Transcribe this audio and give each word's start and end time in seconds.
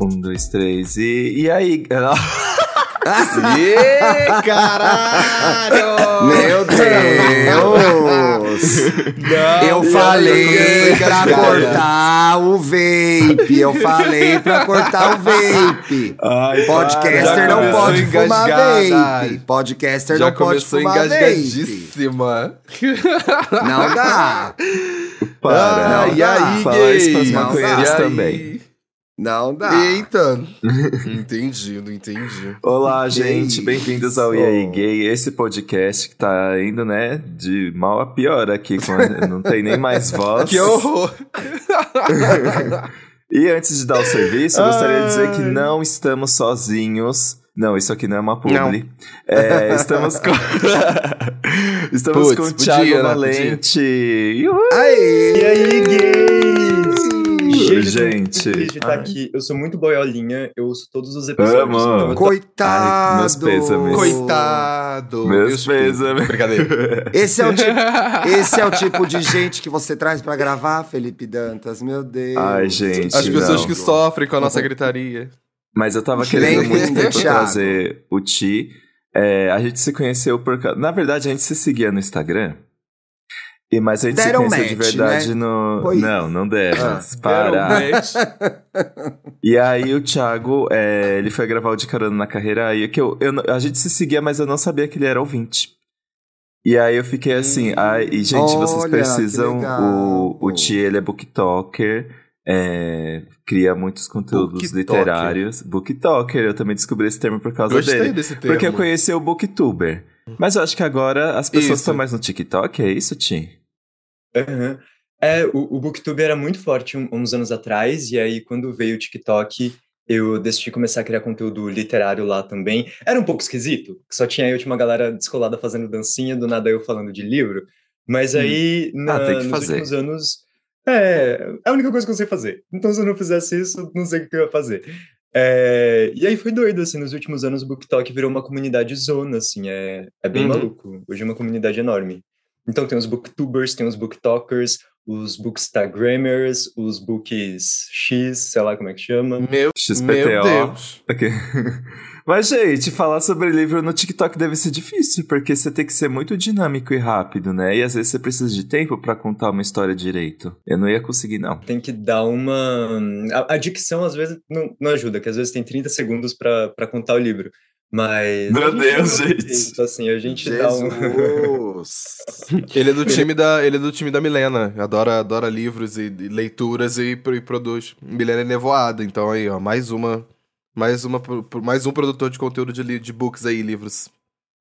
Um, 0.00 0.20
dois, 0.20 0.48
três 0.48 0.96
e. 0.96 1.42
E 1.42 1.50
aí? 1.50 1.84
Ê, 3.56 4.26
caralho! 4.44 6.26
Meu 6.26 6.64
Deus! 6.64 6.80
Não, 9.16 9.62
eu 9.62 9.82
não, 9.82 9.90
falei 9.92 10.96
pra 10.96 11.26
não, 11.26 11.34
cortar 11.38 12.38
o 12.38 12.58
vape. 12.58 13.58
Eu 13.58 13.74
falei 13.74 14.38
pra 14.38 14.64
cortar 14.66 15.14
o 15.14 15.18
vape. 15.18 16.14
Ai, 16.22 16.62
Podcaster 16.62 17.22
já 17.36 17.48
não 17.48 17.72
pode 17.72 18.06
fumar 18.06 18.46
engasgada. 18.48 19.20
vape. 19.20 19.38
Podcaster 19.46 20.18
Já 20.18 20.24
não 20.26 20.32
pode 20.32 20.64
fumar 20.64 20.94
vape. 20.94 21.06
engasgadíssima. 21.06 22.54
Não 23.62 23.94
dá. 23.94 24.54
Para. 25.40 25.56
Ah, 25.56 25.88
Não 26.06 26.14
e 26.14 26.18
dá. 26.18 26.32
aí, 26.54 26.62
Fala 26.62 26.76
gay? 26.76 26.96
isso 26.96 27.12
pras 27.12 27.30
maconheiras 27.30 27.90
também. 27.94 28.49
Não 29.20 29.54
dá. 29.54 29.70
Eita! 29.84 30.40
entendi, 31.06 31.78
não 31.84 31.92
entendi. 31.92 32.56
Olá, 32.62 33.06
gente, 33.10 33.60
bem-vindos 33.60 34.16
ao 34.16 34.34
E 34.34 34.42
aí. 34.42 34.66
Gay, 34.68 35.06
esse 35.08 35.32
podcast 35.32 36.08
que 36.08 36.16
tá 36.16 36.58
indo, 36.58 36.86
né, 36.86 37.22
de 37.36 37.70
mal 37.76 38.00
a 38.00 38.06
pior 38.06 38.50
aqui, 38.50 38.78
com- 38.78 39.28
não 39.28 39.42
tem 39.42 39.62
nem 39.62 39.76
mais 39.76 40.10
voz. 40.16 40.48
Que 40.48 40.58
horror! 40.58 41.12
E 43.32 43.48
antes 43.48 43.78
de 43.78 43.86
dar 43.86 44.00
o 44.00 44.04
serviço, 44.04 44.60
eu 44.60 44.64
gostaria 44.64 45.02
de 45.02 45.06
dizer 45.06 45.30
que 45.30 45.42
não 45.42 45.80
estamos 45.80 46.32
sozinhos. 46.32 47.36
Não, 47.56 47.76
isso 47.76 47.92
aqui 47.92 48.08
não 48.08 48.16
é 48.16 48.20
uma 48.20 48.40
publi. 48.40 48.58
Não. 48.58 48.72
É, 49.28 49.72
estamos 49.72 50.18
com. 50.18 50.30
estamos 51.94 52.34
Puts, 52.34 52.36
com 52.36 52.42
o 52.42 52.52
Thiago 52.52 52.82
né? 52.84 53.02
Valente. 53.02 53.78
Aê! 54.72 55.32
E 55.36 55.46
aí, 55.46 55.80
gays? 55.82 56.49
Gente, 57.64 57.90
Gente. 57.90 58.52
de 58.52 58.62
estar 58.64 58.94
aqui. 58.94 59.30
Eu 59.32 59.40
sou 59.40 59.56
muito 59.56 59.78
boiolinha, 59.78 60.50
eu 60.56 60.66
ouço 60.66 60.88
todos 60.92 61.14
os 61.14 61.28
episódios. 61.28 61.62
Amo. 61.62 61.78
então 61.78 62.14
Coitado. 62.14 63.14
Ai, 63.14 63.20
meus 63.20 63.36
pêsames. 63.36 63.96
Coitado! 63.96 65.26
Meus 65.26 65.66
pêsames. 65.66 66.26
Brincadeira. 66.26 67.10
Esse 67.14 67.42
é, 67.42 67.46
o 67.46 67.54
tipo, 67.54 67.70
esse 68.38 68.60
é 68.60 68.66
o 68.66 68.70
tipo 68.70 69.06
de 69.06 69.20
gente 69.20 69.62
que 69.62 69.68
você 69.68 69.96
traz 69.96 70.20
pra 70.22 70.36
gravar, 70.36 70.84
Felipe 70.84 71.26
Dantas. 71.26 71.82
Meu 71.82 72.02
Deus. 72.02 72.36
Ai, 72.36 72.68
gente. 72.68 73.16
As 73.16 73.28
pessoas 73.28 73.60
não. 73.60 73.66
que 73.66 73.74
sofrem 73.74 74.28
com 74.28 74.36
a 74.36 74.40
nossa 74.40 74.60
gritaria. 74.60 75.30
Mas 75.74 75.94
eu 75.94 76.02
tava 76.02 76.24
querendo 76.26 76.64
muito 76.68 76.94
tempo 76.94 77.16
trazer 77.20 78.04
o 78.10 78.20
Ti. 78.20 78.68
É, 79.14 79.50
a 79.50 79.58
gente 79.60 79.80
se 79.80 79.92
conheceu 79.92 80.38
por 80.38 80.58
causa. 80.60 80.78
Na 80.78 80.90
verdade, 80.90 81.28
a 81.28 81.30
gente 81.30 81.42
se 81.42 81.54
seguia 81.54 81.90
no 81.90 81.98
Instagram. 81.98 82.54
E, 83.72 83.80
mas 83.80 84.04
a 84.04 84.08
gente 84.08 84.16
Deram 84.16 84.50
se 84.50 84.56
conheceu 84.56 84.68
de 84.68 84.76
match, 84.76 84.96
verdade 84.96 85.28
né? 85.28 85.34
no. 85.34 85.80
Foi. 85.82 85.96
Não, 85.96 86.28
não 86.28 86.48
demos. 86.48 86.80
Ah, 86.80 87.00
para. 87.22 87.50
Deram 87.50 87.90
match. 87.92 88.14
E 89.42 89.56
aí 89.56 89.94
o 89.94 90.02
Thiago, 90.02 90.68
é, 90.70 91.18
ele 91.18 91.30
foi 91.30 91.46
gravar 91.46 91.70
o 91.70 91.76
De 91.76 91.86
Carona 91.86 92.14
na 92.14 92.26
Carreira, 92.26 92.68
aí 92.68 92.86
que 92.88 93.00
eu, 93.00 93.16
eu 93.20 93.32
a 93.48 93.58
gente 93.58 93.78
se 93.78 93.88
seguia, 93.88 94.20
mas 94.20 94.38
eu 94.38 94.44
não 94.44 94.58
sabia 94.58 94.86
que 94.86 94.98
ele 94.98 95.06
era 95.06 95.18
ouvinte. 95.18 95.70
E 96.62 96.76
aí 96.76 96.96
eu 96.96 97.04
fiquei 97.04 97.32
assim, 97.32 97.72
ai, 97.74 98.06
e 98.12 98.22
gente, 98.22 98.54
vocês 98.54 98.82
Olha, 98.82 98.90
precisam, 98.90 99.54
que 99.54 99.64
legal. 99.64 99.82
o, 99.82 100.38
o 100.42 100.52
Ti, 100.52 100.76
ele 100.76 100.98
é 100.98 101.00
booktalker, 101.00 102.14
é, 102.46 103.22
cria 103.46 103.74
muitos 103.74 104.06
conteúdos 104.06 104.70
literários. 104.72 105.62
Booktalker, 105.62 106.42
eu 106.44 106.52
também 106.52 106.74
descobri 106.76 107.06
esse 107.06 107.18
termo 107.18 107.40
por 107.40 107.54
causa 107.54 107.74
Gostei 107.74 107.98
dele. 107.98 108.12
desse 108.12 108.36
termo. 108.36 108.54
Porque 108.54 108.66
eu 108.66 108.74
conheci 108.74 109.10
o 109.12 109.20
Booktuber. 109.20 110.04
Mas 110.38 110.54
eu 110.54 110.62
acho 110.62 110.76
que 110.76 110.82
agora 110.82 111.38
as 111.38 111.48
pessoas 111.48 111.78
estão 111.80 111.94
mais 111.94 112.12
no 112.12 112.18
TikTok, 112.18 112.82
é 112.82 112.92
isso, 112.92 113.16
Ti? 113.16 113.59
Aham. 114.34 114.78
É, 115.22 115.44
o, 115.46 115.76
o 115.76 115.80
Booktube 115.80 116.22
era 116.22 116.34
muito 116.34 116.58
forte 116.58 116.96
um- 116.96 117.08
uns 117.12 117.34
anos 117.34 117.52
atrás, 117.52 118.10
e 118.10 118.18
aí 118.18 118.40
quando 118.40 118.72
veio 118.72 118.96
o 118.96 118.98
TikTok, 118.98 119.74
eu 120.08 120.38
decidi 120.40 120.70
começar 120.70 121.02
a 121.02 121.04
criar 121.04 121.20
conteúdo 121.20 121.68
literário 121.68 122.24
lá 122.24 122.42
também. 122.42 122.90
Era 123.06 123.20
um 123.20 123.24
pouco 123.24 123.42
esquisito, 123.42 124.00
só 124.10 124.26
tinha 124.26 124.56
tinha 124.56 124.66
uma 124.66 124.76
galera 124.76 125.12
descolada 125.12 125.58
fazendo 125.58 125.88
dancinha, 125.88 126.34
do 126.36 126.46
nada 126.46 126.70
eu 126.70 126.80
falando 126.80 127.12
de 127.12 127.22
livro. 127.22 127.66
Mas 128.08 128.34
aí, 128.34 128.90
na, 128.94 129.16
Ah, 129.16 129.34
nos 129.34 129.46
fazer. 129.50 129.66
últimos 129.74 129.92
anos, 129.92 130.38
é, 130.88 131.58
é 131.66 131.70
a 131.70 131.72
única 131.72 131.90
coisa 131.90 132.06
que 132.06 132.10
eu 132.12 132.16
sei 132.16 132.26
fazer. 132.26 132.64
Então, 132.72 132.92
se 132.92 133.00
eu 133.00 133.04
não 133.06 133.16
fizesse 133.16 133.60
isso, 133.60 133.90
não 133.94 134.04
sei 134.06 134.20
o 134.20 134.28
que 134.28 134.34
eu 134.36 134.40
ia 134.44 134.50
fazer. 134.50 134.82
É, 135.32 136.10
e 136.14 136.26
aí 136.26 136.36
foi 136.36 136.50
doido, 136.50 136.80
assim, 136.82 136.98
nos 136.98 137.12
últimos 137.12 137.44
anos 137.44 137.62
o 137.62 137.66
BookTok 137.68 138.12
virou 138.12 138.28
uma 138.30 138.42
comunidade 138.42 138.96
zona, 138.96 139.36
assim, 139.36 139.68
é, 139.68 140.08
é 140.24 140.28
bem 140.28 140.42
Uhum. 140.42 140.48
maluco. 140.48 141.04
Hoje 141.06 141.22
é 141.22 141.24
uma 141.24 141.36
comunidade 141.36 141.78
enorme. 141.78 142.24
Então 142.68 142.86
tem 142.86 142.96
os 142.96 143.06
booktubers, 143.06 143.74
tem 143.74 143.86
os 143.86 143.96
booktalkers, 143.96 144.78
os 145.06 145.36
bookstagrammers, 145.36 146.70
os 146.76 146.98
books 146.98 147.88
X, 147.90 148.38
sei 148.38 148.62
lá 148.62 148.76
como 148.76 148.88
é 148.88 148.94
que 148.94 149.00
chama. 149.00 149.40
Meu, 149.40 149.70
XPTO. 149.76 150.04
meu 150.04 150.42
Deus. 150.42 151.02
Ok. 151.08 151.30
Mas, 152.26 152.48
gente, 152.48 152.90
falar 152.90 153.20
sobre 153.20 153.50
livro 153.50 153.82
no 153.82 153.92
TikTok 153.92 154.38
deve 154.38 154.56
ser 154.56 154.70
difícil, 154.70 155.24
porque 155.26 155.54
você 155.54 155.70
tem 155.70 155.84
que 155.84 155.92
ser 155.92 156.08
muito 156.08 156.36
dinâmico 156.36 156.94
e 156.94 156.98
rápido, 156.98 157.52
né? 157.52 157.76
E 157.76 157.82
às 157.82 157.94
vezes 157.94 158.10
você 158.10 158.18
precisa 158.18 158.52
de 158.52 158.64
tempo 158.64 158.98
pra 158.98 159.16
contar 159.16 159.50
uma 159.50 159.62
história 159.62 159.94
direito. 159.94 160.54
Eu 160.66 160.78
não 160.78 160.88
ia 160.88 161.00
conseguir, 161.00 161.38
não. 161.38 161.58
Tem 161.58 161.80
que 161.80 161.92
dar 161.92 162.24
uma. 162.24 163.00
A, 163.32 163.54
a 163.54 163.56
dicção 163.56 164.04
às 164.04 164.14
vezes 164.14 164.38
não, 164.48 164.74
não 164.80 164.90
ajuda, 164.90 165.20
que 165.20 165.28
às 165.28 165.36
vezes 165.36 165.52
tem 165.52 165.62
30 165.62 165.88
segundos 165.88 166.34
pra 166.34 166.68
pra 166.68 166.86
contar 166.86 167.14
o 167.14 167.18
livro. 167.18 167.50
Mas. 167.92 168.52
Meu 168.52 168.72
Deus, 168.72 169.18
gente. 169.18 169.80
Assim, 169.80 170.08
a 170.08 170.18
gente 170.18 170.48
dá 170.48 170.72
um. 170.72 170.90
Jesus. 170.90 172.18
Ele 172.74 172.90
é 172.90 172.92
do 172.92 173.04
time 173.04 173.34
da, 173.34 173.64
ele 173.64 173.76
é 173.76 173.80
do 173.80 173.90
time 173.90 174.10
da 174.10 174.20
Milena. 174.20 174.72
Adora, 174.78 175.18
adora 175.18 175.48
livros 175.48 175.98
e, 175.98 176.04
e 176.06 176.28
leituras 176.28 176.98
e, 176.98 177.12
e 177.12 177.40
produz. 177.40 177.96
Milena 178.00 178.42
é 178.42 178.44
nevoada, 178.44 179.02
então 179.02 179.30
aí, 179.30 179.48
ó, 179.48 179.58
mais 179.58 179.90
uma, 179.90 180.26
mais 180.74 181.04
uma, 181.04 181.20
mais 181.62 181.86
um 181.86 181.92
produtor 181.92 182.30
de 182.30 182.38
conteúdo 182.38 182.72
de, 182.72 182.98
de 182.98 183.12
books 183.12 183.44
aí, 183.46 183.62
livros. 183.62 184.08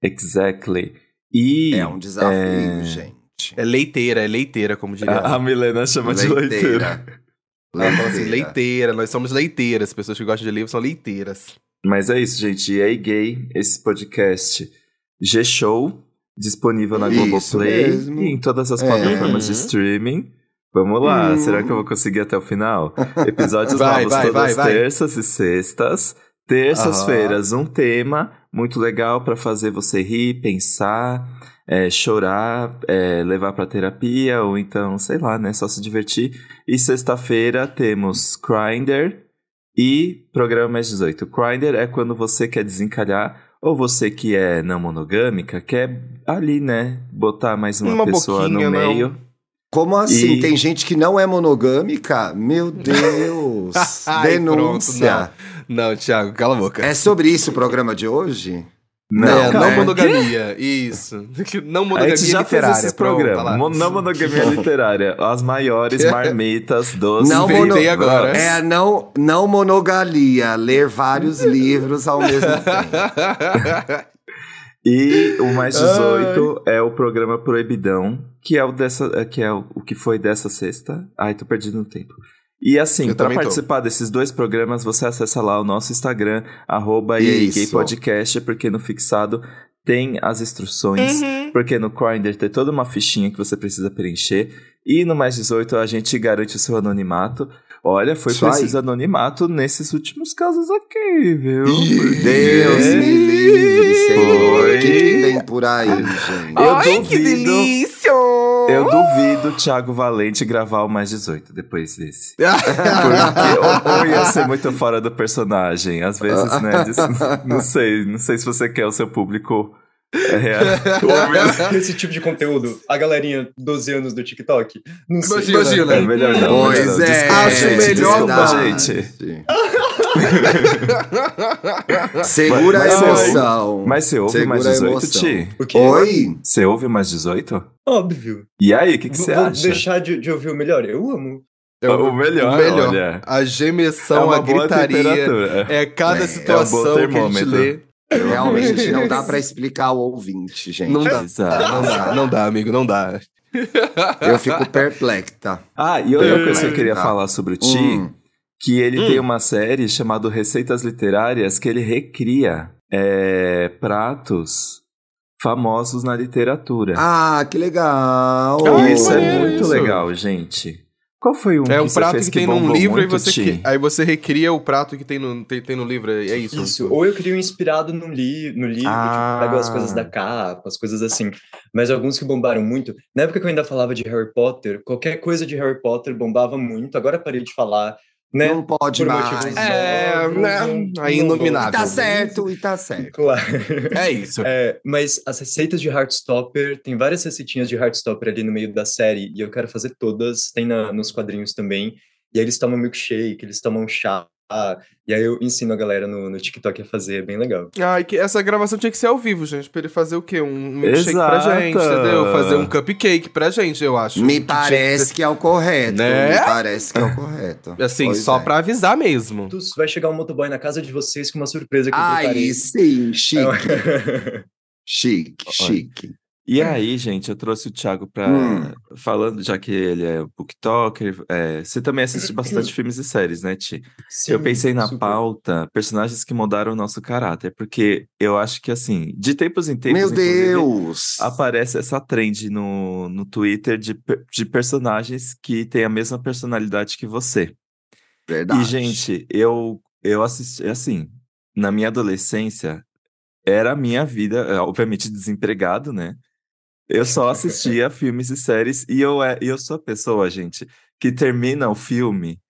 Exactly. 0.04 0.94
E 1.34 1.76
É 1.76 1.86
um 1.88 2.00
desafio, 2.00 2.32
É. 2.38 2.84
gente. 2.84 3.20
É 3.56 3.64
leiteira, 3.64 4.22
é 4.22 4.28
leiteira, 4.28 4.76
como 4.76 4.96
diria. 4.96 5.14
a, 5.16 5.36
a 5.36 5.40
Milena 5.40 5.86
chama 5.88 6.14
de 6.14 6.28
leiteira. 6.28 7.06
Ela 7.76 7.92
fala 7.96 8.08
assim, 8.10 8.24
Leiteira. 8.24 8.30
leiteira, 8.46 8.94
nós 8.94 9.10
somos 9.12 9.32
leiteiras. 9.32 9.94
Pessoas 9.94 10.18
que 10.18 10.26
gostam 10.26 10.46
de 10.48 10.52
livros 10.52 10.72
são 10.72 10.80
leiteiras. 10.80 11.56
Mas 11.86 12.10
é 12.10 12.20
isso, 12.20 12.40
gente. 12.42 12.74
E 12.74 12.82
aí, 12.82 12.98
gay, 12.98 13.48
esse 13.56 13.82
podcast 13.84 14.70
G-Show, 15.22 16.04
disponível 16.38 16.98
na 16.98 17.10
Isso 17.10 17.18
Globoplay 17.20 17.88
mesmo. 17.90 18.22
e 18.22 18.32
em 18.32 18.40
todas 18.40 18.72
as 18.72 18.82
É. 18.82 18.88
plataformas 18.88 19.46
de 19.46 19.52
Uhum. 19.52 19.58
streaming. 19.60 20.32
Vamos 20.74 21.02
lá, 21.02 21.32
Uhum. 21.32 21.38
será 21.38 21.64
que 21.64 21.72
eu 21.72 21.76
vou 21.78 21.86
conseguir 21.86 22.20
até 22.22 22.38
o 22.38 22.42
final? 22.42 22.94
Episódios 23.26 23.78
Vai, 23.80 24.04
novos 24.04 24.14
vai, 24.14 24.28
todas 24.28 24.56
vai, 24.56 24.72
terças 24.72 25.18
e 25.18 25.24
sextas. 25.24 26.16
Terças-feiras, 26.48 27.52
um 27.54 27.66
tema 27.66 28.32
muito 28.52 28.80
legal 28.80 29.24
pra 29.24 29.36
fazer 29.36 29.70
você 29.72 30.02
rir, 30.02 30.42
pensar, 30.42 31.28
é, 31.68 31.90
chorar, 31.90 32.80
é, 32.88 33.24
levar 33.24 33.54
pra 33.54 33.68
terapia, 33.68 34.42
ou 34.42 34.58
então, 34.58 34.98
sei 34.98 35.20
lá, 35.20 35.38
né? 35.38 35.54
Só 35.54 35.68
se 35.68 35.80
divertir. 35.82 36.32
E 36.68 36.78
sexta-feira 36.80 37.68
temos 37.68 38.36
Grindr 38.36 39.18
e 39.78 40.26
Programa 40.34 40.70
Mais 40.74 40.90
18. 40.90 41.28
Grindr 41.28 41.76
é 41.76 41.86
quando 41.88 42.16
você 42.16 42.48
quer 42.48 42.64
desencalhar, 42.64 43.40
ou 43.62 43.76
você 43.76 44.10
que 44.10 44.36
é 44.36 44.64
não 44.64 44.80
monogâmica, 44.80 45.62
quer 45.62 46.02
ali, 46.26 46.60
né? 46.60 47.00
Botar 47.12 47.56
mais 47.58 47.80
uma, 47.82 47.94
Uma 47.94 48.06
pessoa 48.06 48.48
no 48.50 48.70
não. 48.72 49.29
Como 49.72 49.96
assim? 49.96 50.34
E- 50.34 50.40
Tem 50.42 50.56
gente 50.58 50.86
que 50.86 50.96
não 50.96 51.20
é 51.20 51.26
monogâmica? 51.26 52.34
Meu 52.36 52.72
Deus. 52.72 53.76
Ai, 54.08 54.32
Denúncia. 54.32 55.32
Não, 55.68 55.96
Thiago, 55.96 56.34
cala 56.34 56.56
a 56.56 56.60
boca. 56.60 56.84
é 56.86 56.94
sobre 56.96 57.30
isso 57.30 57.52
o 57.52 57.54
programa 57.54 57.94
de 57.94 58.08
hoje? 58.08 58.66
Não, 59.12 59.28
é, 59.28 59.52
não 59.52 59.72
monogamia, 59.72 60.56
isso. 60.60 61.26
Não 61.66 61.82
A 61.82 61.86
monogamia 61.86 62.16
gente 62.16 62.30
já 62.32 62.44
fez 62.46 62.62
literária, 62.62 62.78
esses 62.80 62.94
pronto, 62.94 63.16
programas. 63.18 63.44
lá. 63.44 63.58
Mon- 63.58 63.70
Não 63.72 63.92
monogamia 63.92 64.44
literária. 64.56 65.16
As 65.18 65.42
maiores 65.42 66.06
marmitas 66.12 66.94
dos... 66.94 67.28
Não 67.28 67.48
mono- 67.48 67.74
agora. 67.92 68.38
É 68.38 68.50
a 68.50 68.62
não, 68.62 69.12
não 69.18 69.48
monogalia, 69.48 70.56
ler 70.56 70.88
vários 70.88 71.42
livros 71.42 72.08
ao 72.08 72.20
mesmo 72.20 72.42
tempo. 72.42 74.06
E 74.86 75.36
o 75.40 75.54
Mais 75.54 75.76
18 75.78 76.64
é 76.66 76.82
o 76.82 76.92
programa 76.92 77.38
Proibidão, 77.38 78.24
que 78.42 78.58
é 78.58 78.64
o 78.64 78.72
dessa, 78.72 79.26
que 79.26 79.42
é 79.42 79.52
o, 79.52 79.66
o 79.76 79.82
que 79.82 79.94
foi 79.96 80.18
dessa 80.18 80.50
sexta. 80.50 81.06
Ai, 81.18 81.34
tô 81.36 81.46
perdido 81.46 81.78
no 81.78 81.86
tempo. 81.86 82.14
E 82.62 82.78
assim, 82.80 83.08
pra 83.08 83.16
também 83.16 83.38
tô. 83.38 83.44
participar 83.44 83.80
desses 83.80 84.10
dois 84.10 84.32
programas, 84.32 84.84
você 84.84 85.06
acessa 85.06 85.42
lá 85.42 85.60
o 85.60 85.64
nosso 85.64 85.92
Instagram, 85.92 86.44
arroba 86.68 87.18
Podcast, 87.72 88.42
porque 88.42 88.70
no 88.70 88.80
fixado 88.80 89.42
tem 89.86 90.20
as 90.22 90.42
instruções, 90.42 91.22
Uhum. 91.22 91.52
porque 91.52 91.80
no 91.80 91.90
Grindr 91.90 92.36
tem 92.36 92.50
toda 92.50 92.70
uma 92.72 92.86
fichinha 92.86 93.32
que 93.32 93.38
você 93.38 93.56
precisa 93.58 93.90
preencher. 93.90 94.50
E 94.86 95.06
no 95.06 95.16
Mais 95.16 95.36
18 95.36 95.78
a 95.78 95.86
gente 95.86 96.18
garante 96.20 96.56
o 96.56 96.60
seu 96.60 96.76
anonimato. 96.78 97.50
Olha, 97.84 98.16
foi 98.16 98.32
Isso 98.34 98.46
aí. 98.46 98.52
preciso 98.52 98.78
anonimato 98.80 99.48
nesses 99.48 99.94
últimos 99.94 100.34
casos 100.34 100.70
aqui, 100.70 101.34
viu? 101.36 101.64
Deus 101.64 102.76
Porque- 102.76 102.96
me 102.96 103.28
livre, 103.28 103.96
Senhor. 103.96 104.60
Foi. 104.60 104.78
O 104.78 104.82
que, 104.82 104.92
que 104.92 105.22
vem 105.22 105.40
por 105.46 105.64
aí, 105.66 105.88
gente? 105.88 106.56
Eu 106.56 106.76
duvido- 106.82 107.52
Eu 108.70 108.84
duvido 108.84 109.48
o 109.50 109.52
Thiago 109.54 109.94
Valente 109.94 110.46
gravar 110.46 110.84
o 110.84 110.90
mais 110.90 111.10
18 111.10 111.54
depois 111.54 111.96
desse. 111.98 112.36
Porque 112.38 113.90
ou, 113.90 114.00
ou 114.00 114.06
ia 114.06 114.26
ser 114.26 114.46
muito 114.48 114.72
fora 114.72 115.02
do 115.02 115.10
personagem. 115.12 116.04
Às 116.04 116.20
vezes, 116.20 116.62
né? 116.62 116.84
diz- 116.84 116.98
não 117.46 117.62
sei, 117.62 118.06
não 118.06 118.20
sei 118.20 118.38
se 118.38 118.46
você 118.46 118.70
quer 118.70 118.86
o 118.86 118.92
seu 118.92 119.08
público 119.08 119.74
é, 120.14 120.38
real. 120.38 120.64
Esse 121.76 121.94
tipo 121.94 122.12
de 122.12 122.20
conteúdo, 122.22 122.80
a 122.88 122.98
galerinha 122.98 123.50
12 123.58 123.94
anos 123.94 124.14
do 124.14 124.24
TikTok. 124.24 124.82
Não 125.10 125.22
sei. 125.22 125.50
Imagina. 125.50 125.60
Imagina. 125.62 125.94
É 125.96 126.02
melhor 126.02 126.34
não. 126.34 126.64
Pois 126.66 126.80
melhor 126.80 126.98
não. 126.98 127.06
é, 127.06 127.10
Desculpa, 127.12 127.34
acho 127.34 127.56
gente, 127.70 127.78
melhor 127.88 128.28
não. 128.28 128.80
gente. 128.80 129.16
Segura 132.24 132.80
Mas- 132.80 132.94
a 132.94 133.06
emoção. 133.06 133.84
Mas 133.88 134.06
você 134.06 134.20
ouve 134.20 134.32
Segura 134.32 134.50
mais 134.50 134.66
a 134.68 134.72
18, 134.72 134.92
emoção. 134.92 135.22
Ti? 135.22 135.48
O 135.60 135.66
quê? 135.66 135.78
Oi? 135.78 136.38
Você 136.44 136.66
ouve 136.66 136.88
mais 136.88 137.10
18? 137.10 137.64
Óbvio. 137.88 138.46
E 138.62 138.74
aí, 138.74 138.96
o 138.96 139.00
que, 139.00 139.10
que 139.10 139.18
Vou 139.18 139.26
você 139.26 139.36
vou 139.36 139.46
acha? 139.46 139.62
deixar 139.64 140.00
de, 140.00 140.20
de 140.20 140.32
ouvir 140.32 140.50
o 140.50 140.56
melhor. 140.56 140.86
Eu 140.86 141.10
amo. 141.12 141.42
O 141.82 142.12
melhor, 142.12 142.54
o 142.54 142.58
melhor. 142.58 142.90
olha. 142.90 143.22
A 143.26 143.42
É 143.42 143.46
gemeção, 143.46 144.26
uma 144.26 144.38
a 144.38 144.42
gritaria. 144.42 145.66
É 145.70 145.86
cada 145.86 146.26
É, 146.26 146.28
situação 146.28 147.00
é 147.00 147.06
um 147.06 147.10
que 147.10 147.18
a 147.18 147.28
gente 147.30 147.46
lê. 147.46 147.80
Realmente 148.12 148.92
não 148.92 149.08
dá 149.08 149.22
pra 149.24 149.38
explicar 149.40 149.86
ao 149.88 149.98
ouvinte, 149.98 150.72
gente. 150.72 150.92
Não 150.92 151.04
dá. 151.04 151.22
Não 151.24 151.82
dá, 151.82 152.16
não 152.16 152.28
dá, 152.28 152.46
amigo, 152.46 152.72
não 152.72 152.86
dá. 152.86 153.20
Eu 154.22 154.38
fico 154.40 154.66
perplexa. 154.70 155.60
Ah, 155.76 156.00
e 156.02 156.16
outra 156.16 156.44
coisa 156.44 156.62
que 156.62 156.68
eu 156.68 156.74
queria 156.74 156.96
Tá. 156.96 157.04
falar 157.04 157.28
sobre 157.28 157.54
o 157.56 157.58
Ti, 157.58 157.78
Hum. 157.78 158.14
que 158.60 158.80
ele 158.80 159.00
Hum. 159.00 159.08
tem 159.08 159.20
uma 159.20 159.40
série 159.40 159.88
chamada 159.90 160.30
Receitas 160.30 160.84
Literárias 160.84 161.58
que 161.60 161.68
ele 161.70 161.82
recria 161.82 162.72
é, 162.92 163.70
pratos 163.80 164.82
famosos 165.42 166.04
na 166.04 166.16
literatura. 166.16 166.96
Ah, 166.98 167.46
que 167.50 167.58
legal! 167.58 168.60
Isso 168.92 169.12
é 169.14 169.40
muito 169.40 169.62
isso. 169.64 169.72
legal, 169.72 170.14
gente. 170.14 170.84
Qual 171.20 171.34
foi 171.36 171.60
um 171.60 171.64
É 171.64 171.76
que 171.76 171.80
um 171.82 171.90
você 171.90 172.00
prato 172.00 172.12
fez 172.14 172.26
que 172.30 172.38
tem 172.40 172.48
num 172.48 172.72
livro 172.72 173.02
e 173.02 173.06
você, 173.06 173.32
que- 173.44 173.62
aí 173.66 173.78
você 173.78 174.06
recria 174.06 174.54
o 174.54 174.62
prato 174.62 174.98
que 174.98 175.04
tem 175.04 175.20
no, 175.20 175.44
tem, 175.44 175.62
tem 175.62 175.76
no 175.76 175.84
livro. 175.84 176.10
É 176.12 176.38
isso. 176.38 176.62
Isso. 176.62 176.88
Ou 176.90 177.06
eu 177.06 177.14
crio 177.14 177.36
inspirado 177.36 177.92
no, 177.94 178.08
li 178.08 178.54
no 178.56 178.66
livro, 178.68 178.88
Ah. 178.90 179.40
tipo, 179.42 179.50
pego 179.50 179.60
as 179.60 179.70
coisas 179.70 179.92
da 179.92 180.06
capa, 180.06 180.64
as 180.66 180.78
coisas 180.78 181.02
assim. 181.02 181.30
Mas 181.74 181.92
alguns 181.92 182.18
que 182.18 182.24
bombaram 182.24 182.62
muito. 182.62 182.96
Na 183.14 183.24
época 183.24 183.40
que 183.40 183.46
eu 183.46 183.50
ainda 183.50 183.66
falava 183.66 183.94
de 183.94 184.04
Harry 184.04 184.32
Potter, 184.34 184.82
qualquer 184.86 185.18
coisa 185.18 185.46
de 185.46 185.58
Harry 185.58 185.82
Potter 185.82 186.16
bombava 186.16 186.58
muito. 186.58 186.98
Agora 186.98 187.20
parei 187.20 187.42
de 187.42 187.54
falar, 187.54 187.98
né? 188.34 188.48
Não 188.50 188.64
pode 188.64 189.04
Por 189.04 189.12
mais. 189.14 189.46
É, 189.58 190.28
né? 190.28 190.66
não- 190.68 191.04
Aí 191.04 191.18
vou. 191.18 191.26
inominável. 191.26 191.72
Tá 191.72 191.86
certo 191.88 192.50
e 192.50 192.58
tá 192.58 192.78
certo. 192.78 193.12
Claro. 193.14 193.42
É 193.98 194.12
isso. 194.12 194.42
É, 194.46 194.80
mas 194.86 195.22
as 195.26 195.40
receitas 195.40 195.82
de 195.82 195.88
Heartstopper, 195.90 196.82
tem 196.82 196.96
várias 196.98 197.24
receitinhas 197.24 197.68
de 197.70 197.76
Heartstopper 197.76 198.30
ali 198.32 198.44
no 198.44 198.52
meio 198.52 198.74
da 198.74 198.86
série, 198.86 199.32
e 199.36 199.40
eu 199.42 199.50
quero 199.50 199.68
fazer 199.68 199.94
todas, 199.98 200.52
tem 200.52 200.66
na- 200.66 200.94
nos 200.94 201.12
quadrinhos 201.12 201.54
também. 201.54 201.96
E 202.34 202.40
aí 202.40 202.46
eles 202.46 202.60
tomam 202.60 202.78
milkshake, 202.78 203.40
eles 203.44 203.60
tomam 203.60 203.88
chá, 203.88 204.28
e 205.08 205.14
aí 205.14 205.22
eu 205.24 205.38
ensino 205.42 205.74
a 205.74 205.76
galera 205.76 206.08
no, 206.08 206.30
no 206.30 206.38
TikTok 206.40 206.82
a 206.82 206.86
fazer, 206.86 207.18
é 207.18 207.22
bem 207.22 207.38
legal. 207.38 207.70
Ah, 207.80 208.00
e 208.00 208.04
que 208.04 208.18
essa 208.18 208.42
gravação 208.42 208.78
tinha 208.80 208.90
que 208.92 208.98
ser 208.98 209.08
ao 209.08 209.18
vivo, 209.18 209.46
gente, 209.46 209.70
pra 209.70 209.80
ele 209.80 209.90
fazer 209.90 210.16
o 210.16 210.22
quê? 210.22 210.42
Um 210.42 210.72
milkshake 210.72 211.14
pra 211.14 211.38
Exato. 211.38 211.60
gente, 211.62 211.78
entendeu? 211.78 212.32
Fazer 212.32 212.56
um 212.56 212.66
cupcake 212.66 213.30
pra 213.30 213.50
gente, 213.50 213.84
eu 213.84 213.98
acho. 213.98 214.20
Me 214.22 214.34
Que 214.34 214.34
tinha 214.34 214.42
que 214.42 214.46
parece 214.48 215.14
que 215.14 215.24
é 215.24 215.28
o 215.28 215.36
correto. 215.36 215.98
Né? 215.98 216.30
Me 216.34 216.40
parece 216.40 216.94
que 216.94 217.00
é 217.00 217.04
o 217.04 217.16
correto. 217.16 217.76
Assim, 217.84 218.06
Pois 218.06 218.18
só 218.20 218.40
é. 218.40 218.44
pra 218.44 218.58
avisar 218.58 218.98
mesmo. 218.98 219.50
Vai 219.78 219.88
chegar 219.88 220.10
um 220.10 220.14
motoboy 220.14 220.50
na 220.50 220.58
casa 220.60 220.82
de 220.82 220.92
vocês 220.92 221.32
com 221.32 221.40
uma 221.40 221.48
surpresa 221.48 221.92
que 221.92 221.96
eu 221.98 222.02
Aí 222.02 222.18
preparei. 222.26 222.54
sim, 222.54 223.14
chique, 223.14 223.44
chique, 224.86 225.46
chique. 225.52 226.12
E 226.52 226.64
aí, 226.64 226.98
gente, 226.98 227.30
eu 227.30 227.36
trouxe 227.36 227.68
o 227.68 227.72
Thiago 227.72 228.08
pra. 228.08 228.28
Hum. 228.28 228.74
Falando, 228.98 229.44
já 229.44 229.56
que 229.60 229.72
ele 229.72 230.04
é 230.04 230.26
booktalker, 230.36 231.24
é, 231.30 231.64
você 231.64 231.80
também 231.80 232.04
assiste 232.04 232.34
bastante 232.34 232.74
filmes 232.74 232.98
e 232.98 233.04
séries, 233.04 233.44
né, 233.44 233.56
Ti? 233.56 233.84
Sim, 234.10 234.32
eu 234.32 234.40
pensei 234.40 234.74
na 234.74 234.88
super. 234.88 234.98
pauta 234.98 235.70
personagens 235.72 236.24
que 236.24 236.34
mudaram 236.34 236.72
o 236.72 236.76
nosso 236.76 237.00
caráter, 237.04 237.54
porque 237.56 238.08
eu 238.20 238.36
acho 238.36 238.64
que, 238.64 238.72
assim, 238.72 239.14
de 239.16 239.36
tempos 239.36 239.70
em 239.70 239.78
tempos. 239.78 240.00
Meu 240.00 240.10
Deus! 240.10 241.20
Aparece 241.20 241.78
essa 241.78 242.02
trend 242.02 242.50
no, 242.50 243.08
no 243.10 243.28
Twitter 243.28 243.78
de, 243.78 243.96
de 244.34 244.44
personagens 244.44 245.36
que 245.44 245.66
têm 245.66 245.84
a 245.84 245.90
mesma 245.90 246.18
personalidade 246.18 246.98
que 246.98 247.06
você. 247.06 247.54
Verdade. 248.28 248.60
E, 248.60 248.66
gente, 248.66 249.28
eu, 249.30 249.80
eu 250.04 250.24
assisti, 250.24 250.66
assim, 250.66 251.12
na 251.56 251.72
minha 251.72 251.90
adolescência, 251.90 252.84
era 253.46 253.74
a 253.74 253.76
minha 253.76 254.04
vida, 254.04 254.40
é, 254.40 254.60
obviamente 254.60 255.12
desempregado, 255.12 255.94
né? 255.94 256.16
Eu 256.90 257.06
só 257.06 257.30
assistia 257.30 257.90
filmes 257.90 258.30
e 258.32 258.36
séries 258.36 258.86
e 258.90 259.00
eu, 259.00 259.22
é, 259.24 259.38
eu 259.42 259.58
sou 259.60 259.76
a 259.76 259.80
pessoa, 259.80 260.30
gente, 260.30 260.68
que 261.00 261.12
termina 261.12 261.70
o 261.70 261.76
filme 261.76 262.42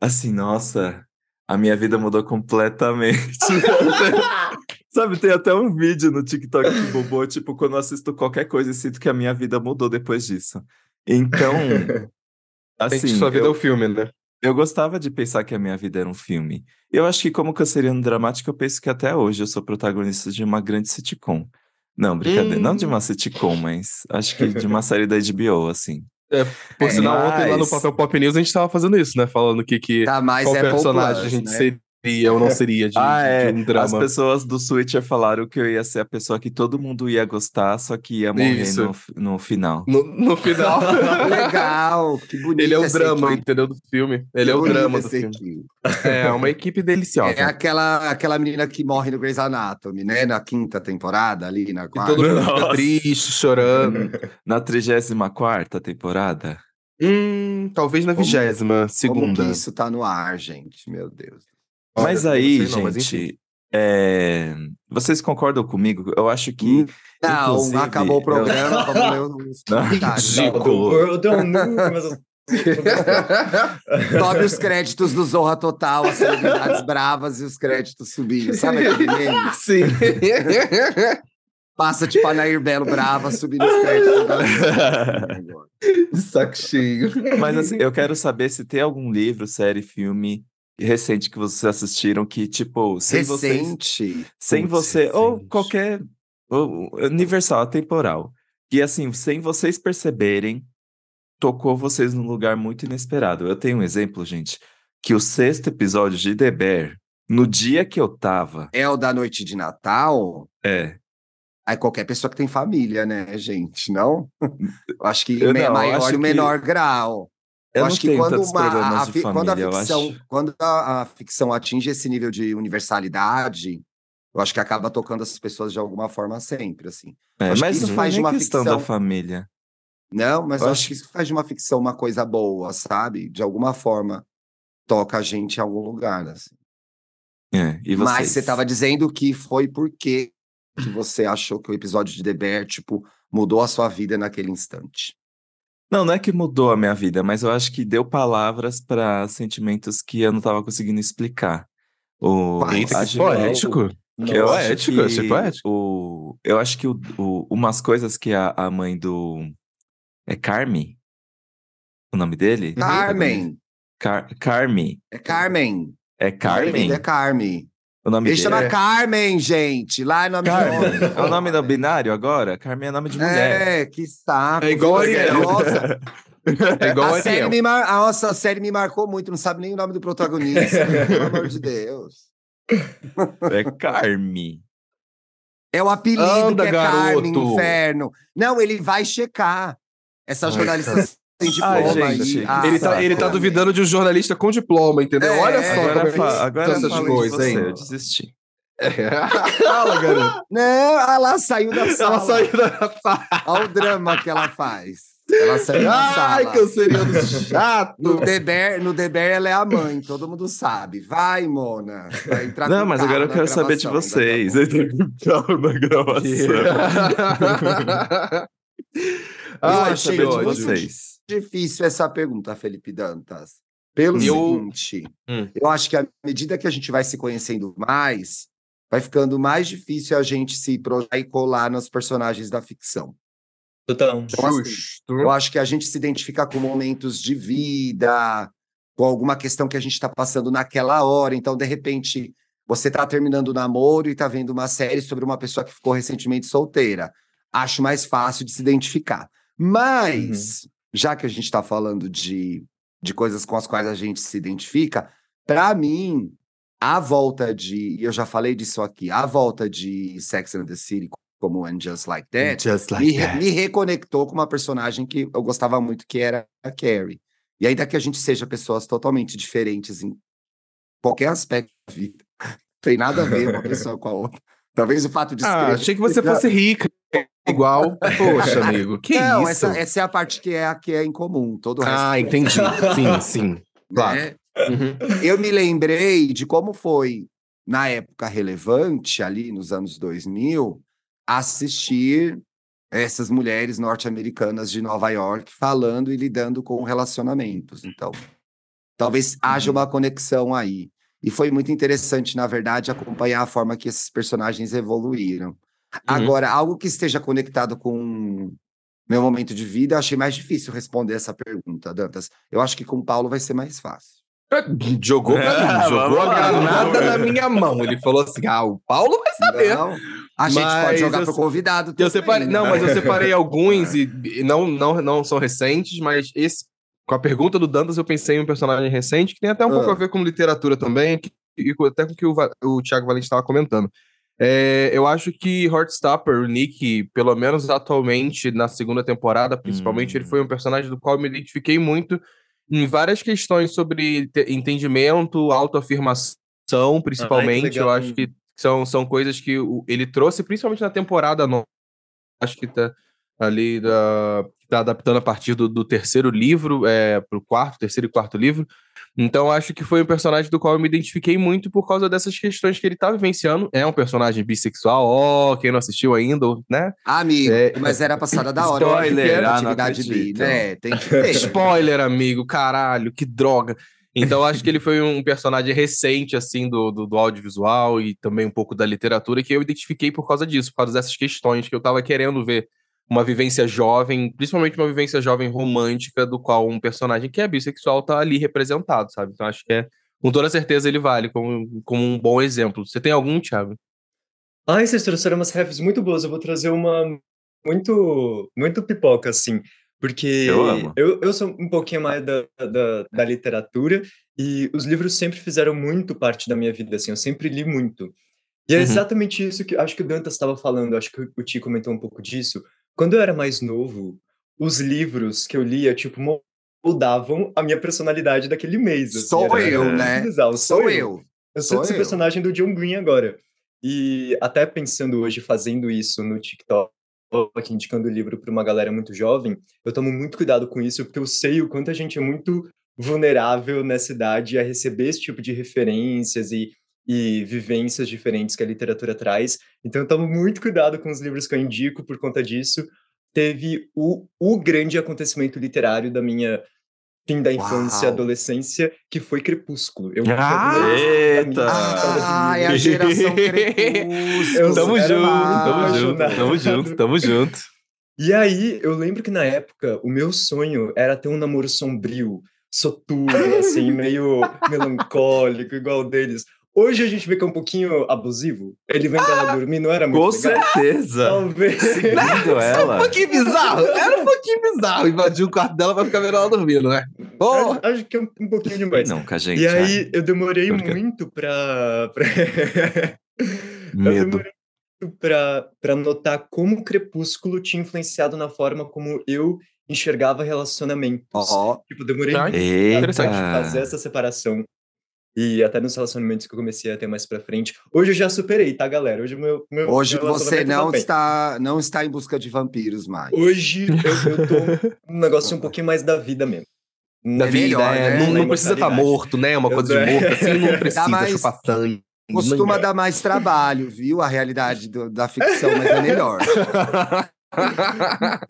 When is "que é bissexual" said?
387.30-388.02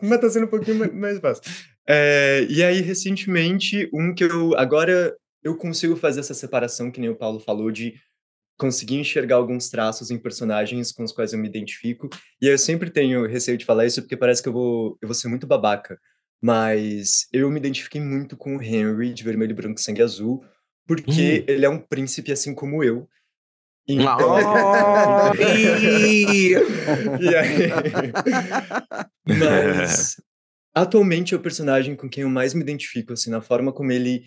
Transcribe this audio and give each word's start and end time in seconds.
Mas 0.01 0.19
tá 0.19 0.29
sendo 0.29 0.45
um 0.45 0.49
pouquinho 0.49 0.79
ma- 0.79 0.91
mais 0.91 1.19
fácil. 1.19 1.43
É, 1.87 2.45
e 2.49 2.63
aí, 2.63 2.81
recentemente, 2.81 3.87
um 3.93 4.13
que 4.13 4.23
eu. 4.23 4.57
Agora 4.57 5.13
eu 5.45 5.55
consigo 5.55 5.95
fazer 5.95 6.21
essa 6.21 6.33
separação, 6.33 6.89
que 6.89 6.99
nem 6.99 7.09
o 7.09 7.15
Paulo 7.15 7.39
falou, 7.39 7.71
de 7.71 7.93
conseguir 8.57 8.95
enxergar 8.95 9.35
alguns 9.35 9.69
traços 9.69 10.09
em 10.09 10.17
personagens 10.17 10.91
com 10.91 11.03
os 11.03 11.11
quais 11.11 11.33
eu 11.33 11.39
me 11.39 11.47
identifico. 11.47 12.09
E 12.41 12.47
eu 12.47 12.57
sempre 12.57 12.89
tenho 12.89 13.27
receio 13.27 13.55
de 13.55 13.63
falar 13.63 13.85
isso, 13.85 14.01
porque 14.01 14.17
parece 14.17 14.41
que 14.41 14.49
eu 14.49 14.53
vou, 14.53 14.97
eu 14.99 15.07
vou 15.07 15.13
ser 15.13 15.27
muito 15.27 15.45
babaca. 15.45 15.99
Mas 16.41 17.27
eu 17.31 17.49
me 17.51 17.59
identifiquei 17.59 18.01
muito 18.01 18.35
com 18.35 18.57
o 18.57 18.61
Henry, 18.61 19.13
de 19.13 19.23
Vermelho, 19.23 19.55
Branco 19.55 19.79
e 19.79 19.83
Sangue 19.83 20.01
Azul, 20.01 20.43
porque 20.87 21.45
ele 21.47 21.63
é 21.65 21.69
um 21.69 21.79
príncipe 21.79 22.31
assim 22.31 22.55
como 22.55 22.83
eu. 22.83 23.07
Então, 23.87 24.17
Oh, 24.17 25.31
e 27.21 27.35
aí... 27.35 28.11
Mas 29.27 30.15
atualmente 30.73 31.35
é 31.35 31.37
o 31.37 31.41
personagem 31.41 31.95
com 31.95 32.09
quem 32.09 32.23
eu 32.23 32.29
mais 32.29 32.55
me 32.55 32.61
identifico, 32.61 33.13
assim, 33.13 33.29
na 33.29 33.41
forma 33.41 33.71
como 33.71 33.91
ele 33.91 34.25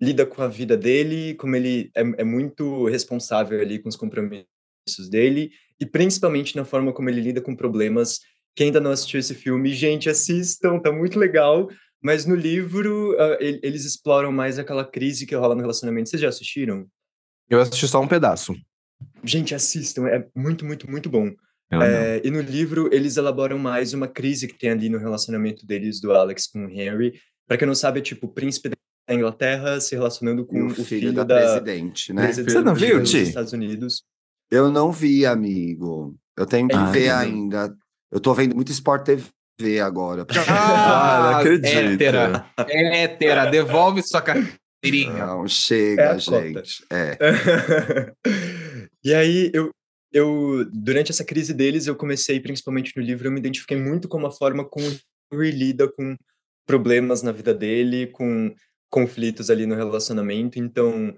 lida 0.00 0.24
com 0.24 0.42
a 0.42 0.48
vida 0.48 0.76
dele, 0.76 1.34
como 1.34 1.54
ele 1.56 1.90
é, 1.94 2.00
é 2.18 2.24
muito 2.24 2.86
responsável 2.86 3.60
ali 3.60 3.78
com 3.78 3.88
os 3.88 3.96
compromissos 3.96 4.46
dele, 5.10 5.52
e 5.78 5.84
principalmente 5.86 6.56
na 6.56 6.64
forma 6.64 6.92
como 6.92 7.08
ele 7.10 7.20
lida 7.20 7.40
com 7.40 7.54
problemas. 7.54 8.20
Quem 8.56 8.66
ainda 8.66 8.80
não 8.80 8.90
assistiu 8.90 9.20
esse 9.20 9.34
filme, 9.34 9.72
gente, 9.72 10.08
assistam, 10.08 10.78
tá 10.78 10.90
muito 10.90 11.18
legal. 11.18 11.68
Mas 12.02 12.24
no 12.24 12.34
livro, 12.34 13.14
ele- 13.38 13.60
eles 13.62 13.84
exploram 13.84 14.32
mais 14.32 14.58
aquela 14.58 14.84
crise 14.84 15.26
que 15.26 15.34
rola 15.34 15.54
no 15.54 15.60
relacionamento. 15.60 16.08
Vocês 16.08 16.22
já 16.22 16.28
assistiram? 16.28 16.86
Eu 17.48 17.60
assisti 17.60 17.86
só 17.86 18.00
um 18.00 18.08
pedaço. 18.08 18.56
Gente, 19.22 19.54
assistam, 19.54 20.06
é 20.06 20.26
muito, 20.34 20.64
muito, 20.64 20.90
muito 20.90 21.10
bom. 21.10 21.30
É, 21.84 22.20
e 22.24 22.30
no 22.30 22.40
livro 22.40 22.88
eles 22.92 23.16
elaboram 23.16 23.58
mais 23.58 23.92
uma 23.92 24.08
crise 24.08 24.48
que 24.48 24.58
tem 24.58 24.70
ali 24.70 24.88
no 24.88 24.98
relacionamento 24.98 25.66
deles 25.66 26.00
do 26.00 26.10
Alex 26.12 26.46
com 26.46 26.64
o 26.66 26.70
Henry. 26.70 27.20
Pra 27.46 27.56
quem 27.58 27.66
não 27.66 27.74
sabe, 27.74 28.00
é 28.00 28.02
tipo 28.02 28.26
o 28.26 28.32
príncipe 28.32 28.70
da 28.70 28.76
Inglaterra 29.14 29.80
se 29.80 29.94
relacionando 29.94 30.44
com 30.46 30.62
o 30.62 30.66
o 30.66 30.70
filho, 30.70 30.84
filho 30.86 31.12
da, 31.12 31.24
da, 31.24 31.36
presidente, 31.36 32.12
né? 32.12 32.24
presidente 32.24 32.52
Você 32.52 32.60
não 32.62 32.74
viu, 32.74 33.00
dos 33.00 33.10
Ti? 33.10 33.22
Estados 33.22 33.52
Unidos. 33.52 34.04
Eu 34.50 34.70
não 34.70 34.90
vi, 34.92 35.24
amigo. 35.26 36.14
Eu 36.36 36.46
tenho 36.46 36.68
que 36.68 36.74
Ah, 36.76 36.90
ver 36.90 37.08
não. 37.08 37.18
ainda. 37.18 37.76
Eu 38.10 38.18
tô 38.20 38.34
vendo 38.34 38.54
muito 38.54 38.72
Sport 38.72 39.04
TV 39.04 39.80
agora. 39.80 40.26
Ah, 40.48 41.30
não 41.32 41.38
acredito. 41.38 41.66
Hétera. 41.66 42.46
Hétera, 42.68 43.46
devolve 43.46 44.02
sua 44.02 44.20
carteirinha. 44.22 45.26
Não, 45.26 45.44
É 45.44 45.48
chega, 45.48 46.10
a 46.12 46.14
cota. 46.14 46.42
gente. 46.42 46.84
É. 46.90 47.16
e 49.04 49.14
aí 49.14 49.50
eu 49.54 49.70
eu 50.12 50.64
durante 50.72 51.12
essa 51.12 51.24
crise 51.24 51.54
deles 51.54 51.86
eu 51.86 51.94
comecei 51.94 52.40
principalmente 52.40 52.92
no 52.96 53.02
livro 53.02 53.28
eu 53.28 53.30
me 53.32 53.38
identifiquei 53.38 53.76
muito 53.76 54.08
com 54.08 54.26
a 54.26 54.30
forma 54.32 54.64
como 54.64 54.84
o 54.88 55.36
Henry 55.36 55.52
lida 55.52 55.86
com 55.88 56.16
problemas 56.66 57.22
na 57.22 57.30
vida 57.30 57.54
dele, 57.54 58.08
com 58.08 58.52
conflitos 58.90 59.48
ali 59.48 59.64
no 59.66 59.74
relacionamento. 59.74 60.58
Então, 60.58 61.14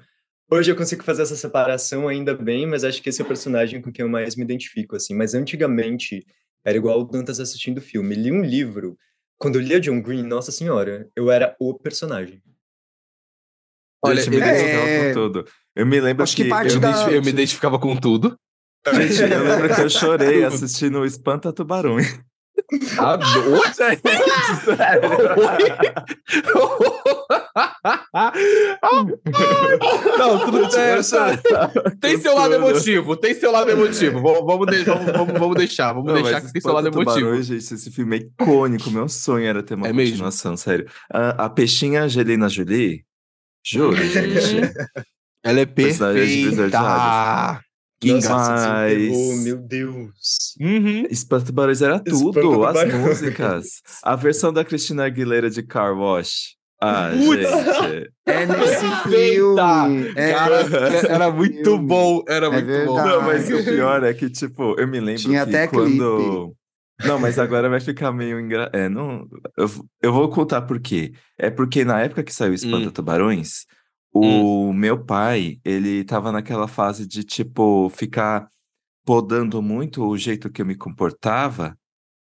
hoje 0.50 0.70
eu 0.70 0.76
consigo 0.76 1.02
fazer 1.02 1.22
essa 1.22 1.35
separação 1.37 2.06
ainda 2.06 2.35
bem, 2.35 2.66
mas 2.66 2.85
acho 2.85 3.02
que 3.02 3.08
esse 3.08 3.20
é 3.20 3.24
o 3.24 3.28
personagem 3.28 3.80
com 3.82 3.90
quem 3.90 4.04
eu 4.04 4.08
mais 4.11 4.37
me 4.37 4.44
identifico 4.44 4.94
assim. 4.94 5.14
Mas 5.14 5.35
antigamente 5.35 6.24
era 6.64 6.76
igual 6.76 7.00
o 7.00 7.04
Dantas 7.04 7.40
assistindo 7.40 7.78
o 7.78 7.82
filme, 7.82 8.14
li 8.14 8.30
um 8.30 8.42
livro. 8.44 8.96
Quando 9.38 9.56
eu 9.56 9.62
lia 9.62 9.80
John 9.80 10.00
Green, 10.00 10.22
nossa 10.22 10.52
senhora, 10.52 11.08
eu 11.16 11.30
era 11.30 11.56
o 11.58 11.74
personagem. 11.74 12.40
Olha, 14.04 14.20
Gente, 14.22 14.30
me 14.30 14.37
eu- 14.37 14.42
identificava 14.42 14.87
é- 14.88 15.08
com 15.08 15.20
tudo. 15.20 15.44
Eu 15.74 15.87
me 15.87 16.00
lembro 16.00 16.22
Acho 16.22 16.37
que 16.37 16.44
que. 16.44 16.48
parte 16.48 16.74
Eu, 16.74 16.80
da- 16.80 17.06
me 17.06 17.14
eu 17.14 17.22
me 17.22 17.30
identificava 17.30 17.78
com 17.78 17.96
tudo. 17.96 18.37
Gente, 18.92 19.22
eu 19.22 19.42
lembro 19.44 19.74
que 19.74 19.80
eu 19.80 19.88
chorei 19.90 20.44
assistindo 20.44 20.98
o 21.00 21.06
Espanta 21.06 21.52
Tubarões. 21.52 22.20
Ah, 22.98 23.18
Não, 30.18 30.38
tudo 30.44 30.70
certo. 30.70 31.16
Tem 32.00 32.18
seu 32.18 32.35
lado 32.35 32.54
emotivo, 32.54 33.16
tem 33.16 33.35
seu 33.35 33.50
lado 33.52 33.70
emotivo. 33.70 34.20
Vamos, 34.22 34.66
de- 34.66 34.85
vamos, 34.85 35.12
vamos- 35.12 35.38
vamos 35.38 35.56
deixar, 35.56 35.92
vamos 35.92 36.12
Não, 36.12 36.22
deixar 36.22 36.40
que 36.40 36.52
tem 36.52 36.62
seu 36.62 36.72
lado 36.72 36.88
Espanta 36.88 37.02
emotivo. 37.02 37.26
Tubarões, 37.26 37.46
gente, 37.46 37.74
esse 37.74 37.90
filme 37.90 38.16
é 38.16 38.20
icônico. 38.20 38.90
Meu 38.90 39.08
sonho 39.08 39.46
era 39.46 39.62
ter 39.62 39.74
uma 39.74 39.88
É 39.88 39.92
mesmo? 39.92 40.12
continuação, 40.12 40.56
sério. 40.56 40.87
A, 41.11 41.44
a 41.46 41.50
peixinha 41.50 42.02
Angelina 42.04 42.48
Jolie, 42.48 43.04
juro, 43.64 43.96
gente. 44.06 44.72
Ela 45.44 45.61
é 45.61 45.66
perfeita. 45.66 46.12
Nossa, 48.04 48.68
Mas- 48.68 49.44
meu 49.44 49.56
Deus. 49.56 50.54
Uhum. 50.60 51.06
Espanta 51.10 51.46
Tubarões 51.46 51.80
era 51.82 51.98
tudo, 52.00 52.64
as 52.64 52.92
músicas. 52.94 53.66
A 54.02 54.16
versão 54.16 54.52
da 54.52 54.64
Cristina 54.64 55.04
Aguilera 55.04 55.48
de 55.50 55.62
Car 55.62 55.96
Wash. 55.96 56.56
Ah, 56.84 57.12
gente. 57.14 58.10
É 58.26 58.44
nesse 58.44 58.86
filme. 59.08 60.12
É, 60.16 60.32
Cara, 60.32 60.56
era 61.08 61.30
muito 61.30 61.62
filme. 61.62 61.86
bom, 61.86 62.24
era 62.28 62.46
É 62.46 62.50
muito 62.50 62.66
bom. 62.86 62.94
verdade. 62.96 63.08
Não, 63.08 63.22
mas 63.22 63.50
o 63.52 63.64
pior 63.64 64.02
é 64.02 64.12
que, 64.12 64.28
tipo, 64.28 64.74
eu 64.80 64.88
me 64.88 64.98
lembro 64.98 65.22
Tinha 65.22 65.44
que 65.46 65.50
até 65.54 65.68
quando. 65.68 66.52
Não, 67.04 67.18
mas 67.20 67.38
agora 67.38 67.68
vai 67.68 67.80
ficar 67.80 68.12
meio 68.12 68.38
engra... 68.38 68.68
É, 68.72 68.88
não. 68.88 69.26
Eu, 69.56 69.70
eu 70.02 70.12
vou 70.12 70.28
contar 70.28 70.62
por 70.62 70.78
quê. 70.80 71.12
É 71.38 71.50
porque 71.50 71.84
na 71.84 72.00
época 72.00 72.22
que 72.24 72.32
saiu 72.34 72.52
Espanta 72.54 72.88
Hum. 72.88 72.90
Tubarões, 72.92 73.64
o 74.12 74.72
meu 74.72 75.05
pai, 75.05 75.59
ele 75.64 76.05
tava 76.05 76.31
naquela 76.31 76.68
fase 76.68 77.07
de, 77.07 77.25
tipo, 77.25 77.90
ficar 77.90 78.48
podando 79.05 79.61
muito 79.62 80.05
o 80.05 80.16
jeito 80.16 80.51
que 80.51 80.62
eu 80.62 80.66
me 80.66 80.75
comportava, 80.77 81.77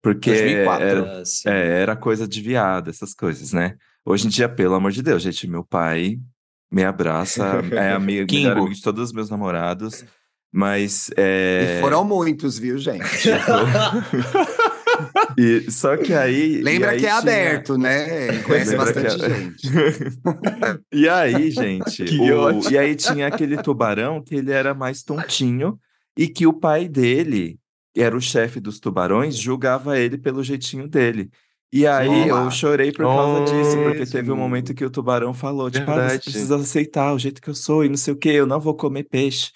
porque 0.02 0.30
2004. 0.30 0.86
era, 0.86 1.20
Ah, 1.20 1.24
sim. 1.24 1.48
é, 1.48 1.80
era 1.82 1.96
coisa 1.96 2.26
de 2.26 2.40
viado, 2.40 2.90
essas 2.90 3.14
coisas, 3.14 3.52
né? 3.52 3.76
Hoje 4.04 4.26
em 4.26 4.30
dia, 4.30 4.48
pelo 4.48 4.74
amor 4.74 4.92
de 4.92 5.02
Deus, 5.02 5.22
gente, 5.22 5.46
meu 5.48 5.64
pai 5.64 6.18
me 6.70 6.84
abraça, 6.84 7.62
é 7.72 7.92
amigo, 7.92 8.32
amigo 8.34 8.72
de 8.72 8.82
todos 8.82 9.04
os 9.04 9.12
meus 9.12 9.30
namorados, 9.30 10.04
mas 10.52 11.10
é... 11.16 11.78
E 11.78 11.80
foram 11.80 12.04
muitos, 12.04 12.58
viu, 12.58 12.78
gente? 12.78 13.04
e, 15.38 15.70
só 15.70 15.96
que 15.96 16.12
aí... 16.14 16.60
Lembra 16.62 16.90
aí 16.92 16.98
que 16.98 17.04
é 17.06 17.08
tinha- 17.08 17.18
aberto, 17.18 17.76
né? 17.78 18.38
Conhece 18.44 18.70
Lembra 18.70 18.86
bastante 18.92 19.16
que 19.18 19.24
é- 19.24 19.38
gente. 19.38 19.68
E 20.92 21.08
aí, 21.08 21.50
gente, 21.50 22.04
Que 22.04 22.32
o- 22.32 22.40
ótimo. 22.40 22.70
e 22.72 22.78
aí 22.78 22.94
tinha 22.94 23.26
aquele 23.26 23.56
tubarão 23.62 24.22
que 24.22 24.34
ele 24.34 24.52
era 24.52 24.74
mais 24.74 25.02
tontinho 25.02 25.78
e 26.16 26.28
que 26.28 26.46
o 26.46 26.52
pai 26.52 26.88
dele, 26.88 27.58
que 27.94 28.00
era 28.02 28.16
o 28.16 28.20
chefe 28.20 28.60
dos 28.60 28.80
tubarões, 28.80 29.36
julgava 29.36 29.98
ele 29.98 30.16
pelo 30.18 30.42
jeitinho 30.42 30.88
dele. 30.88 31.30
E 31.72 31.86
aí 31.86 32.30
Olá. 32.30 32.44
eu 32.44 32.50
chorei 32.50 32.92
por 32.92 33.04
causa 33.04 33.44
disso, 33.52 33.76
porque 33.76 33.98
Mesmo. 33.98 34.12
teve 34.12 34.30
um 34.32 34.36
momento 34.36 34.72
que 34.72 34.84
o 34.84 34.90
tubarão 34.90 35.34
falou, 35.34 35.70
tipo, 35.70 35.90
ah, 35.90 36.08
você 36.10 36.18
precisa 36.20 36.56
aceitar 36.56 37.12
o 37.12 37.18
jeito 37.18 37.42
que 37.42 37.50
eu 37.50 37.54
sou 37.54 37.84
e 37.84 37.88
não 37.88 37.96
sei 37.96 38.14
o 38.14 38.16
que, 38.16 38.28
eu 38.30 38.46
não 38.46 38.60
vou 38.60 38.74
comer 38.74 39.02
peixe. 39.04 39.50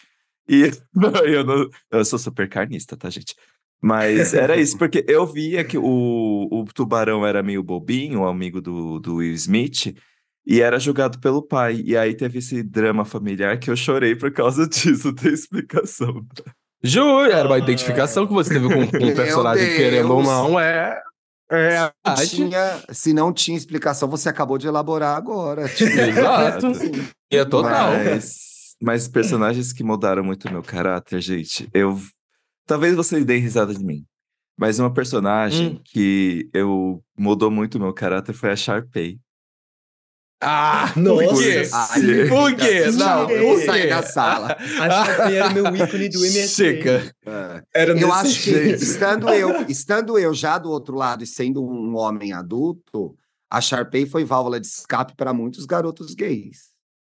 E 0.48 0.70
não, 0.94 1.10
eu 1.24 1.44
não, 1.44 1.70
eu 1.90 2.04
sou 2.04 2.18
super 2.18 2.48
carnista, 2.48 2.96
tá, 2.96 3.08
gente? 3.08 3.34
Mas 3.80 4.32
era 4.34 4.56
isso, 4.56 4.76
porque 4.76 5.04
eu 5.08 5.26
via 5.26 5.64
que 5.64 5.78
o, 5.78 6.48
o 6.50 6.64
tubarão 6.74 7.26
era 7.26 7.42
meio 7.42 7.62
bobinho, 7.62 8.20
o 8.20 8.26
amigo 8.26 8.60
do, 8.60 8.98
do 8.98 9.16
Will 9.16 9.32
Smith, 9.34 9.94
e 10.46 10.60
era 10.60 10.78
julgado 10.78 11.18
pelo 11.18 11.42
pai. 11.42 11.82
E 11.84 11.96
aí 11.96 12.14
teve 12.14 12.38
esse 12.38 12.62
drama 12.62 13.04
familiar 13.04 13.58
que 13.58 13.70
eu 13.70 13.76
chorei 13.76 14.14
por 14.14 14.32
causa 14.32 14.66
disso, 14.68 15.14
tem 15.14 15.32
explicação. 15.32 16.26
Juro, 16.82 17.30
era 17.30 17.46
uma 17.46 17.58
identificação 17.58 18.26
que 18.26 18.32
você 18.32 18.54
teve 18.54 18.68
com, 18.68 18.86
com 18.86 19.06
o 19.06 19.14
personagem, 19.14 19.76
querendo 19.76 20.14
ou 20.14 20.22
não, 20.22 20.58
é. 20.58 21.00
É 21.52 21.90
tinha, 22.28 22.80
se 22.90 23.12
não 23.12 23.32
tinha 23.32 23.56
explicação, 23.56 24.08
você 24.08 24.28
acabou 24.28 24.56
de 24.56 24.68
elaborar 24.68 25.16
agora. 25.16 25.68
Tipo, 25.68 25.90
Exato. 25.90 26.68
E 27.30 27.36
é 27.36 27.44
total. 27.44 27.90
Mas, 27.92 28.76
mas 28.80 29.08
personagens 29.08 29.72
que 29.72 29.82
mudaram 29.82 30.22
muito 30.22 30.46
o 30.46 30.52
meu 30.52 30.62
caráter, 30.62 31.20
gente, 31.20 31.68
eu. 31.74 31.98
Talvez 32.70 32.94
vocês 32.94 33.24
deem 33.24 33.40
risada 33.40 33.74
de 33.74 33.84
mim. 33.84 34.04
Mas 34.56 34.78
uma 34.78 34.92
personagem 34.94 35.70
Hum. 35.74 35.80
que 35.84 36.48
eu 36.54 37.02
mudou 37.18 37.50
muito 37.50 37.74
o 37.74 37.80
meu 37.80 37.92
caráter 37.92 38.32
foi 38.32 38.50
a 38.52 38.54
Sharpay. 38.56 39.18
Ah, 40.40 40.92
Nossa. 40.96 41.24
por 41.28 41.42
quê? 41.42 42.26
Por 42.28 42.54
quê? 42.56 42.90
Não, 42.92 43.28
eu 43.28 43.58
quê? 43.60 43.86
da 43.88 44.02
sala. 44.04 44.56
A 44.78 45.04
Sharpay 45.04 45.34
era 45.36 45.50
meu 45.50 45.66
ícone 45.74 46.08
do 46.10 46.20
MSN. 46.20 46.46
Chega. 46.48 47.14
É. 47.26 47.62
Era 47.74 47.98
Eu 47.98 48.12
acho 48.12 48.44
que, 48.44 48.50
jeito. 48.52 48.82
estando 48.84 49.28
eu, 49.30 49.62
estando 49.68 50.16
eu 50.16 50.32
já 50.32 50.56
do 50.56 50.70
outro 50.70 50.94
lado 50.94 51.24
e 51.24 51.26
sendo 51.26 51.60
um 51.62 51.96
homem 51.96 52.32
adulto, 52.32 53.16
a 53.50 53.60
Sharpay 53.60 54.06
foi 54.06 54.24
válvula 54.24 54.60
de 54.60 54.68
escape 54.68 55.16
para 55.16 55.34
muitos 55.34 55.66
garotos 55.66 56.14
gays. 56.14 56.70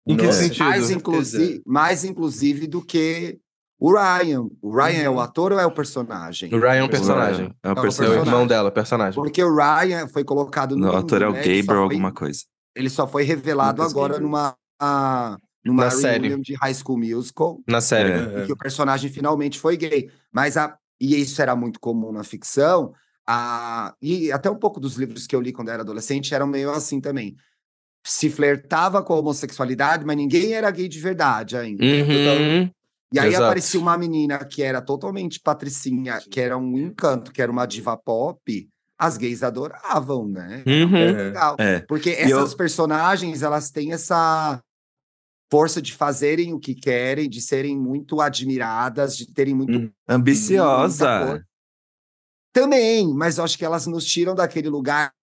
Em 0.08 0.15
que 0.15 0.32
sentido? 0.32 0.63
Mais, 0.65 0.91
inclusive, 0.91 1.62
mais 1.65 2.04
inclusive 2.06 2.67
do 2.67 2.82
que 2.82 3.39
o 3.79 3.91
Ryan. 3.93 4.47
O 4.61 4.71
Ryan 4.75 5.01
é 5.03 5.09
o 5.09 5.19
ator 5.19 5.51
ou 5.51 5.59
é 5.59 5.65
o 5.65 5.71
personagem? 5.71 6.53
O 6.53 6.59
Ryan 6.59 6.79
é 6.79 6.83
um 6.83 6.89
personagem. 6.89 7.45
É 7.63 7.67
um 7.67 7.71
É 7.71 7.73
um 7.73 7.75
É 7.75 7.79
o 7.79 7.81
personagem. 7.81 8.19
irmão 8.19 8.47
dela, 8.47 8.71
personagem. 8.71 9.13
Porque 9.21 9.43
o 9.43 9.55
Ryan 9.55 10.07
foi 10.07 10.23
colocado 10.23 10.75
no. 10.75 10.91
O 10.91 10.95
ator 10.95 11.21
é 11.21 11.27
o 11.27 11.31
né, 11.31 11.37
Gabriel, 11.39 11.65
foi- 11.65 11.75
alguma 11.77 12.11
coisa. 12.11 12.41
Ele 12.75 12.89
só 12.89 13.07
foi 13.07 13.23
revelado 13.23 13.79
Lucas 13.81 13.91
agora 13.91 14.13
Gabriel. 14.13 14.29
numa, 14.29 14.55
ah, 14.79 15.37
numa 15.65 15.85
Na 15.85 15.91
série. 15.91 16.35
de 16.41 16.53
High 16.55 16.73
School 16.75 16.97
Musical, 16.99 17.59
Na 17.67 17.81
série. 17.81 18.11
É. 18.11 18.43
em 18.43 18.45
que 18.45 18.53
o 18.53 18.57
personagem 18.57 19.11
finalmente 19.11 19.59
foi 19.59 19.75
gay. 19.77 20.09
Mas 20.31 20.57
a, 20.57 20.77
e 21.01 21.19
isso 21.19 21.41
era 21.41 21.55
muito 21.55 21.79
comum 21.79 22.11
na 22.11 22.23
ficção. 22.23 22.91
A, 23.29 23.93
e 24.01 24.31
até 24.31 24.49
um 24.49 24.55
pouco 24.55 24.79
dos 24.79 24.95
livros 24.95 25.27
que 25.27 25.35
eu 25.35 25.41
li 25.41 25.51
quando 25.51 25.69
era 25.69 25.81
adolescente 25.81 26.33
eram 26.33 26.47
meio 26.47 26.71
assim 26.71 27.01
também. 27.01 27.35
Se 28.05 28.29
flertava 28.29 29.03
com 29.03 29.13
a 29.13 29.17
homossexualidade, 29.19 30.05
mas 30.05 30.15
ninguém 30.15 30.53
era 30.53 30.71
gay 30.71 30.87
de 30.87 30.99
verdade 30.99 31.57
ainda. 31.57 31.83
Uhum. 31.83 32.69
E 33.13 33.20
aí 33.20 33.30
Exato. 33.30 33.46
aparecia 33.46 33.80
uma 33.80 33.98
menina 33.98 34.38
que 34.43 34.62
era 34.62 34.82
totalmente 34.82 35.39
patricinha, 35.39 36.20
que 36.30 36.39
era 36.41 36.58
um 36.58 36.78
encanto, 36.78 37.32
que 37.32 37.41
era 37.41 37.52
uma 37.52 37.65
diva 37.65 37.96
pop. 37.96 38.70
As 39.00 39.15
gays 39.17 39.43
adoravam, 39.43 40.28
né? 40.28 40.63
Uhum. 40.67 41.15
Legal. 41.15 41.56
É. 41.60 41.80
Porque 41.82 42.10
E 42.10 42.30
eu- 42.30 42.39
essas 42.39 42.54
personagens, 42.54 43.43
elas 43.43 43.70
têm 43.72 43.93
essa 43.93 44.62
força 45.50 45.82
de 45.82 45.93
fazerem 45.93 46.54
o 46.54 46.60
que 46.60 46.76
querem, 46.76 47.30
de 47.30 47.39
serem 47.39 47.78
muito 47.80 48.20
admiradas, 48.20 49.15
de 49.15 49.32
terem 49.32 49.54
muito 49.54 49.78
Hum. 49.78 49.91
Ambiciosa. 50.10 51.41
Também, 52.52 53.13
mas 53.13 53.38
eu 53.38 53.43
acho 53.43 53.58
que 53.58 53.63
elas 53.65 53.86
nos 53.88 54.04
tiram 54.06 54.34
daquele 54.34 54.67
lugar 54.67 55.13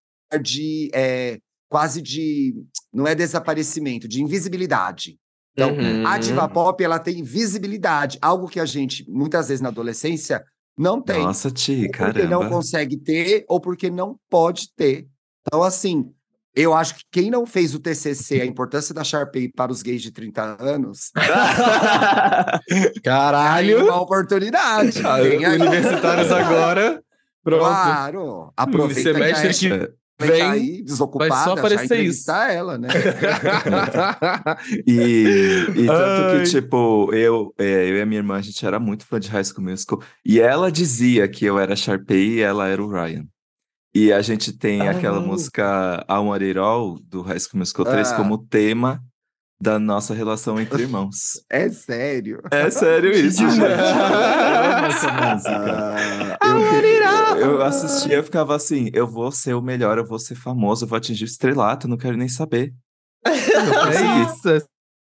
de 0.40 0.90
é, 0.94 1.38
quase 1.68 2.00
de 2.00 2.54
não 2.92 3.06
é 3.06 3.14
desaparecimento, 3.14 4.06
de 4.08 4.22
invisibilidade. 4.22 5.18
Então, 5.56 5.70
Uhum. 5.72 6.06
a 6.06 6.18
diva 6.18 6.48
pop 6.48 6.82
ela 6.82 6.98
tem 6.98 7.22
visibilidade, 7.22 8.18
algo 8.20 8.48
que 8.48 8.58
a 8.60 8.66
gente 8.66 9.04
muitas 9.08 9.48
vezes 9.48 9.60
na 9.62 9.68
adolescência 9.68 10.44
não 10.76 11.00
tem. 11.00 11.22
Nossa, 11.22 11.48
Ti, 11.50 11.84
Ou 11.84 11.90
porque 12.06 12.22
não 12.24 12.38
caramba. 12.40 12.48
consegue 12.56 12.96
ter 12.96 13.44
ou 13.48 13.60
porque 13.60 13.88
não 13.88 14.16
pode 14.28 14.74
ter. 14.74 15.06
Então, 15.46 15.62
assim, 15.62 16.10
eu 16.56 16.74
acho 16.74 16.96
que 16.96 17.02
quem 17.12 17.30
não 17.30 17.46
fez 17.46 17.72
o 17.74 17.78
TCC, 17.78 18.40
a 18.40 18.44
importância 18.46 18.92
da 18.92 19.04
Sharpay 19.04 19.48
para 19.52 19.70
os 19.70 19.82
gays 19.82 20.02
de 20.02 20.10
30 20.10 20.56
anos, 20.60 21.12
Caralho. 23.02 23.84
uma 23.84 24.00
oportunidade. 24.00 25.00
Ah. 25.04 25.16
Universitários 25.20 26.30
agora. 26.32 27.02
Pronto. 27.42 27.60
Claro. 27.60 28.52
Aproveita 28.56 29.12
semestre 29.12 29.54
que 29.54 29.92
vem, 30.20 30.38
tá 30.40 30.50
aí 30.52 30.82
desocupada, 30.82 31.30
vai 31.34 31.44
só 31.44 31.52
aparecer 31.52 31.84
entrevistar 31.84 32.52
ela, 32.52 32.78
né? 32.78 32.88
E, 34.86 35.66
e 35.76 35.86
tanto 35.86 36.22
Ai. 36.36 36.42
que, 36.42 36.50
tipo, 36.50 37.10
eu, 37.14 37.52
é, 37.58 37.88
eu 37.90 37.96
e 37.96 38.00
a 38.00 38.06
minha 38.06 38.20
irmã, 38.20 38.36
a 38.36 38.40
gente 38.42 38.64
era 38.64 38.78
muito 38.78 39.06
fã 39.06 39.18
de 39.18 39.28
High 39.28 39.44
School 39.44 39.64
Musical. 39.64 40.00
E 40.24 40.40
ela 40.40 40.70
dizia 40.70 41.26
que 41.28 41.44
eu 41.44 41.58
era 41.58 41.76
Sharpay 41.76 42.34
e 42.36 42.40
ela 42.40 42.68
era 42.68 42.82
o 42.82 42.88
Ryan. 42.90 43.24
E 43.94 44.12
a 44.12 44.20
gente 44.22 44.52
tem 44.52 44.88
aquela 44.88 45.18
Ah. 45.18 45.20
música 45.20 46.04
I 46.08 46.14
Want 46.18 46.42
It 46.42 46.58
All, 46.58 46.98
do 47.08 47.22
High 47.22 47.38
School 47.40 47.58
Musical 47.60 47.84
3, 47.84 48.12
Ah. 48.12 48.16
como 48.16 48.38
tema 48.38 49.00
da 49.60 49.78
nossa 49.78 50.12
relação 50.12 50.60
entre 50.60 50.82
irmãos. 50.82 51.40
É 51.50 51.68
sério. 51.70 52.42
É 52.50 52.68
sério 52.70 53.10
isso, 53.14 53.38
gente. 53.38 53.60
Eu 53.60 53.66
amo 53.66 54.86
essa 54.86 55.12
música. 55.12 56.38
Eu, 56.44 56.70
eu 57.44 57.62
assistia 57.62 58.18
e 58.18 58.22
ficava 58.22 58.54
assim, 58.56 58.90
eu 58.92 59.06
vou 59.06 59.30
ser 59.32 59.54
o 59.54 59.62
melhor, 59.62 59.98
eu 59.98 60.06
vou 60.06 60.18
ser 60.18 60.34
famoso, 60.34 60.84
eu 60.84 60.88
vou 60.88 60.96
atingir 60.96 61.24
o 61.24 61.26
estrelato, 61.26 61.88
não 61.88 61.96
quero 61.96 62.16
nem 62.16 62.28
saber. 62.28 62.72
É 63.26 63.30
isso. 64.26 64.48
é 64.48 64.60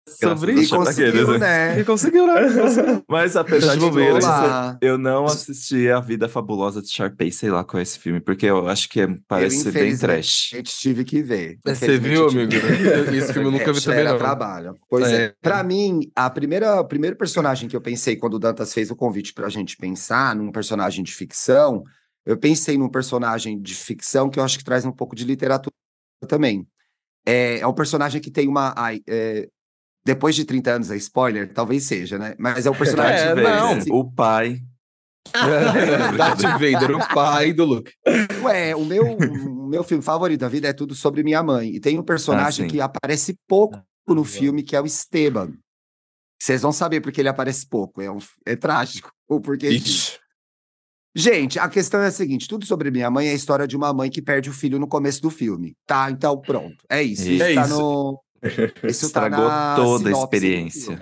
Sobre 0.06 0.52
isso. 0.54 0.76
conseguiu, 0.76 1.40
né? 1.40 1.80
E 1.80 1.86
conseguiu, 1.86 2.28
né? 2.28 2.34
Mas 3.08 3.38
apesar 3.38 3.76
de 3.78 3.90
Deixa 3.90 4.78
eu 4.82 4.90
eu 4.90 4.98
não 4.98 5.24
assisti 5.24 5.90
A 5.90 6.02
Vida 6.02 6.28
Fabulosa 6.28 6.82
de 6.82 6.90
Sharpay, 6.92 7.32
sei 7.32 7.50
lá 7.50 7.64
qual 7.64 7.80
é 7.80 7.84
esse 7.84 7.98
filme, 7.98 8.20
porque 8.20 8.46
eu 8.46 8.68
acho 8.68 8.90
que 8.90 9.00
é- 9.00 9.08
parece 9.30 9.60
ser 9.64 9.72
bem 9.72 9.98
trash. 9.98 10.50
Gente, 10.52 10.78
tive 10.78 11.06
que 11.06 11.24
ver. 11.24 11.58
Você 11.66 11.98
viu, 11.98 12.28
amigo? 12.28 12.52
Esse 13.16 13.32
filme 13.32 13.48
eu 13.48 13.52
nunca 13.52 13.72
vi 13.72 13.80
É, 13.80 13.82
também, 13.82 14.04
não. 14.04 14.18
trabalho. 14.18 14.76
Pois 14.90 15.08
é. 15.08 15.24
É. 15.28 15.36
Pra 15.42 15.64
mim, 15.64 16.02
a 16.14 16.30
primeira, 16.30 16.82
o 16.82 16.86
primeiro 16.86 17.16
personagem 17.16 17.70
que 17.70 17.76
eu 17.76 17.82
pensei 17.82 18.18
quando 18.18 18.34
o 18.34 18.40
Dantas 18.40 18.74
fez 18.74 18.92
o 18.92 18.96
convite 18.98 19.34
pra 19.34 19.48
gente 19.48 19.78
pensar 19.78 20.36
num 20.36 20.52
personagem 20.52 21.02
de 21.02 21.14
ficção, 21.14 21.82
eu 22.26 22.38
pensei 22.38 22.78
num 22.78 22.90
personagem 22.90 23.62
de 23.62 23.76
ficção 23.76 24.30
que 24.30 24.40
eu 24.40 24.44
acho 24.44 24.58
que 24.58 24.64
traz 24.64 24.86
um 24.86 24.92
pouco 24.92 25.16
de 25.16 25.26
literatura 25.26 25.74
também. 26.28 26.68
É, 27.26 27.60
é 27.60 27.68
um 27.68 27.74
personagem 27.74 28.22
que 28.22 28.32
tem 28.32 28.48
uma. 28.48 28.74
ai, 28.78 29.02
é, 29.08 29.48
depois 30.06 30.36
de 30.36 30.44
30 30.46 30.72
anos, 30.72 30.92
é 30.92 30.98
spoiler? 30.98 31.54
Talvez 31.54 31.86
seja, 31.86 32.18
né? 32.18 32.36
Mas 32.38 32.66
é 32.66 32.70
um 32.70 32.76
personagem. 32.76 33.20
É, 33.20 33.36
Vader, 33.36 33.88
não. 33.88 34.00
O 34.00 34.12
pai. 34.12 34.62
Darth 36.18 36.42
Vader, 36.42 36.96
o 36.98 37.14
pai 37.14 37.54
do 37.54 37.66
Luke. 37.66 37.92
Ué, 38.44 38.76
o 38.76 38.84
meu, 38.86 39.06
o 39.18 39.68
meu 39.70 39.84
filme 39.84 40.04
favorito 40.04 40.42
da 40.42 40.50
vida 40.50 40.68
é 40.68 40.74
tudo 40.74 40.94
sobre 40.94 41.24
minha 41.24 41.42
mãe. 41.42 41.70
E 41.76 41.80
tem 41.80 41.98
um 41.98 42.04
personagem 42.04 42.66
Ah, 42.66 42.70
que 42.70 42.82
aparece 42.82 43.36
pouco 43.48 43.82
no 44.08 44.24
filme, 44.26 44.64
que 44.64 44.76
é 44.76 44.82
o 44.82 44.86
Esteban. 44.86 45.54
Vocês 46.42 46.62
vão 46.62 46.74
saber 46.74 47.00
porque 47.00 47.22
ele 47.22 47.30
aparece 47.30 47.66
pouco. 47.66 48.02
É, 48.02 48.12
um- 48.12 48.20
é 48.46 48.56
trágico. 48.56 49.12
O 49.26 49.40
porquê 49.40 49.70
disso. 49.70 49.88
Ixi. 49.88 50.20
Gente, 51.16 51.60
a 51.60 51.70
questão 51.70 52.02
é 52.02 52.08
a 52.08 52.12
seguinte: 52.12 52.48
tudo 52.48 52.66
sobre 52.66 52.90
minha 52.90 53.10
mãe 53.12 53.28
é 53.28 53.32
a 53.32 53.36
história 53.36 53.68
de 53.68 53.76
uma 53.78 53.94
mãe 53.94 54.10
que 54.10 54.22
perde 54.22 54.50
o 54.50 54.54
filho 54.54 54.80
no 54.80 54.88
começo 54.88 55.22
do 55.22 55.30
filme. 55.30 55.76
Tá, 55.86 56.10
então 56.10 56.40
pronto. 56.42 56.78
É 56.90 57.02
isso. 57.04 57.30
Isso, 57.30 57.44
É 57.44 57.54
tá 57.56 57.62
isso. 57.66 57.78
no. 57.80 58.20
Isso 58.84 59.06
Estragou 59.06 59.48
tá 59.48 59.76
toda 59.78 60.10
a 60.10 60.12
experiência. 60.12 61.00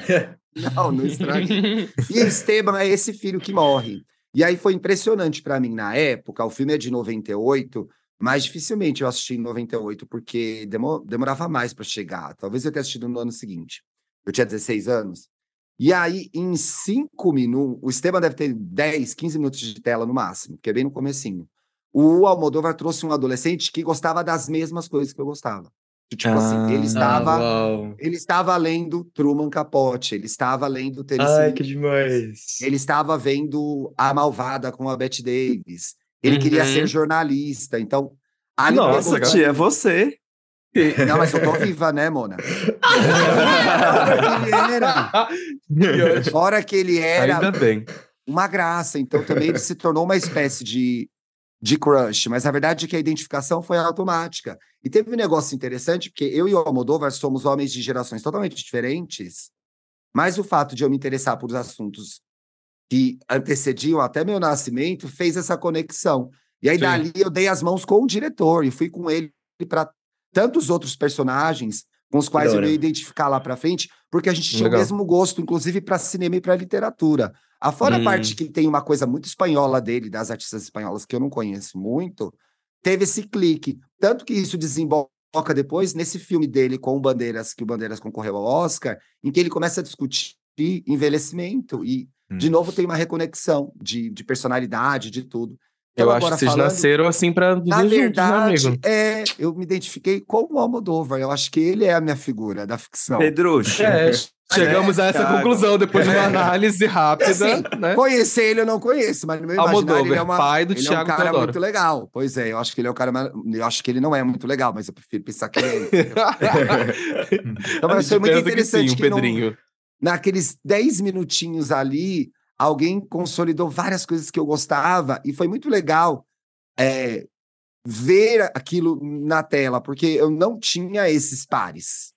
Não, 0.75 0.91
não 0.91 1.05
estraguei. 1.07 1.89
E 2.13 2.19
Esteban 2.19 2.77
é 2.77 2.87
esse 2.87 3.13
filho 3.13 3.39
que 3.39 3.51
morre. 3.51 4.03
E 4.35 4.43
aí 4.43 4.55
foi 4.55 4.73
impressionante 4.73 5.41
pra 5.41 5.59
mim 5.59 5.73
na 5.73 5.95
época. 5.95 6.45
O 6.45 6.51
filme 6.51 6.73
é 6.73 6.77
de 6.77 6.91
98, 6.91 7.87
mas 8.19 8.43
dificilmente 8.43 9.01
eu 9.01 9.07
assisti 9.07 9.33
em 9.33 9.41
98, 9.41 10.05
porque 10.05 10.67
demo- 10.67 10.99
demorava 11.03 11.49
mais 11.49 11.73
pra 11.73 11.83
chegar. 11.83 12.35
Talvez 12.35 12.63
eu 12.63 12.71
tenha 12.71 12.81
assistido 12.81 13.09
no 13.09 13.17
ano 13.19 13.31
seguinte. 13.31 13.81
Eu 14.23 14.31
tinha 14.31 14.45
16 14.45 14.87
anos. 14.87 15.27
E 15.83 15.91
aí, 15.91 16.29
em 16.31 16.55
cinco 16.55 17.33
minutos, 17.33 17.79
o 17.81 17.89
Esteban 17.89 18.21
deve 18.21 18.35
ter 18.35 18.53
10, 18.53 19.15
15 19.15 19.39
minutos 19.39 19.59
de 19.59 19.81
tela 19.81 20.05
no 20.05 20.13
máximo, 20.13 20.59
que 20.61 20.69
é 20.69 20.73
bem 20.73 20.83
no 20.83 20.91
comecinho. 20.91 21.47
O 21.91 22.27
Almodóvar 22.27 22.75
trouxe 22.75 23.03
um 23.03 23.11
adolescente 23.11 23.71
que 23.71 23.81
gostava 23.81 24.23
das 24.23 24.47
mesmas 24.47 24.87
coisas 24.87 25.11
que 25.11 25.19
eu 25.19 25.25
gostava. 25.25 25.71
Tipo 26.15 26.35
assim, 26.37 26.57
ele 26.67 26.83
Ah, 26.83 26.85
estava, 26.85 27.39
uau. 27.39 27.95
ele 27.97 28.15
estava 28.15 28.55
lendo 28.57 29.03
Truman 29.13 29.49
Capote, 29.49 30.13
ele 30.13 30.27
estava 30.27 30.67
lendo 30.67 31.03
Tennessee 31.03 31.45
Ai, 31.45 31.51
que 31.53 31.63
demais. 31.63 32.61
ele 32.61 32.75
estava 32.75 33.17
vendo 33.17 33.91
A 33.97 34.13
Malvada 34.13 34.71
com 34.71 34.87
a 34.87 34.95
Bette 34.95 35.23
Davis. 35.23 35.95
Ele 36.21 36.37
queria 36.37 36.61
Uhum. 36.61 36.73
ser 36.73 36.85
jornalista. 36.87 37.79
Então, 37.79 38.11
ali 38.55 38.75
Nossa, 38.77 39.13
pegou- 39.15 39.31
tia, 39.31 39.47
é 39.47 39.51
você. 39.51 40.15
Não, 41.07 41.17
mas 41.17 41.33
eu 41.33 41.43
tô 41.43 41.51
viva, 41.53 41.91
né, 41.91 42.09
Mona? 42.09 42.37
Fora 42.39 43.03
que 44.41 44.45
ele 44.45 44.73
era, 44.73 45.11
fora 46.31 46.63
que 46.63 46.75
ele 46.75 46.99
era 46.99 47.35
Ainda 47.35 47.51
bem. 47.51 47.85
uma 48.25 48.47
graça. 48.47 48.97
Então, 48.97 49.23
também 49.23 49.49
ele 49.49 49.59
se 49.59 49.75
tornou 49.75 50.05
uma 50.05 50.15
espécie 50.15 50.63
de, 50.63 51.09
de 51.61 51.77
crush. 51.77 52.27
Mas 52.29 52.45
a 52.45 52.51
verdade 52.51 52.85
é 52.85 52.87
que 52.87 52.95
a 52.95 52.99
identificação 52.99 53.61
foi 53.61 53.77
automática. 53.77 54.57
E 54.83 54.89
teve 54.89 55.11
um 55.11 55.17
negócio 55.17 55.53
interessante, 55.55 56.09
porque 56.09 56.23
eu 56.25 56.47
e 56.47 56.53
o 56.53 56.57
Almodóvar 56.57 57.11
somos 57.11 57.45
homens 57.45 57.71
de 57.71 57.81
gerações 57.81 58.21
totalmente 58.21 58.55
diferentes. 58.55 59.51
Mas 60.15 60.37
o 60.37 60.43
fato 60.43 60.75
de 60.75 60.83
eu 60.83 60.89
me 60.89 60.95
interessar 60.95 61.37
por 61.37 61.53
assuntos 61.55 62.21
que 62.89 63.17
antecediam 63.29 64.01
até 64.01 64.25
meu 64.25 64.37
nascimento, 64.39 65.07
fez 65.07 65.37
essa 65.37 65.57
conexão. 65.57 66.29
E 66.61 66.69
aí, 66.69 66.75
Sim. 66.75 66.81
dali, 66.81 67.11
eu 67.15 67.29
dei 67.29 67.47
as 67.47 67.61
mãos 67.63 67.85
com 67.85 68.03
o 68.03 68.07
diretor 68.07 68.65
e 68.65 68.71
fui 68.71 68.89
com 68.89 69.09
ele 69.09 69.33
para 69.69 69.89
tantos 70.33 70.69
outros 70.69 70.95
personagens 70.95 71.85
com 72.11 72.17
os 72.17 72.27
quais 72.27 72.51
Da 72.51 72.59
eu 72.59 72.63
ia 72.65 72.73
identificar 72.73 73.27
lá 73.29 73.39
para 73.39 73.55
frente, 73.55 73.89
porque 74.09 74.29
a 74.29 74.33
gente 74.33 74.49
tinha 74.49 74.63
Legal. 74.65 74.79
o 74.79 74.81
mesmo 74.81 75.05
gosto, 75.05 75.41
inclusive 75.41 75.79
para 75.81 75.97
cinema 75.97 76.35
e 76.35 76.41
para 76.41 76.55
literatura. 76.55 77.31
Afora 77.59 77.95
Hum. 77.97 78.01
a 78.01 78.03
parte 78.03 78.35
que 78.35 78.45
tem 78.49 78.67
uma 78.67 78.81
coisa 78.81 79.05
muito 79.07 79.25
espanhola 79.25 79.79
dele, 79.79 80.09
das 80.09 80.29
artistas 80.31 80.63
espanholas, 80.63 81.05
que 81.05 81.15
eu 81.15 81.19
não 81.19 81.29
conheço 81.29 81.77
muito, 81.77 82.33
teve 82.83 83.03
esse 83.05 83.23
clique. 83.23 83.79
Tanto 83.99 84.25
que 84.25 84.33
isso 84.33 84.57
desemboca 84.57 85.09
depois 85.55 85.93
nesse 85.93 86.19
filme 86.19 86.47
dele 86.47 86.77
com 86.77 86.97
o 86.97 86.99
Bandeiras, 86.99 87.53
que 87.53 87.63
o 87.63 87.65
Bandeiras 87.65 87.99
concorreu 87.99 88.35
ao 88.35 88.43
Oscar, 88.43 88.97
em 89.23 89.31
que 89.31 89.39
ele 89.39 89.49
começa 89.49 89.79
a 89.79 89.83
discutir 89.83 90.35
envelhecimento 90.85 91.83
e, 91.85 92.09
de 92.37 92.47
Hum. 92.47 92.51
novo, 92.51 92.71
tem 92.71 92.85
uma 92.85 92.95
reconexão 92.95 93.71
de, 93.81 94.09
de 94.09 94.23
personalidade, 94.23 95.09
de 95.09 95.23
tudo. 95.23 95.57
Eu 95.95 96.09
acho 96.09 96.25
que 96.25 96.37
vocês 96.37 96.51
falando- 96.51 96.63
nasceram 96.65 97.07
assim 97.07 97.33
pra 97.33 97.55
viver 97.55 97.69
Na 97.69 97.77
juntos, 97.83 97.91
né, 97.97 98.01
verdade, 98.03 98.67
amigo? 98.67 98.81
é, 98.85 99.23
eu 99.37 99.53
me 99.53 99.63
identifiquei 99.63 100.21
com 100.21 100.47
o 100.49 100.57
Almodóvar. 100.59 101.19
Eu 101.19 101.29
acho 101.31 101.51
que 101.51 101.59
ele 101.59 101.85
é 101.85 101.93
a 101.93 102.01
minha 102.01 102.15
figura 102.15 102.65
da 102.65 102.77
ficção. 102.77 103.17
Pedrucho. 103.19 103.83
É, 103.83 104.11
chegamos 104.53 104.99
a 104.99 105.07
essa 105.07 105.19
Thiago. 105.19 105.35
conclusão 105.37 105.77
depois 105.77 106.05
de 106.05 106.11
uma 106.15 106.23
análise 106.25 106.85
rápida, 106.85 107.29
Assim, 107.31 107.63
né? 107.79 107.93
Conhecer 107.95 108.43
ele 108.51 108.61
eu 108.61 108.65
não 108.65 108.79
conheço, 108.79 109.27
mas 109.27 109.41
no 109.41 109.47
meu 109.47 109.59
Almodóvar, 109.61 110.05
ele 110.05 110.15
é 110.15 110.21
uma, 110.21 110.37
pai 110.37 110.65
do 110.65 110.73
ele 110.73 110.79
é 110.79 110.83
um 110.83 110.85
Thiago 110.87 111.07
cara 111.07 111.23
Teodoro. 111.23 111.43
muito 111.43 111.59
legal. 111.59 112.09
Pois 112.11 112.37
é, 112.37 112.51
eu 112.53 112.57
acho 112.57 112.73
que 112.73 112.79
ele 112.81 112.87
é 112.87 112.91
o 112.91 112.93
cara 112.93 113.11
eu 113.53 113.65
acho 113.65 113.83
que 113.83 113.91
ele 113.91 113.99
não 113.99 114.15
é 114.15 114.23
muito 114.23 114.47
legal, 114.47 114.73
mas 114.73 114.87
eu 114.87 114.93
prefiro 114.93 115.23
pensar 115.23 115.49
que 115.49 115.59
ele 115.59 115.89
é. 115.91 116.11
Então, 117.77 117.89
mas 117.89 118.07
foi 118.07 118.19
muito 118.19 118.31
pensa 118.31 118.43
que 118.43 118.49
interessante 118.49 118.89
sim, 118.91 118.95
que 118.95 119.09
não- 119.09 119.17
Pedrinho. 119.17 119.57
naqueles 120.01 120.57
10 120.63 121.01
minutinhos 121.01 121.71
ali, 121.71 122.31
alguém 122.63 122.99
consolidou 122.99 123.69
várias 123.69 124.05
coisas 124.05 124.29
que 124.29 124.39
eu 124.39 124.45
gostava 124.45 125.21
e 125.25 125.33
foi 125.33 125.47
muito 125.47 125.69
legal 125.69 126.25
é, 126.79 127.25
ver 127.85 128.51
aquilo 128.55 128.99
na 129.01 129.41
tela, 129.43 129.81
porque 129.81 130.05
eu 130.05 130.29
não 130.29 130.59
tinha 130.59 131.09
esses 131.09 131.45
pares. 131.45 132.13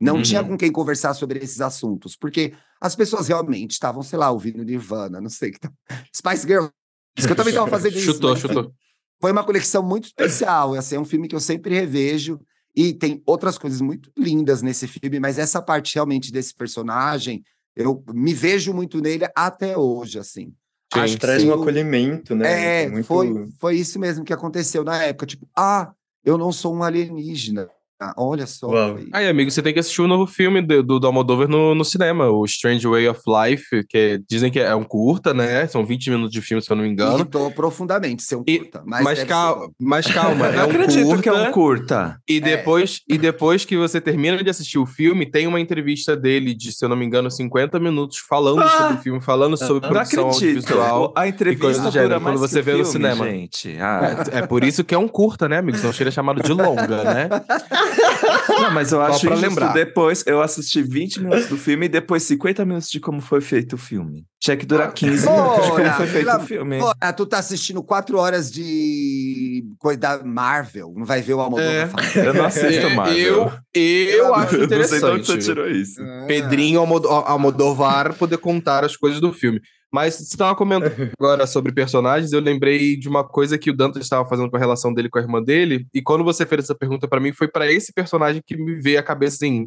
Não 0.00 0.16
Uhum. 0.16 0.22
tinha 0.22 0.44
com 0.44 0.56
quem 0.58 0.70
conversar 0.70 1.14
sobre 1.14 1.38
esses 1.42 1.60
assuntos, 1.60 2.14
porque 2.16 2.52
as 2.80 2.94
pessoas 2.94 3.28
realmente 3.28 3.70
estavam, 3.72 4.02
sei 4.02 4.18
lá, 4.18 4.30
ouvindo 4.30 4.62
Nirvana, 4.62 5.20
não 5.20 5.30
sei, 5.30 5.52
que 5.52 5.58
tá- 5.60 5.72
Spice 6.14 6.46
Girls, 6.46 6.70
que 7.16 7.32
eu 7.32 7.36
também 7.36 7.52
estava 7.52 7.70
fazendo 7.70 7.96
isso. 7.96 8.12
Chutou, 8.12 8.32
enfim, 8.32 8.48
chutou. 8.48 8.74
foi 9.20 9.32
uma 9.32 9.42
conexão 9.44 9.82
muito 9.82 10.04
especial. 10.04 10.74
Assim, 10.74 10.96
é 10.96 11.00
um 11.00 11.04
filme 11.06 11.26
que 11.28 11.34
eu 11.34 11.40
sempre 11.40 11.74
revejo. 11.74 12.38
E 12.78 12.92
tem 12.92 13.22
outras 13.24 13.56
coisas 13.56 13.80
muito 13.80 14.12
lindas 14.18 14.60
nesse 14.60 14.86
filme, 14.86 15.18
mas 15.18 15.38
essa 15.38 15.62
parte 15.62 15.94
realmente 15.94 16.30
desse 16.30 16.54
personagem, 16.54 17.42
eu 17.76 18.02
me 18.12 18.32
vejo 18.32 18.72
muito 18.72 19.00
nele 19.00 19.28
até 19.36 19.76
hoje, 19.76 20.18
assim. 20.18 20.46
Sim. 20.92 21.00
Acho 21.00 21.14
que 21.14 21.20
Traz 21.20 21.44
um 21.44 21.52
acolhimento, 21.52 22.34
né? 22.34 22.84
É, 22.84 22.88
Muito- 22.88 23.06
foi, 23.06 23.48
foi 23.60 23.76
isso 23.76 23.98
mesmo 23.98 24.24
que 24.24 24.32
aconteceu 24.32 24.82
na 24.82 25.02
época. 25.02 25.26
Tipo, 25.26 25.46
ah, 25.54 25.92
eu 26.24 26.38
não 26.38 26.50
sou 26.50 26.74
um 26.74 26.82
alienígena. 26.82 27.68
Ah, 27.98 28.12
olha 28.18 28.46
só. 28.46 28.68
Foi- 28.68 29.08
Aí, 29.10 29.26
amigo, 29.26 29.50
você 29.50 29.62
tem 29.62 29.72
que 29.72 29.78
assistir 29.80 30.02
o 30.02 30.06
novo 30.06 30.26
filme 30.26 30.60
do, 30.60 30.82
do, 30.82 31.00
do 31.00 31.06
Almodóvar 31.06 31.48
no, 31.48 31.74
no 31.74 31.82
cinema, 31.82 32.28
o 32.28 32.44
Strange 32.44 32.86
Way 32.86 33.08
of 33.08 33.20
Life, 33.26 33.84
que 33.88 34.20
dizem 34.28 34.50
que 34.52 34.58
é 34.60 34.74
um 34.74 34.84
curta, 34.84 35.32
né? 35.32 35.66
São 35.66 35.84
20 35.84 36.10
minutos 36.10 36.30
de 36.32 36.42
filme, 36.42 36.60
se 36.62 36.70
eu 36.70 36.76
não 36.76 36.84
me 36.84 36.90
engano. 36.90 37.14
Irritou 37.20 37.50
profundamente 37.52 38.22
ser 38.22 38.36
um 38.36 38.44
E- 38.46 38.58
curta. 38.58 38.82
Mas, 38.84 39.02
Mas, 39.02 39.18
deve 39.18 39.28
calma, 39.30 39.64
ser 39.64 39.70
mas 39.80 40.06
calma, 40.06 40.46
é 40.48 40.52
Não 40.56 40.66
um 40.66 40.70
acredito 40.70 41.06
curta, 41.06 41.22
que 41.22 41.28
é 41.30 41.32
um 41.32 41.50
curta. 41.50 42.20
E 42.28 42.38
depois, 42.38 43.00
e 43.08 43.16
depois 43.16 43.64
que 43.64 43.78
você 43.78 43.98
termina 43.98 44.42
de 44.44 44.50
assistir 44.50 44.78
o 44.78 44.84
filme, 44.84 45.24
tem 45.24 45.46
uma 45.46 45.58
entrevista 45.58 46.14
dele 46.14 46.54
de, 46.54 46.72
se 46.72 46.84
eu 46.84 46.90
não 46.90 46.96
me 46.96 47.06
engano, 47.06 47.30
50 47.30 47.80
minutos 47.80 48.18
falando 48.18 48.60
Ah! 48.60 48.68
sobre 48.68 48.94
o 48.94 48.98
filme, 48.98 49.20
falando 49.22 49.56
sobre 49.56 49.88
Não 49.88 49.88
Não 49.88 49.88
produção 50.04 50.28
acredito. 50.28 50.70
audiovisual. 50.70 51.14
A 51.16 51.28
entrevista 51.28 51.82
do 51.84 51.90
gênero, 51.90 52.08
dura 52.10 52.20
quando 52.20 52.38
mais 52.38 52.40
você 52.40 52.56
que 52.56 52.60
o 52.60 52.64
vê 52.64 52.72
no 52.72 52.84
filme, 52.84 52.92
cinema. 52.92 53.24
gente. 53.26 53.76
Ah. 53.80 54.26
É, 54.32 54.38
é 54.40 54.46
por 54.46 54.62
isso 54.62 54.84
que 54.84 54.94
é 54.94 54.98
um 54.98 55.08
curta, 55.08 55.48
né, 55.48 55.56
amigo? 55.58 55.78
Senão 55.78 55.94
seria 55.94 56.12
chamado 56.12 56.42
de 56.42 56.52
longa, 56.52 57.02
né? 57.04 57.28
Não, 58.48 58.70
mas 58.70 58.92
eu 58.92 59.00
acho 59.00 59.28
lembrar. 59.28 59.72
depois. 59.72 60.24
Eu 60.26 60.40
assisti 60.40 60.82
20 60.82 61.20
minutos 61.20 61.46
do 61.46 61.56
filme 61.56 61.86
e 61.86 61.88
depois 61.88 62.22
50 62.22 62.64
minutos 62.64 62.90
de 62.90 63.00
como 63.00 63.20
foi 63.20 63.40
feito 63.40 63.74
o 63.74 63.78
filme. 63.78 64.24
Tinha 64.40 64.56
que 64.56 64.66
durar 64.66 64.92
15 64.92 65.28
minutos 65.28 65.64
de 65.64 65.70
como 65.70 65.92
foi 65.92 66.06
feito 66.06 66.36
o 66.36 66.40
filme. 66.40 66.78
Pô, 66.78 66.92
tu 67.16 67.26
tá 67.26 67.38
assistindo 67.38 67.82
quatro 67.82 68.18
horas 68.18 68.50
de 68.50 69.45
coisa 69.86 70.00
da 70.00 70.22
Marvel, 70.24 70.92
não 70.96 71.04
vai 71.06 71.22
ver 71.22 71.34
o 71.34 71.40
Almodóvar 71.40 71.72
É. 71.72 71.86
falando. 71.86 72.16
Eu 72.26 72.34
não 72.34 72.44
assisto 72.44 72.90
Marvel. 72.90 73.52
Eu, 73.74 73.82
eu 73.82 74.34
acho 74.34 74.56
Não 74.58 74.58
sei 74.58 74.66
de 74.68 74.74
onde 74.74 74.86
você 74.88 74.96
interessante. 75.32 75.44
tirou 75.44 75.68
isso. 75.70 76.00
Pedrinho 76.26 76.80
Almodo- 76.80 77.08
Almodovar 77.08 78.14
poder 78.14 78.38
contar 78.38 78.84
as 78.84 78.96
coisas 78.96 79.20
do 79.20 79.32
filme. 79.32 79.60
Mas 79.92 80.14
você 80.16 80.22
estava 80.24 80.54
comentando 80.56 80.92
agora 81.18 81.46
sobre 81.46 81.72
personagens, 81.72 82.32
eu 82.32 82.40
lembrei 82.40 82.96
de 82.96 83.08
uma 83.08 83.22
coisa 83.26 83.56
que 83.56 83.70
o 83.70 83.76
Dantas 83.76 84.02
estava 84.02 84.28
fazendo 84.28 84.50
com 84.50 84.56
a 84.56 84.60
relação 84.60 84.92
dele 84.92 85.08
com 85.08 85.18
a 85.18 85.22
irmã 85.22 85.40
dele, 85.42 85.86
e 85.94 86.02
quando 86.02 86.24
você 86.24 86.44
fez 86.44 86.64
essa 86.64 86.74
pergunta 86.74 87.06
pra 87.08 87.20
mim, 87.20 87.32
foi 87.32 87.46
pra 87.48 87.70
esse 87.70 87.92
personagem 87.92 88.42
que 88.44 88.56
me 88.56 88.74
veio 88.80 88.98
à 88.98 89.02
cabeça 89.02 89.36
assim, 89.36 89.64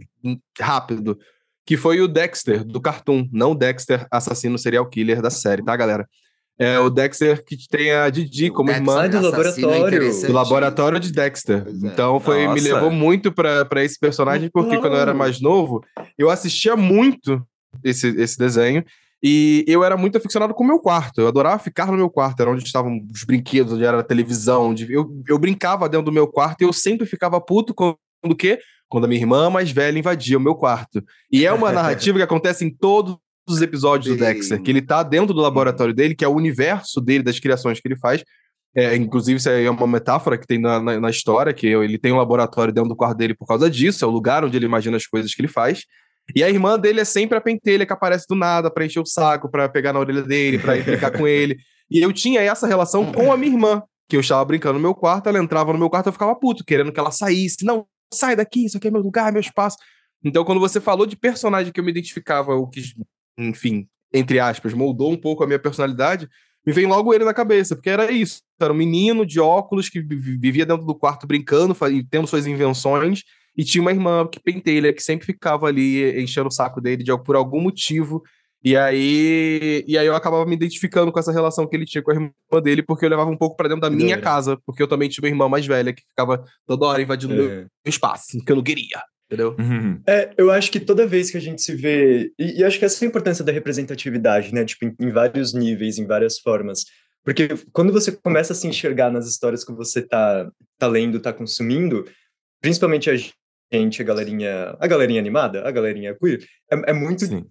rápido, 0.59 1.17
que 1.65 1.77
foi 1.77 2.01
o 2.01 2.07
Dexter, 2.07 2.65
do 2.65 2.81
Cartoon, 2.81 3.27
não 3.31 3.51
o 3.51 3.55
Dexter, 3.55 4.05
assassino 4.11 4.57
serial 4.57 4.85
killer 4.87 5.21
da 5.21 5.29
série, 5.29 5.63
tá, 5.63 5.75
galera? 5.75 6.05
É 6.61 6.77
o 6.77 6.89
Dexter 6.89 7.41
que 7.45 7.55
tem 7.69 7.91
a 7.93 8.09
Didi 8.09 8.49
como 8.51 8.67
Dexter, 8.67 8.81
irmã 8.85 9.03
Ah, 9.03 9.07
do 9.07 9.21
laboratório. 9.21 10.11
do 10.27 10.33
laboratório 10.33 10.99
de 10.99 11.11
Dexter. 11.11 11.65
É. 11.65 11.71
Então 11.87 12.19
foi, 12.19 12.47
me 12.49 12.59
levou 12.59 12.91
muito 12.91 13.31
pra 13.31 13.63
pra 13.63 13.81
esse 13.83 13.97
personagem, 13.97 14.49
porque 14.51 14.77
quando 14.77 14.93
eu 14.93 14.99
era 14.99 15.13
mais 15.13 15.39
novo, 15.39 15.81
eu 16.17 16.29
assistia 16.29 16.75
muito 16.75 17.41
esse, 17.83 18.07
esse 18.19 18.37
desenho. 18.37 18.83
E 19.23 19.65
eu 19.67 19.83
era 19.83 19.97
muito 19.97 20.17
aficionado 20.17 20.53
com 20.53 20.63
o 20.63 20.67
meu 20.67 20.79
quarto. 20.79 21.19
Eu 21.21 21.27
adorava 21.27 21.59
ficar 21.59 21.87
no 21.87 21.97
meu 21.97 22.09
quarto, 22.09 22.41
era 22.41 22.49
onde 22.51 22.63
estavam 22.63 23.01
os 23.13 23.23
brinquedos, 23.23 23.73
onde 23.73 23.83
era 23.83 23.99
a 23.99 24.03
televisão. 24.03 24.69
Onde 24.69 24.91
eu, 24.91 25.09
eu 25.27 25.37
brincava 25.37 25.87
dentro 25.89 26.05
do 26.05 26.11
meu 26.11 26.27
quarto 26.27 26.61
e 26.61 26.65
eu 26.65 26.71
sempre 26.73 27.05
ficava 27.05 27.39
puto 27.39 27.73
quando 27.73 27.97
o 28.25 28.35
quê? 28.35 28.59
Quando 28.89 29.05
a 29.05 29.07
minha 29.07 29.21
irmã 29.21 29.49
mais 29.49 29.71
velha 29.71 29.99
invadia 29.99 30.37
o 30.37 30.41
meu 30.41 30.55
quarto. 30.55 31.03
E 31.31 31.45
é 31.45 31.51
uma 31.53 31.71
narrativa 31.73 32.17
que 32.17 32.23
acontece 32.23 32.65
em 32.65 32.69
todos 32.69 33.17
os 33.53 33.61
episódios 33.61 34.15
do. 34.15 34.19
Dexter, 34.19 34.61
que 34.61 34.71
ele 34.71 34.81
tá 34.81 35.03
dentro 35.03 35.33
do 35.33 35.41
laboratório 35.41 35.93
dele, 35.93 36.15
que 36.15 36.25
é 36.25 36.27
o 36.27 36.35
universo 36.35 37.01
dele, 37.01 37.23
das 37.23 37.39
criações 37.39 37.79
que 37.79 37.87
ele 37.87 37.97
faz. 37.97 38.23
É, 38.75 38.95
inclusive, 38.95 39.37
isso 39.37 39.49
aí 39.49 39.65
é 39.65 39.71
uma 39.71 39.87
metáfora 39.87 40.37
que 40.37 40.45
tem 40.45 40.59
na, 40.59 40.79
na, 40.79 40.99
na 40.99 41.09
história, 41.09 41.53
que 41.53 41.67
ele 41.67 41.97
tem 41.97 42.11
um 42.11 42.17
laboratório 42.17 42.73
dentro 42.73 42.89
do 42.89 42.95
quarto 42.95 43.17
dele 43.17 43.33
por 43.33 43.47
causa 43.47 43.69
disso, 43.69 44.05
é 44.05 44.07
o 44.07 44.11
lugar 44.11 44.45
onde 44.45 44.55
ele 44.55 44.65
imagina 44.65 44.95
as 44.95 45.07
coisas 45.07 45.33
que 45.33 45.41
ele 45.41 45.47
faz. 45.47 45.83
E 46.35 46.43
a 46.43 46.49
irmã 46.49 46.77
dele 46.77 46.99
é 46.99 47.05
sempre 47.05 47.37
a 47.37 47.41
pentelha 47.41 47.85
que 47.85 47.93
aparece 47.93 48.25
do 48.29 48.35
nada 48.35 48.69
pra 48.69 48.85
encher 48.85 48.99
o 48.99 49.05
saco, 49.05 49.49
pra 49.49 49.67
pegar 49.67 49.93
na 49.93 49.99
orelha 49.99 50.21
dele, 50.21 50.59
pra 50.59 50.77
implicar 50.77 51.11
com 51.11 51.27
ele. 51.27 51.57
E 51.89 51.99
eu 51.99 52.13
tinha 52.13 52.41
essa 52.41 52.67
relação 52.67 53.11
com 53.11 53.31
a 53.31 53.37
minha 53.37 53.51
irmã, 53.51 53.81
que 54.07 54.15
eu 54.15 54.21
estava 54.21 54.45
brincando 54.45 54.75
no 54.75 54.79
meu 54.79 54.93
quarto, 54.93 55.27
ela 55.27 55.39
entrava 55.39 55.73
no 55.73 55.79
meu 55.79 55.89
quarto, 55.89 56.07
eu 56.07 56.13
ficava 56.13 56.35
puto, 56.35 56.63
querendo 56.63 56.91
que 56.91 56.99
ela 56.99 57.11
saísse. 57.11 57.65
Não, 57.65 57.85
sai 58.13 58.35
daqui, 58.35 58.65
isso 58.65 58.77
aqui 58.77 58.87
é 58.87 58.91
meu 58.91 59.01
lugar, 59.01 59.31
meu 59.31 59.41
espaço. 59.41 59.77
Então, 60.23 60.43
quando 60.43 60.59
você 60.59 60.79
falou 60.79 61.05
de 61.05 61.15
personagem 61.15 61.71
que 61.71 61.79
eu 61.79 61.83
me 61.83 61.91
identificava, 61.91 62.53
o 62.53 62.67
que, 62.67 62.81
enfim, 63.37 63.87
entre 64.13 64.39
aspas, 64.39 64.73
moldou 64.73 65.11
um 65.11 65.17
pouco 65.17 65.43
a 65.43 65.47
minha 65.47 65.59
personalidade, 65.59 66.27
me 66.65 66.73
vem 66.73 66.85
logo 66.85 67.13
ele 67.13 67.23
na 67.23 67.33
cabeça, 67.33 67.75
porque 67.75 67.89
era 67.89 68.11
isso. 68.11 68.41
Era 68.59 68.73
um 68.73 68.75
menino 68.75 69.25
de 69.25 69.39
óculos 69.39 69.87
que 69.89 70.01
vi- 70.01 70.37
vivia 70.37 70.65
dentro 70.65 70.85
do 70.85 70.95
quarto 70.95 71.25
brincando, 71.25 71.75
tendo 72.09 72.27
suas 72.27 72.45
invenções, 72.45 73.23
e 73.57 73.63
tinha 73.63 73.81
uma 73.81 73.91
irmã 73.91 74.27
que 74.27 74.39
pentelha, 74.39 74.93
que 74.93 75.01
sempre 75.01 75.25
ficava 75.25 75.67
ali 75.67 76.21
enchendo 76.21 76.47
o 76.47 76.51
saco 76.51 76.79
dele 76.81 77.03
de, 77.03 77.17
por 77.23 77.35
algum 77.35 77.61
motivo. 77.61 78.21
E 78.63 78.75
aí, 78.75 79.83
e 79.87 79.97
aí 79.97 80.05
eu 80.05 80.13
acabava 80.15 80.45
me 80.45 80.53
identificando 80.53 81.11
com 81.13 81.19
essa 81.19 81.31
relação 81.31 81.65
que 81.65 81.75
ele 81.75 81.85
tinha 81.85 82.01
com 82.03 82.11
a 82.11 82.13
irmã 82.15 82.31
dele, 82.61 82.83
porque 82.83 83.05
eu 83.05 83.09
levava 83.09 83.29
um 83.29 83.37
pouco 83.37 83.55
pra 83.55 83.67
dentro 83.69 83.81
da 83.81 83.89
minha 83.89 84.19
casa, 84.19 84.57
porque 84.65 84.83
eu 84.83 84.87
também 84.87 85.07
tinha 85.07 85.23
uma 85.23 85.29
irmã 85.29 85.47
mais 85.47 85.65
velha 85.65 85.93
que 85.93 86.01
ficava 86.05 86.43
toda 86.67 86.85
hora 86.85 87.01
invadindo 87.01 87.33
meu 87.33 87.49
É. 87.49 87.67
espaço, 87.85 88.37
que 88.45 88.51
eu 88.51 88.57
não 88.57 88.63
queria, 88.63 89.01
entendeu? 89.29 89.55
Uhum. 89.59 90.01
É, 90.07 90.33
eu 90.37 90.49
acho 90.49 90.71
que 90.71 90.79
toda 90.79 91.05
vez 91.05 91.29
que 91.29 91.37
a 91.37 91.41
gente 91.41 91.61
se 91.61 91.75
vê. 91.75 92.31
E, 92.37 92.59
e 92.59 92.63
acho 92.63 92.79
que 92.79 92.85
essa 92.85 93.03
é 93.03 93.05
a 93.05 93.09
importância 93.09 93.45
da 93.45 93.51
representatividade, 93.51 94.53
né? 94.53 94.65
Tipo, 94.65 94.85
em, 94.85 94.95
em 94.99 95.11
vários 95.11 95.53
níveis, 95.53 95.99
em 95.99 96.07
várias 96.07 96.39
formas. 96.39 96.83
Porque 97.23 97.49
quando 97.71 97.93
você 97.93 98.11
começa 98.11 98.53
a 98.53 98.55
se 98.55 98.67
enxergar 98.67 99.11
nas 99.11 99.27
histórias 99.27 99.63
que 99.63 99.71
você 99.71 100.01
tá, 100.01 100.49
tá 100.79 100.87
lendo, 100.87 101.19
tá 101.19 101.31
consumindo, 101.31 102.05
principalmente 102.61 103.09
a 103.09 103.15
gente, 103.71 104.01
a 104.01 104.05
galerinha. 104.05 104.75
A 104.79 104.87
galerinha 104.87 105.19
animada, 105.19 105.67
a 105.67 105.71
galerinha 105.71 106.15
queer, 106.15 106.43
é, 106.71 106.91
é 106.91 106.93
muito. 106.93 107.25
Sim. 107.25 107.45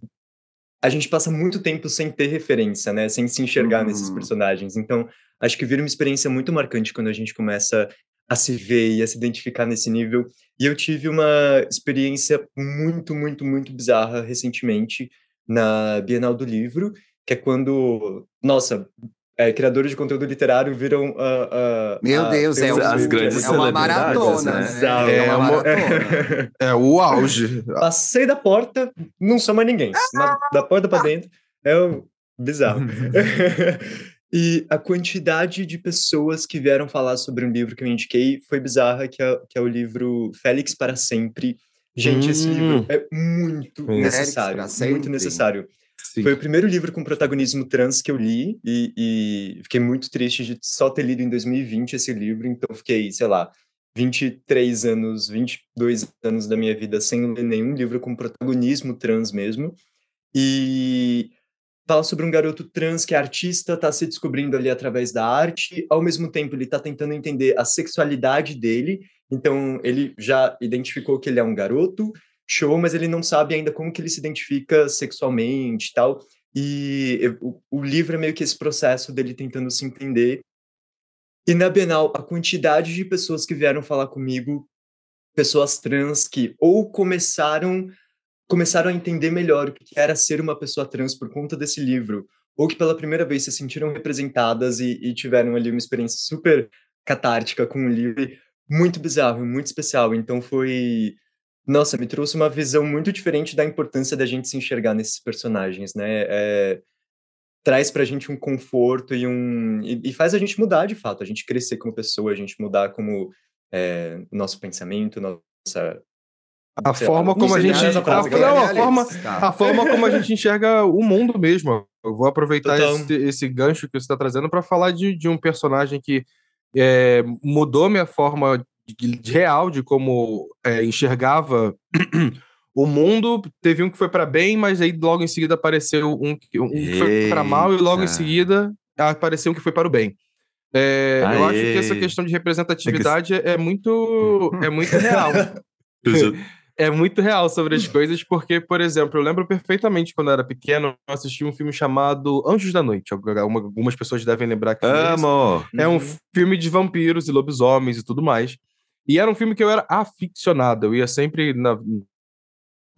A 0.82 0.88
gente 0.88 1.08
passa 1.08 1.30
muito 1.30 1.60
tempo 1.60 1.88
sem 1.88 2.10
ter 2.10 2.26
referência, 2.26 2.92
né? 2.92 3.08
Sem 3.08 3.26
se 3.28 3.42
enxergar 3.42 3.80
Uhum. 3.82 3.86
nesses 3.88 4.10
personagens. 4.10 4.76
Então, 4.76 5.08
acho 5.40 5.56
que 5.58 5.64
vira 5.64 5.82
uma 5.82 5.86
experiência 5.88 6.30
muito 6.30 6.52
marcante 6.52 6.92
quando 6.92 7.08
a 7.08 7.12
gente 7.12 7.34
começa 7.34 7.88
a 8.28 8.36
se 8.36 8.56
ver 8.56 8.90
e 8.96 9.02
a 9.02 9.06
se 9.06 9.16
identificar 9.16 9.64
nesse 9.66 9.88
nível. 9.90 10.26
E 10.60 10.66
eu 10.66 10.74
tive 10.76 11.08
uma 11.08 11.24
experiência 11.70 12.44
muito, 12.56 13.14
muito, 13.14 13.44
muito 13.44 13.72
bizarra 13.72 14.22
recentemente 14.22 15.08
na 15.46 16.00
Bienal 16.02 16.34
do 16.34 16.44
Livro, 16.44 16.92
que 17.26 17.32
é 17.32 17.36
quando, 17.36 18.26
nossa, 18.42 18.86
é, 19.38 19.52
criadores 19.52 19.90
de 19.92 19.96
conteúdo 19.96 20.24
literário 20.26 20.74
viram 20.74 21.14
a. 21.16 21.94
a- 21.96 22.00
Meu 22.02 22.26
a- 22.26 22.28
Deus, 22.30 22.58
é, 22.58 22.62
Taylor 22.62 22.82
as 22.86 23.06
grandes 23.06 23.44
é 23.44 23.50
uma 23.50 23.70
maratona, 23.70 24.50
né? 24.52 24.60
né? 24.60 24.66
Bizarro. 24.66 25.10
É 25.10 25.22
uma 25.22 25.32
É 25.32 25.36
uma- 25.36 25.50
maratona. 25.52 26.52
É 26.60 26.74
o 26.74 27.00
auge. 27.00 27.62
Passei 27.62 28.26
da 28.26 28.34
porta, 28.36 28.92
não 29.20 29.38
sou 29.38 29.54
mais 29.54 29.66
ninguém. 29.68 29.92
Na- 30.12 30.36
da 30.52 30.62
porta 30.62 30.88
pra 30.88 31.00
dentro, 31.02 31.30
eu 31.64 32.08
bizarro. 32.38 32.80
e 34.32 34.66
a 34.68 34.78
quantidade 34.78 35.64
de 35.64 35.78
pessoas 35.78 36.44
que 36.44 36.60
vieram 36.60 36.88
falar 36.88 37.16
sobre 37.16 37.44
um 37.44 37.50
livro 37.50 37.74
que 37.74 37.82
eu 37.82 37.88
indiquei 37.88 38.40
foi 38.48 38.60
bizarra, 38.60 39.08
que 39.08 39.22
é, 39.22 39.40
que 39.48 39.58
é 39.58 39.60
o 39.60 39.68
livro 39.68 40.30
Félix 40.42 40.74
para 40.74 40.96
Sempre. 40.96 41.56
Gente, 41.96 42.30
esse 42.30 42.46
livro 42.46 42.80
Hum. 42.80 42.86
é 42.88 43.06
muito 43.10 43.86
Félix 43.86 44.18
necessário, 44.18 44.90
muito 44.90 45.10
necessário. 45.10 45.68
Sim. 46.00 46.22
Foi 46.22 46.32
o 46.32 46.38
primeiro 46.38 46.66
livro 46.66 46.92
com 46.92 47.02
protagonismo 47.02 47.64
trans 47.64 48.00
que 48.00 48.10
eu 48.10 48.16
li 48.16 48.58
e, 48.64 48.92
e 48.96 49.60
fiquei 49.62 49.80
muito 49.80 50.10
triste 50.10 50.44
de 50.44 50.58
só 50.62 50.90
ter 50.90 51.02
lido 51.02 51.22
em 51.22 51.28
2020 51.28 51.94
esse 51.94 52.12
livro, 52.12 52.46
então 52.46 52.74
fiquei, 52.74 53.10
sei 53.10 53.26
lá, 53.26 53.50
23 53.96 54.84
anos, 54.84 55.28
22 55.28 56.06
anos 56.22 56.46
da 56.46 56.56
minha 56.56 56.76
vida 56.76 57.00
sem 57.00 57.32
ler 57.32 57.42
nenhum 57.42 57.74
livro 57.74 57.98
com 57.98 58.14
protagonismo 58.14 58.94
trans 58.94 59.32
mesmo. 59.32 59.74
E 60.34 61.30
fala 61.88 62.04
sobre 62.04 62.26
um 62.26 62.30
garoto 62.30 62.64
trans 62.64 63.06
que 63.06 63.14
é 63.14 63.18
artista, 63.18 63.72
está 63.72 63.90
se 63.90 64.06
descobrindo 64.06 64.56
ali 64.56 64.68
através 64.68 65.10
da 65.10 65.26
arte, 65.26 65.86
ao 65.88 66.02
mesmo 66.02 66.30
tempo 66.30 66.54
ele 66.54 66.64
está 66.64 66.78
tentando 66.78 67.14
entender 67.14 67.58
a 67.58 67.64
sexualidade 67.64 68.54
dele, 68.54 69.00
então 69.30 69.80
ele 69.82 70.14
já 70.18 70.56
identificou 70.60 71.18
que 71.18 71.30
ele 71.30 71.40
é 71.40 71.42
um 71.42 71.54
garoto, 71.54 72.12
show, 72.46 72.76
mas 72.76 72.92
ele 72.92 73.08
não 73.08 73.22
sabe 73.22 73.54
ainda 73.54 73.72
como 73.72 73.90
que 73.90 74.02
ele 74.02 74.10
se 74.10 74.20
identifica 74.20 74.88
sexualmente 74.88 75.88
e 75.88 75.92
tal. 75.94 76.20
E 76.54 77.36
o, 77.40 77.60
o 77.70 77.82
livro 77.82 78.16
é 78.16 78.18
meio 78.18 78.34
que 78.34 78.42
esse 78.42 78.56
processo 78.56 79.12
dele 79.12 79.34
tentando 79.34 79.70
se 79.70 79.84
entender. 79.84 80.40
E 81.46 81.54
na 81.54 81.68
Bienal, 81.68 82.12
a 82.14 82.22
quantidade 82.22 82.94
de 82.94 83.04
pessoas 83.04 83.46
que 83.46 83.54
vieram 83.54 83.82
falar 83.82 84.08
comigo, 84.08 84.68
pessoas 85.34 85.78
trans 85.78 86.26
que 86.26 86.54
ou 86.58 86.90
começaram 86.90 87.88
começaram 88.48 88.90
a 88.90 88.92
entender 88.92 89.30
melhor 89.30 89.68
o 89.68 89.72
que 89.72 89.84
era 89.94 90.16
ser 90.16 90.40
uma 90.40 90.58
pessoa 90.58 90.88
trans 90.88 91.14
por 91.14 91.30
conta 91.30 91.56
desse 91.56 91.80
livro, 91.80 92.26
ou 92.56 92.66
que 92.66 92.74
pela 92.74 92.96
primeira 92.96 93.24
vez 93.24 93.44
se 93.44 93.52
sentiram 93.52 93.92
representadas 93.92 94.80
e, 94.80 94.98
e 95.02 95.14
tiveram 95.14 95.54
ali 95.54 95.70
uma 95.70 95.78
experiência 95.78 96.18
super 96.20 96.68
catártica 97.04 97.66
com 97.66 97.86
o 97.86 97.88
livro, 97.88 98.28
muito 98.68 98.98
bizarro, 98.98 99.44
muito 99.44 99.66
especial. 99.66 100.14
Então 100.14 100.40
foi 100.42 101.14
nossa, 101.66 101.98
me 101.98 102.06
trouxe 102.06 102.34
uma 102.34 102.48
visão 102.48 102.84
muito 102.84 103.12
diferente 103.12 103.54
da 103.54 103.62
importância 103.62 104.16
da 104.16 104.24
gente 104.24 104.48
se 104.48 104.56
enxergar 104.56 104.94
nesses 104.94 105.20
personagens, 105.20 105.94
né? 105.94 106.24
É, 106.26 106.82
traz 107.62 107.90
pra 107.90 108.06
gente 108.06 108.32
um 108.32 108.36
conforto 108.36 109.14
e 109.14 109.26
um 109.26 109.82
e, 109.82 110.00
e 110.04 110.12
faz 110.14 110.32
a 110.32 110.38
gente 110.38 110.58
mudar 110.58 110.86
de 110.86 110.94
fato, 110.94 111.22
a 111.22 111.26
gente 111.26 111.44
crescer 111.44 111.76
como 111.76 111.94
pessoa, 111.94 112.32
a 112.32 112.34
gente 112.34 112.56
mudar 112.58 112.88
como 112.90 113.30
é, 113.70 114.24
nosso 114.32 114.58
pensamento, 114.58 115.20
nossa 115.20 116.02
A 116.84 116.94
forma 117.06 117.34
como 117.34 117.54
a 117.54 117.60
gente. 117.60 117.76
A, 118.46 118.74
forma, 118.74 119.04
Tá. 119.22 119.48
a 119.48 119.52
forma 119.52 119.86
como 119.90 120.06
a 120.06 120.10
gente 120.10 120.32
enxerga 120.32 120.84
o 120.84 121.02
mundo 121.02 121.38
mesmo. 121.38 121.86
Eu 122.04 122.16
vou 122.16 122.26
aproveitar 122.28 122.76
esse, 123.02 123.14
esse 123.14 123.48
gancho 123.48 123.86
que 123.88 123.92
você 123.98 124.04
está 124.04 124.16
trazendo 124.16 124.48
para 124.48 124.62
falar 124.62 124.92
de, 124.92 125.16
de 125.16 125.28
um 125.28 125.36
personagem 125.36 126.00
que 126.00 126.24
é, 126.76 127.24
mudou 127.42 127.88
minha 127.90 128.06
forma 128.06 128.64
de, 128.86 129.16
de 129.16 129.32
real 129.32 129.70
de 129.70 129.82
como 129.82 130.48
é, 130.64 130.84
enxergava 130.84 131.74
o 132.74 132.86
mundo. 132.86 133.42
Teve 133.60 133.82
um 133.82 133.90
que 133.90 133.98
foi 133.98 134.08
para 134.08 134.24
bem, 134.24 134.56
mas 134.56 134.80
aí 134.80 134.92
logo 134.92 135.22
em 135.22 135.28
seguida 135.28 135.54
apareceu 135.54 136.12
um, 136.20 136.36
que- 136.36 136.60
um 136.60 136.68
que 136.70 136.98
foi 136.98 137.28
para 137.28 137.42
mal 137.44 137.74
e 137.74 137.78
logo 137.78 138.02
em 138.02 138.06
seguida 138.06 138.72
apareceu 138.96 139.52
um 139.52 139.54
que 139.54 139.60
foi 139.60 139.72
para 139.72 139.88
o 139.88 139.90
bem. 139.90 140.14
É, 140.74 141.22
eu 141.24 141.44
acho 141.44 141.54
que 141.60 141.78
essa 141.78 141.94
questão 141.96 142.24
de 142.24 142.30
representatividade 142.32 143.34
é 143.34 143.56
muito, 143.56 144.50
é 144.62 144.68
muito 144.68 144.94
real 144.98 145.32
é 146.78 146.90
muito 146.90 147.20
real 147.20 147.48
sobre 147.50 147.74
as 147.74 147.86
coisas, 147.88 148.22
porque, 148.22 148.60
por 148.60 148.80
exemplo, 148.80 149.18
eu 149.18 149.22
lembro 149.24 149.46
perfeitamente 149.46 150.14
quando 150.14 150.28
eu 150.28 150.32
era 150.34 150.44
pequeno, 150.44 150.94
eu 151.08 151.14
assisti 151.14 151.44
um 151.44 151.52
filme 151.52 151.72
chamado 151.72 152.42
Anjos 152.48 152.72
da 152.72 152.82
Noite. 152.82 153.12
Alguma- 153.12 153.60
Algumas 153.60 153.96
pessoas 153.96 154.24
devem 154.24 154.48
lembrar 154.48 154.74
que 154.76 154.86
é. 154.86 154.88
Amo! 155.12 155.64
É 155.76 155.86
um 155.88 155.94
Uhum. 155.94 156.16
filme 156.34 156.56
de 156.56 156.70
vampiros 156.70 157.28
e 157.28 157.32
lobisomens 157.32 157.98
e 157.98 158.04
tudo 158.04 158.22
mais. 158.22 158.56
E 159.06 159.18
era 159.18 159.30
um 159.30 159.34
filme 159.34 159.54
que 159.54 159.62
eu 159.64 159.70
era 159.70 159.84
aficionado. 159.90 160.86
Eu 160.86 160.94
ia 160.94 161.06
sempre 161.06 161.52
na 161.52 161.78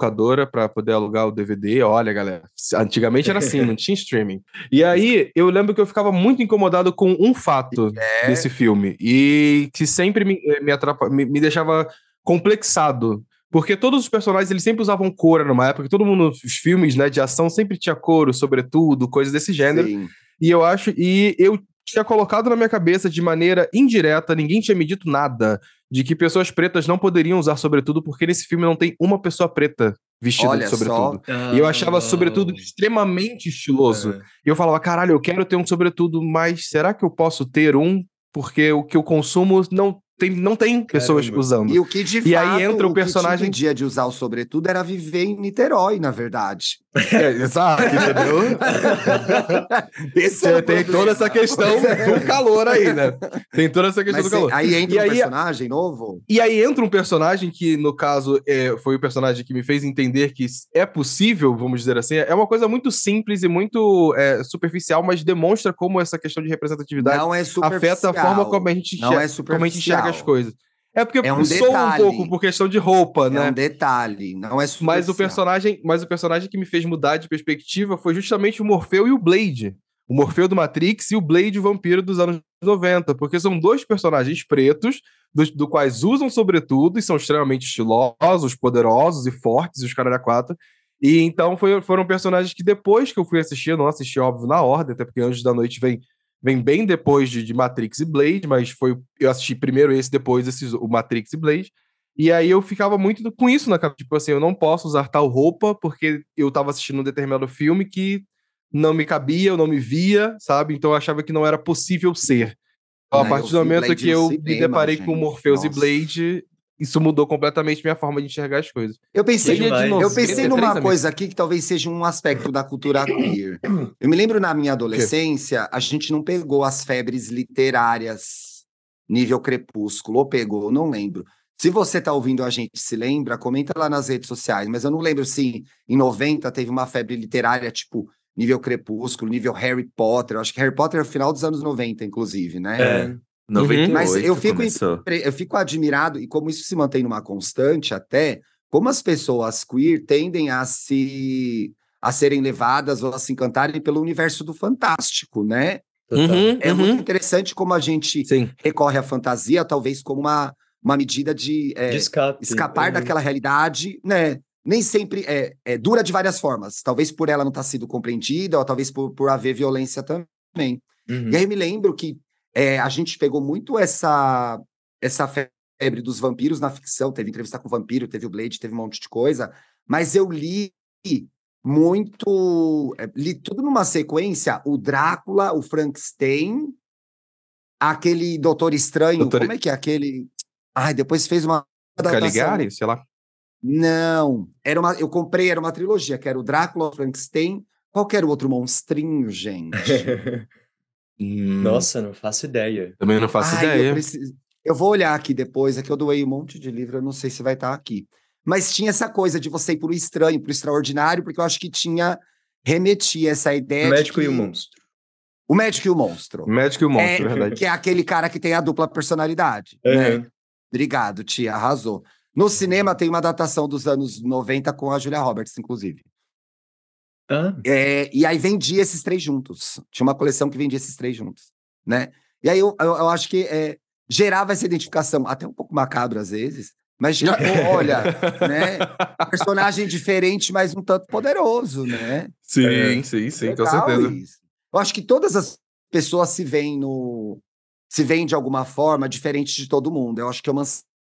locadora 0.00 0.46
para 0.46 0.68
poder 0.68 0.92
alugar 0.92 1.26
o 1.26 1.30
DVD. 1.30 1.82
Olha, 1.82 2.12
galera, 2.12 2.42
antigamente 2.74 3.28
era 3.30 3.38
assim, 3.38 3.60
não 3.60 3.76
tinha 3.76 3.94
streaming. 3.94 4.40
E 4.72 4.82
aí 4.82 5.30
eu 5.36 5.50
lembro 5.50 5.74
que 5.74 5.80
eu 5.80 5.86
ficava 5.86 6.10
muito 6.10 6.42
incomodado 6.42 6.92
com 6.92 7.16
um 7.20 7.34
fato 7.34 7.92
desse 8.26 8.48
filme 8.48 8.96
e 9.00 9.68
que 9.74 9.86
sempre 9.86 10.24
me, 10.24 10.40
eh, 10.44 10.60
me, 10.60 10.72
atrapa- 10.72 11.10
me, 11.10 11.24
me 11.26 11.38
deixava 11.40 11.86
complexado. 12.24 13.22
Porque 13.50 13.76
todos 13.76 14.00
os 14.00 14.08
personagens 14.08 14.50
eles 14.50 14.62
sempre 14.62 14.82
usavam 14.82 15.10
couro 15.10 15.44
numa 15.44 15.66
época, 15.68 15.84
que 15.84 15.88
todo 15.88 16.04
mundo, 16.06 16.28
os 16.28 16.52
filmes 16.52 16.94
né, 16.94 17.10
de 17.10 17.20
ação 17.20 17.50
sempre 17.50 17.76
tinha 17.76 17.96
couro, 17.96 18.32
sobretudo, 18.32 19.08
coisas 19.08 19.32
desse 19.32 19.52
gênero. 19.52 19.88
Sim. 19.88 20.08
E 20.40 20.48
eu 20.50 20.64
acho, 20.64 20.90
e 20.96 21.34
eu 21.38 21.58
tinha 21.84 22.04
colocado 22.04 22.48
na 22.48 22.54
minha 22.56 22.68
cabeça 22.68 23.10
de 23.10 23.20
maneira 23.20 23.68
indireta, 23.74 24.34
ninguém 24.34 24.60
tinha 24.60 24.76
me 24.76 24.84
dito 24.84 25.10
nada, 25.10 25.60
de 25.90 26.04
que 26.04 26.14
pessoas 26.14 26.50
pretas 26.52 26.86
não 26.86 26.96
poderiam 26.96 27.38
usar 27.40 27.56
sobretudo, 27.56 28.00
porque 28.00 28.24
nesse 28.24 28.44
filme 28.44 28.64
não 28.64 28.76
tem 28.76 28.94
uma 29.00 29.20
pessoa 29.20 29.48
preta 29.48 29.94
vestida 30.22 30.50
Olha 30.50 30.64
de 30.64 30.70
sobretudo. 30.70 31.20
só. 31.26 31.52
E 31.54 31.58
eu 31.58 31.66
achava 31.66 31.98
Ah, 31.98 32.00
sobretudo 32.00 32.54
extremamente 32.54 33.48
estiloso. 33.48 34.12
é. 34.12 34.20
E 34.46 34.48
eu 34.48 34.54
falava, 34.54 34.78
caralho, 34.78 35.12
eu 35.12 35.20
quero 35.20 35.44
ter 35.44 35.56
um 35.56 35.66
sobretudo, 35.66 36.22
mas 36.22 36.68
será 36.68 36.94
que 36.94 37.04
eu 37.04 37.10
posso 37.10 37.44
ter 37.44 37.74
um? 37.74 38.04
Porque 38.32 38.70
o 38.70 38.84
que 38.84 38.96
eu 38.96 39.02
consumo 39.02 39.60
não 39.72 39.98
tem, 40.20 40.30
não 40.30 40.54
tem 40.54 40.84
pessoas 40.84 41.24
Caramba. 41.26 41.40
usando. 41.40 41.70
E 41.74 41.80
o 41.80 41.84
que 41.84 42.04
de 42.04 42.20
E 42.28 42.36
aí 42.36 42.46
fato, 42.46 42.60
entra 42.60 42.86
o 42.86 42.90
que 42.94 43.00
te 43.00 43.04
personagem- 43.04 43.46
impedia 43.48 43.74
de 43.74 43.84
usar 43.84 44.04
o 44.06 44.12
sobretudo 44.12 44.68
era 44.68 44.82
viver 44.82 45.24
em 45.24 45.40
Niterói, 45.40 45.98
na 45.98 46.10
verdade. 46.10 46.78
É, 47.12 47.28
exato, 47.30 47.82
entendeu? 47.84 48.58
Esse 50.16 50.40
Tem, 50.42 50.54
o 50.56 50.62
tem 50.62 50.84
toda 50.84 51.12
essa 51.12 51.30
questão 51.30 51.68
é. 51.86 52.18
do 52.18 52.26
calor 52.26 52.66
aí, 52.66 52.92
né? 52.92 53.12
Tem 53.52 53.68
toda 53.70 53.88
essa 53.88 54.02
questão 54.02 54.22
Mas 54.22 54.30
do 54.32 54.36
calor. 54.48 54.52
aí 54.52 54.74
entra 54.74 54.96
E 54.96 54.98
um 54.98 55.02
aí- 55.02 55.10
personagem 55.10 55.68
novo. 55.68 56.20
E 56.28 56.40
aí 56.40 56.62
entra 56.62 56.84
um 56.84 56.88
personagem 56.88 57.50
que, 57.50 57.76
no 57.76 57.94
caso, 57.94 58.40
é, 58.46 58.76
foi 58.82 58.96
o 58.96 59.00
personagem 59.00 59.44
que 59.44 59.54
me 59.54 59.62
fez 59.62 59.84
entender 59.84 60.32
que 60.32 60.46
é 60.74 60.84
possível, 60.84 61.56
vamos 61.56 61.80
dizer 61.80 61.96
assim. 61.96 62.16
É 62.16 62.34
uma 62.34 62.46
coisa 62.46 62.66
muito 62.66 62.90
simples 62.90 63.42
e 63.44 63.48
muito 63.48 64.12
é, 64.16 64.42
superficial, 64.42 65.02
mas 65.02 65.22
demonstra 65.22 65.72
como 65.72 66.00
essa 66.00 66.18
questão 66.18 66.42
de 66.42 66.48
representatividade 66.48 67.22
é 67.36 67.66
afeta 67.66 68.10
a 68.10 68.14
forma 68.14 68.44
como 68.46 68.68
a 68.68 68.74
gente 68.74 68.96
enxerga, 68.96 69.24
é 69.24 69.28
como 69.46 69.64
a 69.64 69.68
gente 69.68 69.78
enxerga 69.78 70.10
as 70.10 70.22
coisas. 70.22 70.52
É 70.94 71.04
porque 71.04 71.18
É 71.26 71.32
um 71.32 71.44
soa 71.44 71.94
um 71.94 71.96
pouco 71.96 72.28
por 72.28 72.40
questão 72.40 72.68
de 72.68 72.76
roupa, 72.78 73.26
É 73.26 73.30
né? 73.30 73.50
um 73.50 73.52
detalhe, 73.52 74.34
não 74.34 74.60
é 74.60 74.66
superficial. 74.66 74.86
Mas 74.86 75.08
o 75.08 75.14
personagem, 75.14 75.80
mas 75.84 76.02
o 76.02 76.06
personagem 76.08 76.48
que 76.48 76.58
me 76.58 76.66
fez 76.66 76.84
mudar 76.84 77.16
de 77.16 77.28
perspectiva 77.28 77.96
foi 77.96 78.14
justamente 78.14 78.60
o 78.60 78.64
Morfeu 78.64 79.06
e 79.06 79.12
o 79.12 79.18
Blade. 79.18 79.76
O 80.08 80.14
Morfeu 80.14 80.48
do 80.48 80.56
Matrix 80.56 81.12
e 81.12 81.16
o 81.16 81.20
Blade 81.20 81.58
o 81.58 81.62
vampiro 81.62 82.02
dos 82.02 82.18
anos 82.18 82.40
90, 82.62 83.14
porque 83.14 83.38
são 83.38 83.58
dois 83.58 83.84
personagens 83.84 84.44
pretos, 84.44 85.00
dos 85.32 85.48
do 85.52 85.68
quais 85.68 86.02
usam 86.02 86.28
sobretudo 86.28 86.98
e 86.98 87.02
são 87.02 87.14
extremamente 87.16 87.64
estilosos, 87.64 88.56
poderosos 88.56 89.26
e 89.26 89.30
fortes, 89.30 89.84
os 89.84 89.94
caras 89.94 90.12
da 90.12 90.18
quatro. 90.18 90.56
E 91.00 91.20
então 91.20 91.56
foi- 91.56 91.80
foram 91.80 92.04
personagens 92.04 92.52
que 92.52 92.64
depois 92.64 93.12
que 93.12 93.20
eu 93.20 93.24
fui 93.24 93.38
assistir, 93.38 93.70
eu 93.70 93.76
não 93.76 93.86
assisti, 93.86 94.18
óbvio, 94.18 94.48
na 94.48 94.60
ordem, 94.60 94.94
até 94.94 95.04
porque 95.04 95.20
Anjos 95.20 95.44
da 95.44 95.54
Noite 95.54 95.78
vem, 95.80 96.00
vem 96.42 96.62
bem 96.62 96.86
depois 96.86 97.28
de, 97.30 97.42
de 97.42 97.52
Matrix 97.54 98.00
e 98.00 98.04
Blade, 98.04 98.46
mas 98.46 98.70
foi 98.70 98.96
eu 99.18 99.30
assisti 99.30 99.54
primeiro 99.54 99.92
esse, 99.92 100.10
depois 100.10 100.48
esses, 100.48 100.72
o 100.72 100.88
Matrix 100.88 101.32
e 101.32 101.36
Blade. 101.36 101.72
E 102.16 102.30
aí 102.32 102.50
eu 102.50 102.60
ficava 102.60 102.98
muito 102.98 103.30
com 103.32 103.48
isso 103.48 103.70
na 103.70 103.78
cabeça. 103.78 103.96
Tipo 103.98 104.16
assim, 104.16 104.32
eu 104.32 104.40
não 104.40 104.54
posso 104.54 104.88
usar 104.88 105.08
tal 105.08 105.28
roupa 105.28 105.74
porque 105.74 106.22
eu 106.36 106.50
tava 106.50 106.70
assistindo 106.70 107.00
um 107.00 107.04
determinado 107.04 107.46
filme 107.48 107.84
que 107.84 108.22
não 108.72 108.94
me 108.94 109.04
cabia, 109.04 109.50
eu 109.50 109.56
não 109.56 109.66
me 109.66 109.78
via, 109.78 110.36
sabe? 110.38 110.74
Então 110.74 110.90
eu 110.90 110.96
achava 110.96 111.22
que 111.22 111.32
não 111.32 111.46
era 111.46 111.58
possível 111.58 112.14
ser. 112.14 112.56
Então, 113.08 113.20
Ah, 113.20 113.22
a 113.22 113.24
eu 113.24 113.28
partir 113.28 113.50
do 113.50 113.58
momento 113.58 113.86
Blade 113.86 114.04
que 114.04 114.08
eu 114.10 114.28
me 114.28 114.36
cinema, 114.36 114.60
deparei 114.60 114.96
com 114.96 115.12
gente. 115.12 115.20
Morpheus 115.20 115.64
e 115.64 115.66
Nossa. 115.66 115.80
Blade, 115.80 116.44
isso 116.80 117.00
mudou 117.00 117.26
completamente 117.26 117.82
minha 117.84 117.94
forma 117.94 118.20
de 118.20 118.26
enxergar 118.26 118.60
as 118.60 118.72
coisas. 118.72 118.98
Eu 119.12 119.22
pensei, 119.22 119.56
eu 119.56 119.68
93, 119.68 120.14
pensei 120.14 120.48
numa 120.48 120.80
coisa 120.80 121.08
aqui 121.08 121.28
que 121.28 121.34
talvez 121.34 121.64
seja 121.64 121.90
um 121.90 122.04
aspecto 122.04 122.50
da 122.50 122.64
cultura 122.64 123.04
queer. 123.06 123.60
Eu 124.00 124.08
me 124.08 124.16
lembro 124.16 124.40
na 124.40 124.54
minha 124.54 124.72
adolescência, 124.72 125.68
a 125.70 125.78
gente 125.78 126.10
não 126.10 126.22
pegou 126.22 126.64
as 126.64 126.82
febres 126.82 127.28
literárias 127.28 128.50
nível 129.10 129.40
crepúsculo, 129.40 130.20
ou 130.20 130.26
pegou, 130.26 130.70
não 130.70 130.88
lembro. 130.88 131.24
Se 131.60 131.68
você 131.68 132.00
tá 132.00 132.12
ouvindo 132.12 132.44
a 132.44 132.48
gente 132.48 132.78
se 132.78 132.96
lembra, 132.96 133.36
comenta 133.36 133.74
lá 133.76 133.90
nas 133.90 134.08
redes 134.08 134.28
sociais, 134.28 134.68
mas 134.68 134.84
eu 134.84 134.90
não 134.90 135.00
lembro 135.00 135.26
se 135.26 135.64
em 135.86 135.96
90 135.96 136.50
teve 136.52 136.70
uma 136.70 136.86
febre 136.86 137.16
literária 137.16 137.70
tipo 137.70 138.08
nível 138.36 138.58
crepúsculo, 138.58 139.30
nível 139.30 139.52
Harry 139.52 139.86
Potter. 139.94 140.36
Eu 140.36 140.40
acho 140.40 140.54
que 140.54 140.60
Harry 140.60 140.74
Potter 140.74 141.00
é 141.00 141.02
o 141.02 141.06
final 141.06 141.32
dos 141.32 141.44
anos 141.44 141.62
90, 141.62 142.04
inclusive, 142.04 142.58
né? 142.60 142.80
É. 142.80 143.16
98 143.50 143.92
Mas 143.92 144.14
eu 144.24 144.36
fico 144.36 144.56
começou. 144.56 145.02
eu 145.06 145.32
fico 145.32 145.56
admirado, 145.56 146.18
e 146.18 146.26
como 146.26 146.48
isso 146.50 146.62
se 146.64 146.74
mantém 146.76 147.02
numa 147.02 147.20
constante 147.22 147.92
até, 147.92 148.40
como 148.70 148.88
as 148.88 149.02
pessoas 149.02 149.64
queer 149.64 150.04
tendem 150.06 150.50
a 150.50 150.64
se 150.64 151.72
a 152.02 152.12
serem 152.12 152.40
levadas 152.40 153.02
ou 153.02 153.12
a 153.12 153.18
se 153.18 153.32
encantarem 153.32 153.80
pelo 153.80 154.00
universo 154.00 154.42
do 154.42 154.54
fantástico, 154.54 155.44
né? 155.44 155.80
Total. 156.08 156.34
É 156.60 156.72
muito 156.72 157.00
interessante 157.00 157.54
como 157.54 157.74
a 157.74 157.78
gente 157.78 158.24
Sim. 158.26 158.50
recorre 158.64 158.96
à 158.98 159.02
fantasia, 159.02 159.64
talvez 159.64 160.02
como 160.02 160.20
uma, 160.20 160.54
uma 160.82 160.96
medida 160.96 161.34
de, 161.34 161.74
é, 161.76 161.90
De 161.90 161.98
escape. 161.98 162.42
escapar 162.42 162.86
Uhum. 162.88 162.94
daquela 162.94 163.20
realidade, 163.20 164.00
né? 164.04 164.38
nem 164.64 164.82
sempre 164.82 165.24
é, 165.26 165.54
é, 165.64 165.78
dura 165.78 166.02
de 166.02 166.10
várias 166.12 166.38
formas. 166.40 166.82
Talvez 166.82 167.10
por 167.12 167.28
ela 167.28 167.44
não 167.44 167.50
estar 167.50 167.62
sido 167.62 167.86
compreendida, 167.86 168.58
ou 168.58 168.64
talvez 168.64 168.90
por, 168.90 169.10
por 169.12 169.28
haver 169.30 169.54
violência 169.54 170.02
também. 170.02 170.80
Uhum. 171.08 171.30
E 171.30 171.36
aí 171.36 171.42
eu 171.44 171.48
me 171.48 171.54
lembro 171.54 171.94
que 171.94 172.16
é, 172.54 172.78
a 172.78 172.88
gente 172.88 173.18
pegou 173.18 173.40
muito 173.40 173.78
essa, 173.78 174.60
essa 175.00 175.26
febre 175.28 176.02
dos 176.02 176.18
vampiros 176.18 176.60
na 176.60 176.70
ficção. 176.70 177.12
Teve 177.12 177.30
entrevista 177.30 177.58
com 177.58 177.68
o 177.68 177.70
vampiro, 177.70 178.08
teve 178.08 178.26
o 178.26 178.30
Blade, 178.30 178.58
teve 178.58 178.74
um 178.74 178.78
monte 178.78 179.00
de 179.00 179.08
coisa. 179.08 179.52
Mas 179.86 180.14
eu 180.14 180.28
li 180.30 180.72
muito. 181.64 182.94
é, 182.98 183.10
Li 183.14 183.34
tudo 183.34 183.62
numa 183.62 183.84
sequência: 183.84 184.60
o 184.64 184.76
Drácula, 184.76 185.52
o 185.52 185.62
Frankenstein, 185.62 186.74
aquele 187.78 188.38
Doutor 188.38 188.74
Estranho. 188.74 189.20
Doutor- 189.20 189.40
Como 189.40 189.52
é 189.52 189.58
que 189.58 189.68
é 189.68 189.72
aquele. 189.72 190.28
Ai, 190.74 190.94
depois 190.94 191.26
fez 191.26 191.44
uma. 191.44 191.66
Caligari, 191.96 192.70
sei 192.70 192.86
lá. 192.86 193.04
Não, 193.62 194.48
era 194.64 194.80
uma, 194.80 194.94
eu 194.94 195.06
comprei, 195.06 195.50
era 195.50 195.60
uma 195.60 195.70
trilogia, 195.72 196.16
que 196.16 196.26
era 196.26 196.38
o 196.38 196.42
Drácula, 196.42 196.88
o 196.88 196.92
Frankenstein. 196.92 197.64
Qual 197.92 198.08
era 198.12 198.24
o 198.24 198.28
outro 198.30 198.48
monstrinho, 198.48 199.28
gente? 199.28 199.76
Hum, 201.20 201.62
Nossa, 201.62 202.00
não 202.00 202.14
faço 202.14 202.46
ideia. 202.46 202.94
Também 202.98 203.20
não 203.20 203.28
faço 203.28 203.54
Ai, 203.56 203.64
ideia. 203.66 203.88
Eu, 203.88 203.92
preciso- 203.92 204.34
eu 204.64 204.74
vou 204.74 204.88
olhar 204.90 205.14
aqui 205.14 205.34
depois, 205.34 205.76
é 205.76 205.82
que 205.82 205.90
eu 205.90 205.96
doei 205.96 206.24
um 206.24 206.28
monte 206.28 206.58
de 206.58 206.70
livro, 206.70 206.98
eu 206.98 207.02
não 207.02 207.12
sei 207.12 207.28
se 207.30 207.42
vai 207.42 207.54
estar 207.54 207.72
aqui. 207.74 208.06
Mas 208.44 208.72
tinha 208.74 208.88
essa 208.90 209.08
coisa 209.08 209.38
de 209.38 209.48
você 209.50 209.72
ir 209.72 209.76
pro 209.78 209.92
estranho, 209.92 210.40
pro 210.40 210.50
extraordinário, 210.50 211.22
porque 211.22 211.38
eu 211.38 211.44
acho 211.44 211.58
que 211.60 211.70
tinha 211.70 212.18
remetia 212.64 213.30
essa 213.30 213.54
ideia 213.54 213.86
o 213.86 213.90
de 213.90 213.96
médico 213.96 214.20
e 214.22 214.28
o 214.28 214.30
que- 214.30 214.36
monstro. 214.36 214.80
O 215.48 215.54
médico 215.54 215.88
e 215.88 215.90
o 215.90 215.96
monstro. 215.96 216.46
Médico 216.48 216.84
e 216.84 216.86
o 216.86 216.90
monstro, 216.90 217.26
É, 217.26 217.28
verdade. 217.28 217.54
Que 217.56 217.64
é 217.64 217.68
aquele 217.68 218.04
cara 218.04 218.28
que 218.30 218.38
tem 218.38 218.54
a 218.54 218.60
dupla 218.60 218.86
personalidade. 218.88 219.78
né? 219.84 220.16
Uhum. 220.16 220.26
Obrigado, 220.72 221.24
tia, 221.24 221.54
arrasou. 221.54 222.04
No 222.34 222.48
cinema 222.48 222.94
tem 222.94 223.08
uma 223.08 223.18
adaptação 223.18 223.66
dos 223.68 223.88
anos 223.88 224.22
90 224.22 224.72
com 224.72 224.92
a 224.92 224.98
Julia 224.98 225.18
Roberts, 225.20 225.58
inclusive. 225.58 226.02
Ah, 227.30 227.54
É, 227.64 228.10
e 228.12 228.26
aí 228.26 228.36
vendia 228.38 228.82
esses 228.82 229.02
três 229.02 229.22
juntos. 229.22 229.80
Tinha 229.90 230.04
uma 230.04 230.14
coleção 230.14 230.50
que 230.50 230.58
vendia 230.58 230.76
esses 230.76 230.96
três 230.96 231.16
juntos, 231.16 231.52
né? 231.86 232.10
E 232.42 232.50
aí 232.50 232.58
eu, 232.58 232.74
eu, 232.80 232.86
eu 232.96 233.08
acho 233.08 233.28
que 233.28 233.44
é, 233.44 233.78
gerava 234.08 234.52
essa 234.52 234.66
identificação, 234.66 235.26
até 235.26 235.46
um 235.46 235.52
pouco 235.52 235.74
macabra 235.74 236.20
às 236.20 236.30
vezes, 236.30 236.72
mas 236.98 237.16
tipo, 237.18 237.30
olha, 237.72 238.02
né? 238.48 238.78
Personagem 239.30 239.86
diferente, 239.86 240.52
mas 240.52 240.74
um 240.74 240.82
tanto 240.82 241.06
poderoso, 241.06 241.86
né? 241.86 242.28
Sim, 242.42 242.66
É. 242.66 243.02
sim, 243.02 243.30
sim, 243.30 243.54
com 243.54 243.64
certeza. 243.66 244.08
isso. 244.12 244.38
Eu 244.72 244.80
acho 244.80 244.92
que 244.92 245.02
todas 245.02 245.36
as 245.36 245.58
pessoas 245.90 246.30
se 246.30 246.44
veem 246.44 246.78
no. 246.78 247.40
se 247.88 248.02
veem 248.04 248.26
de 248.26 248.34
alguma 248.34 248.64
forma 248.64 249.08
diferente 249.08 249.54
de 249.56 249.68
todo 249.68 249.90
mundo. 249.90 250.18
Eu 250.20 250.28
acho 250.28 250.42
que 250.42 250.48
é 250.48 250.52
uma 250.52 250.64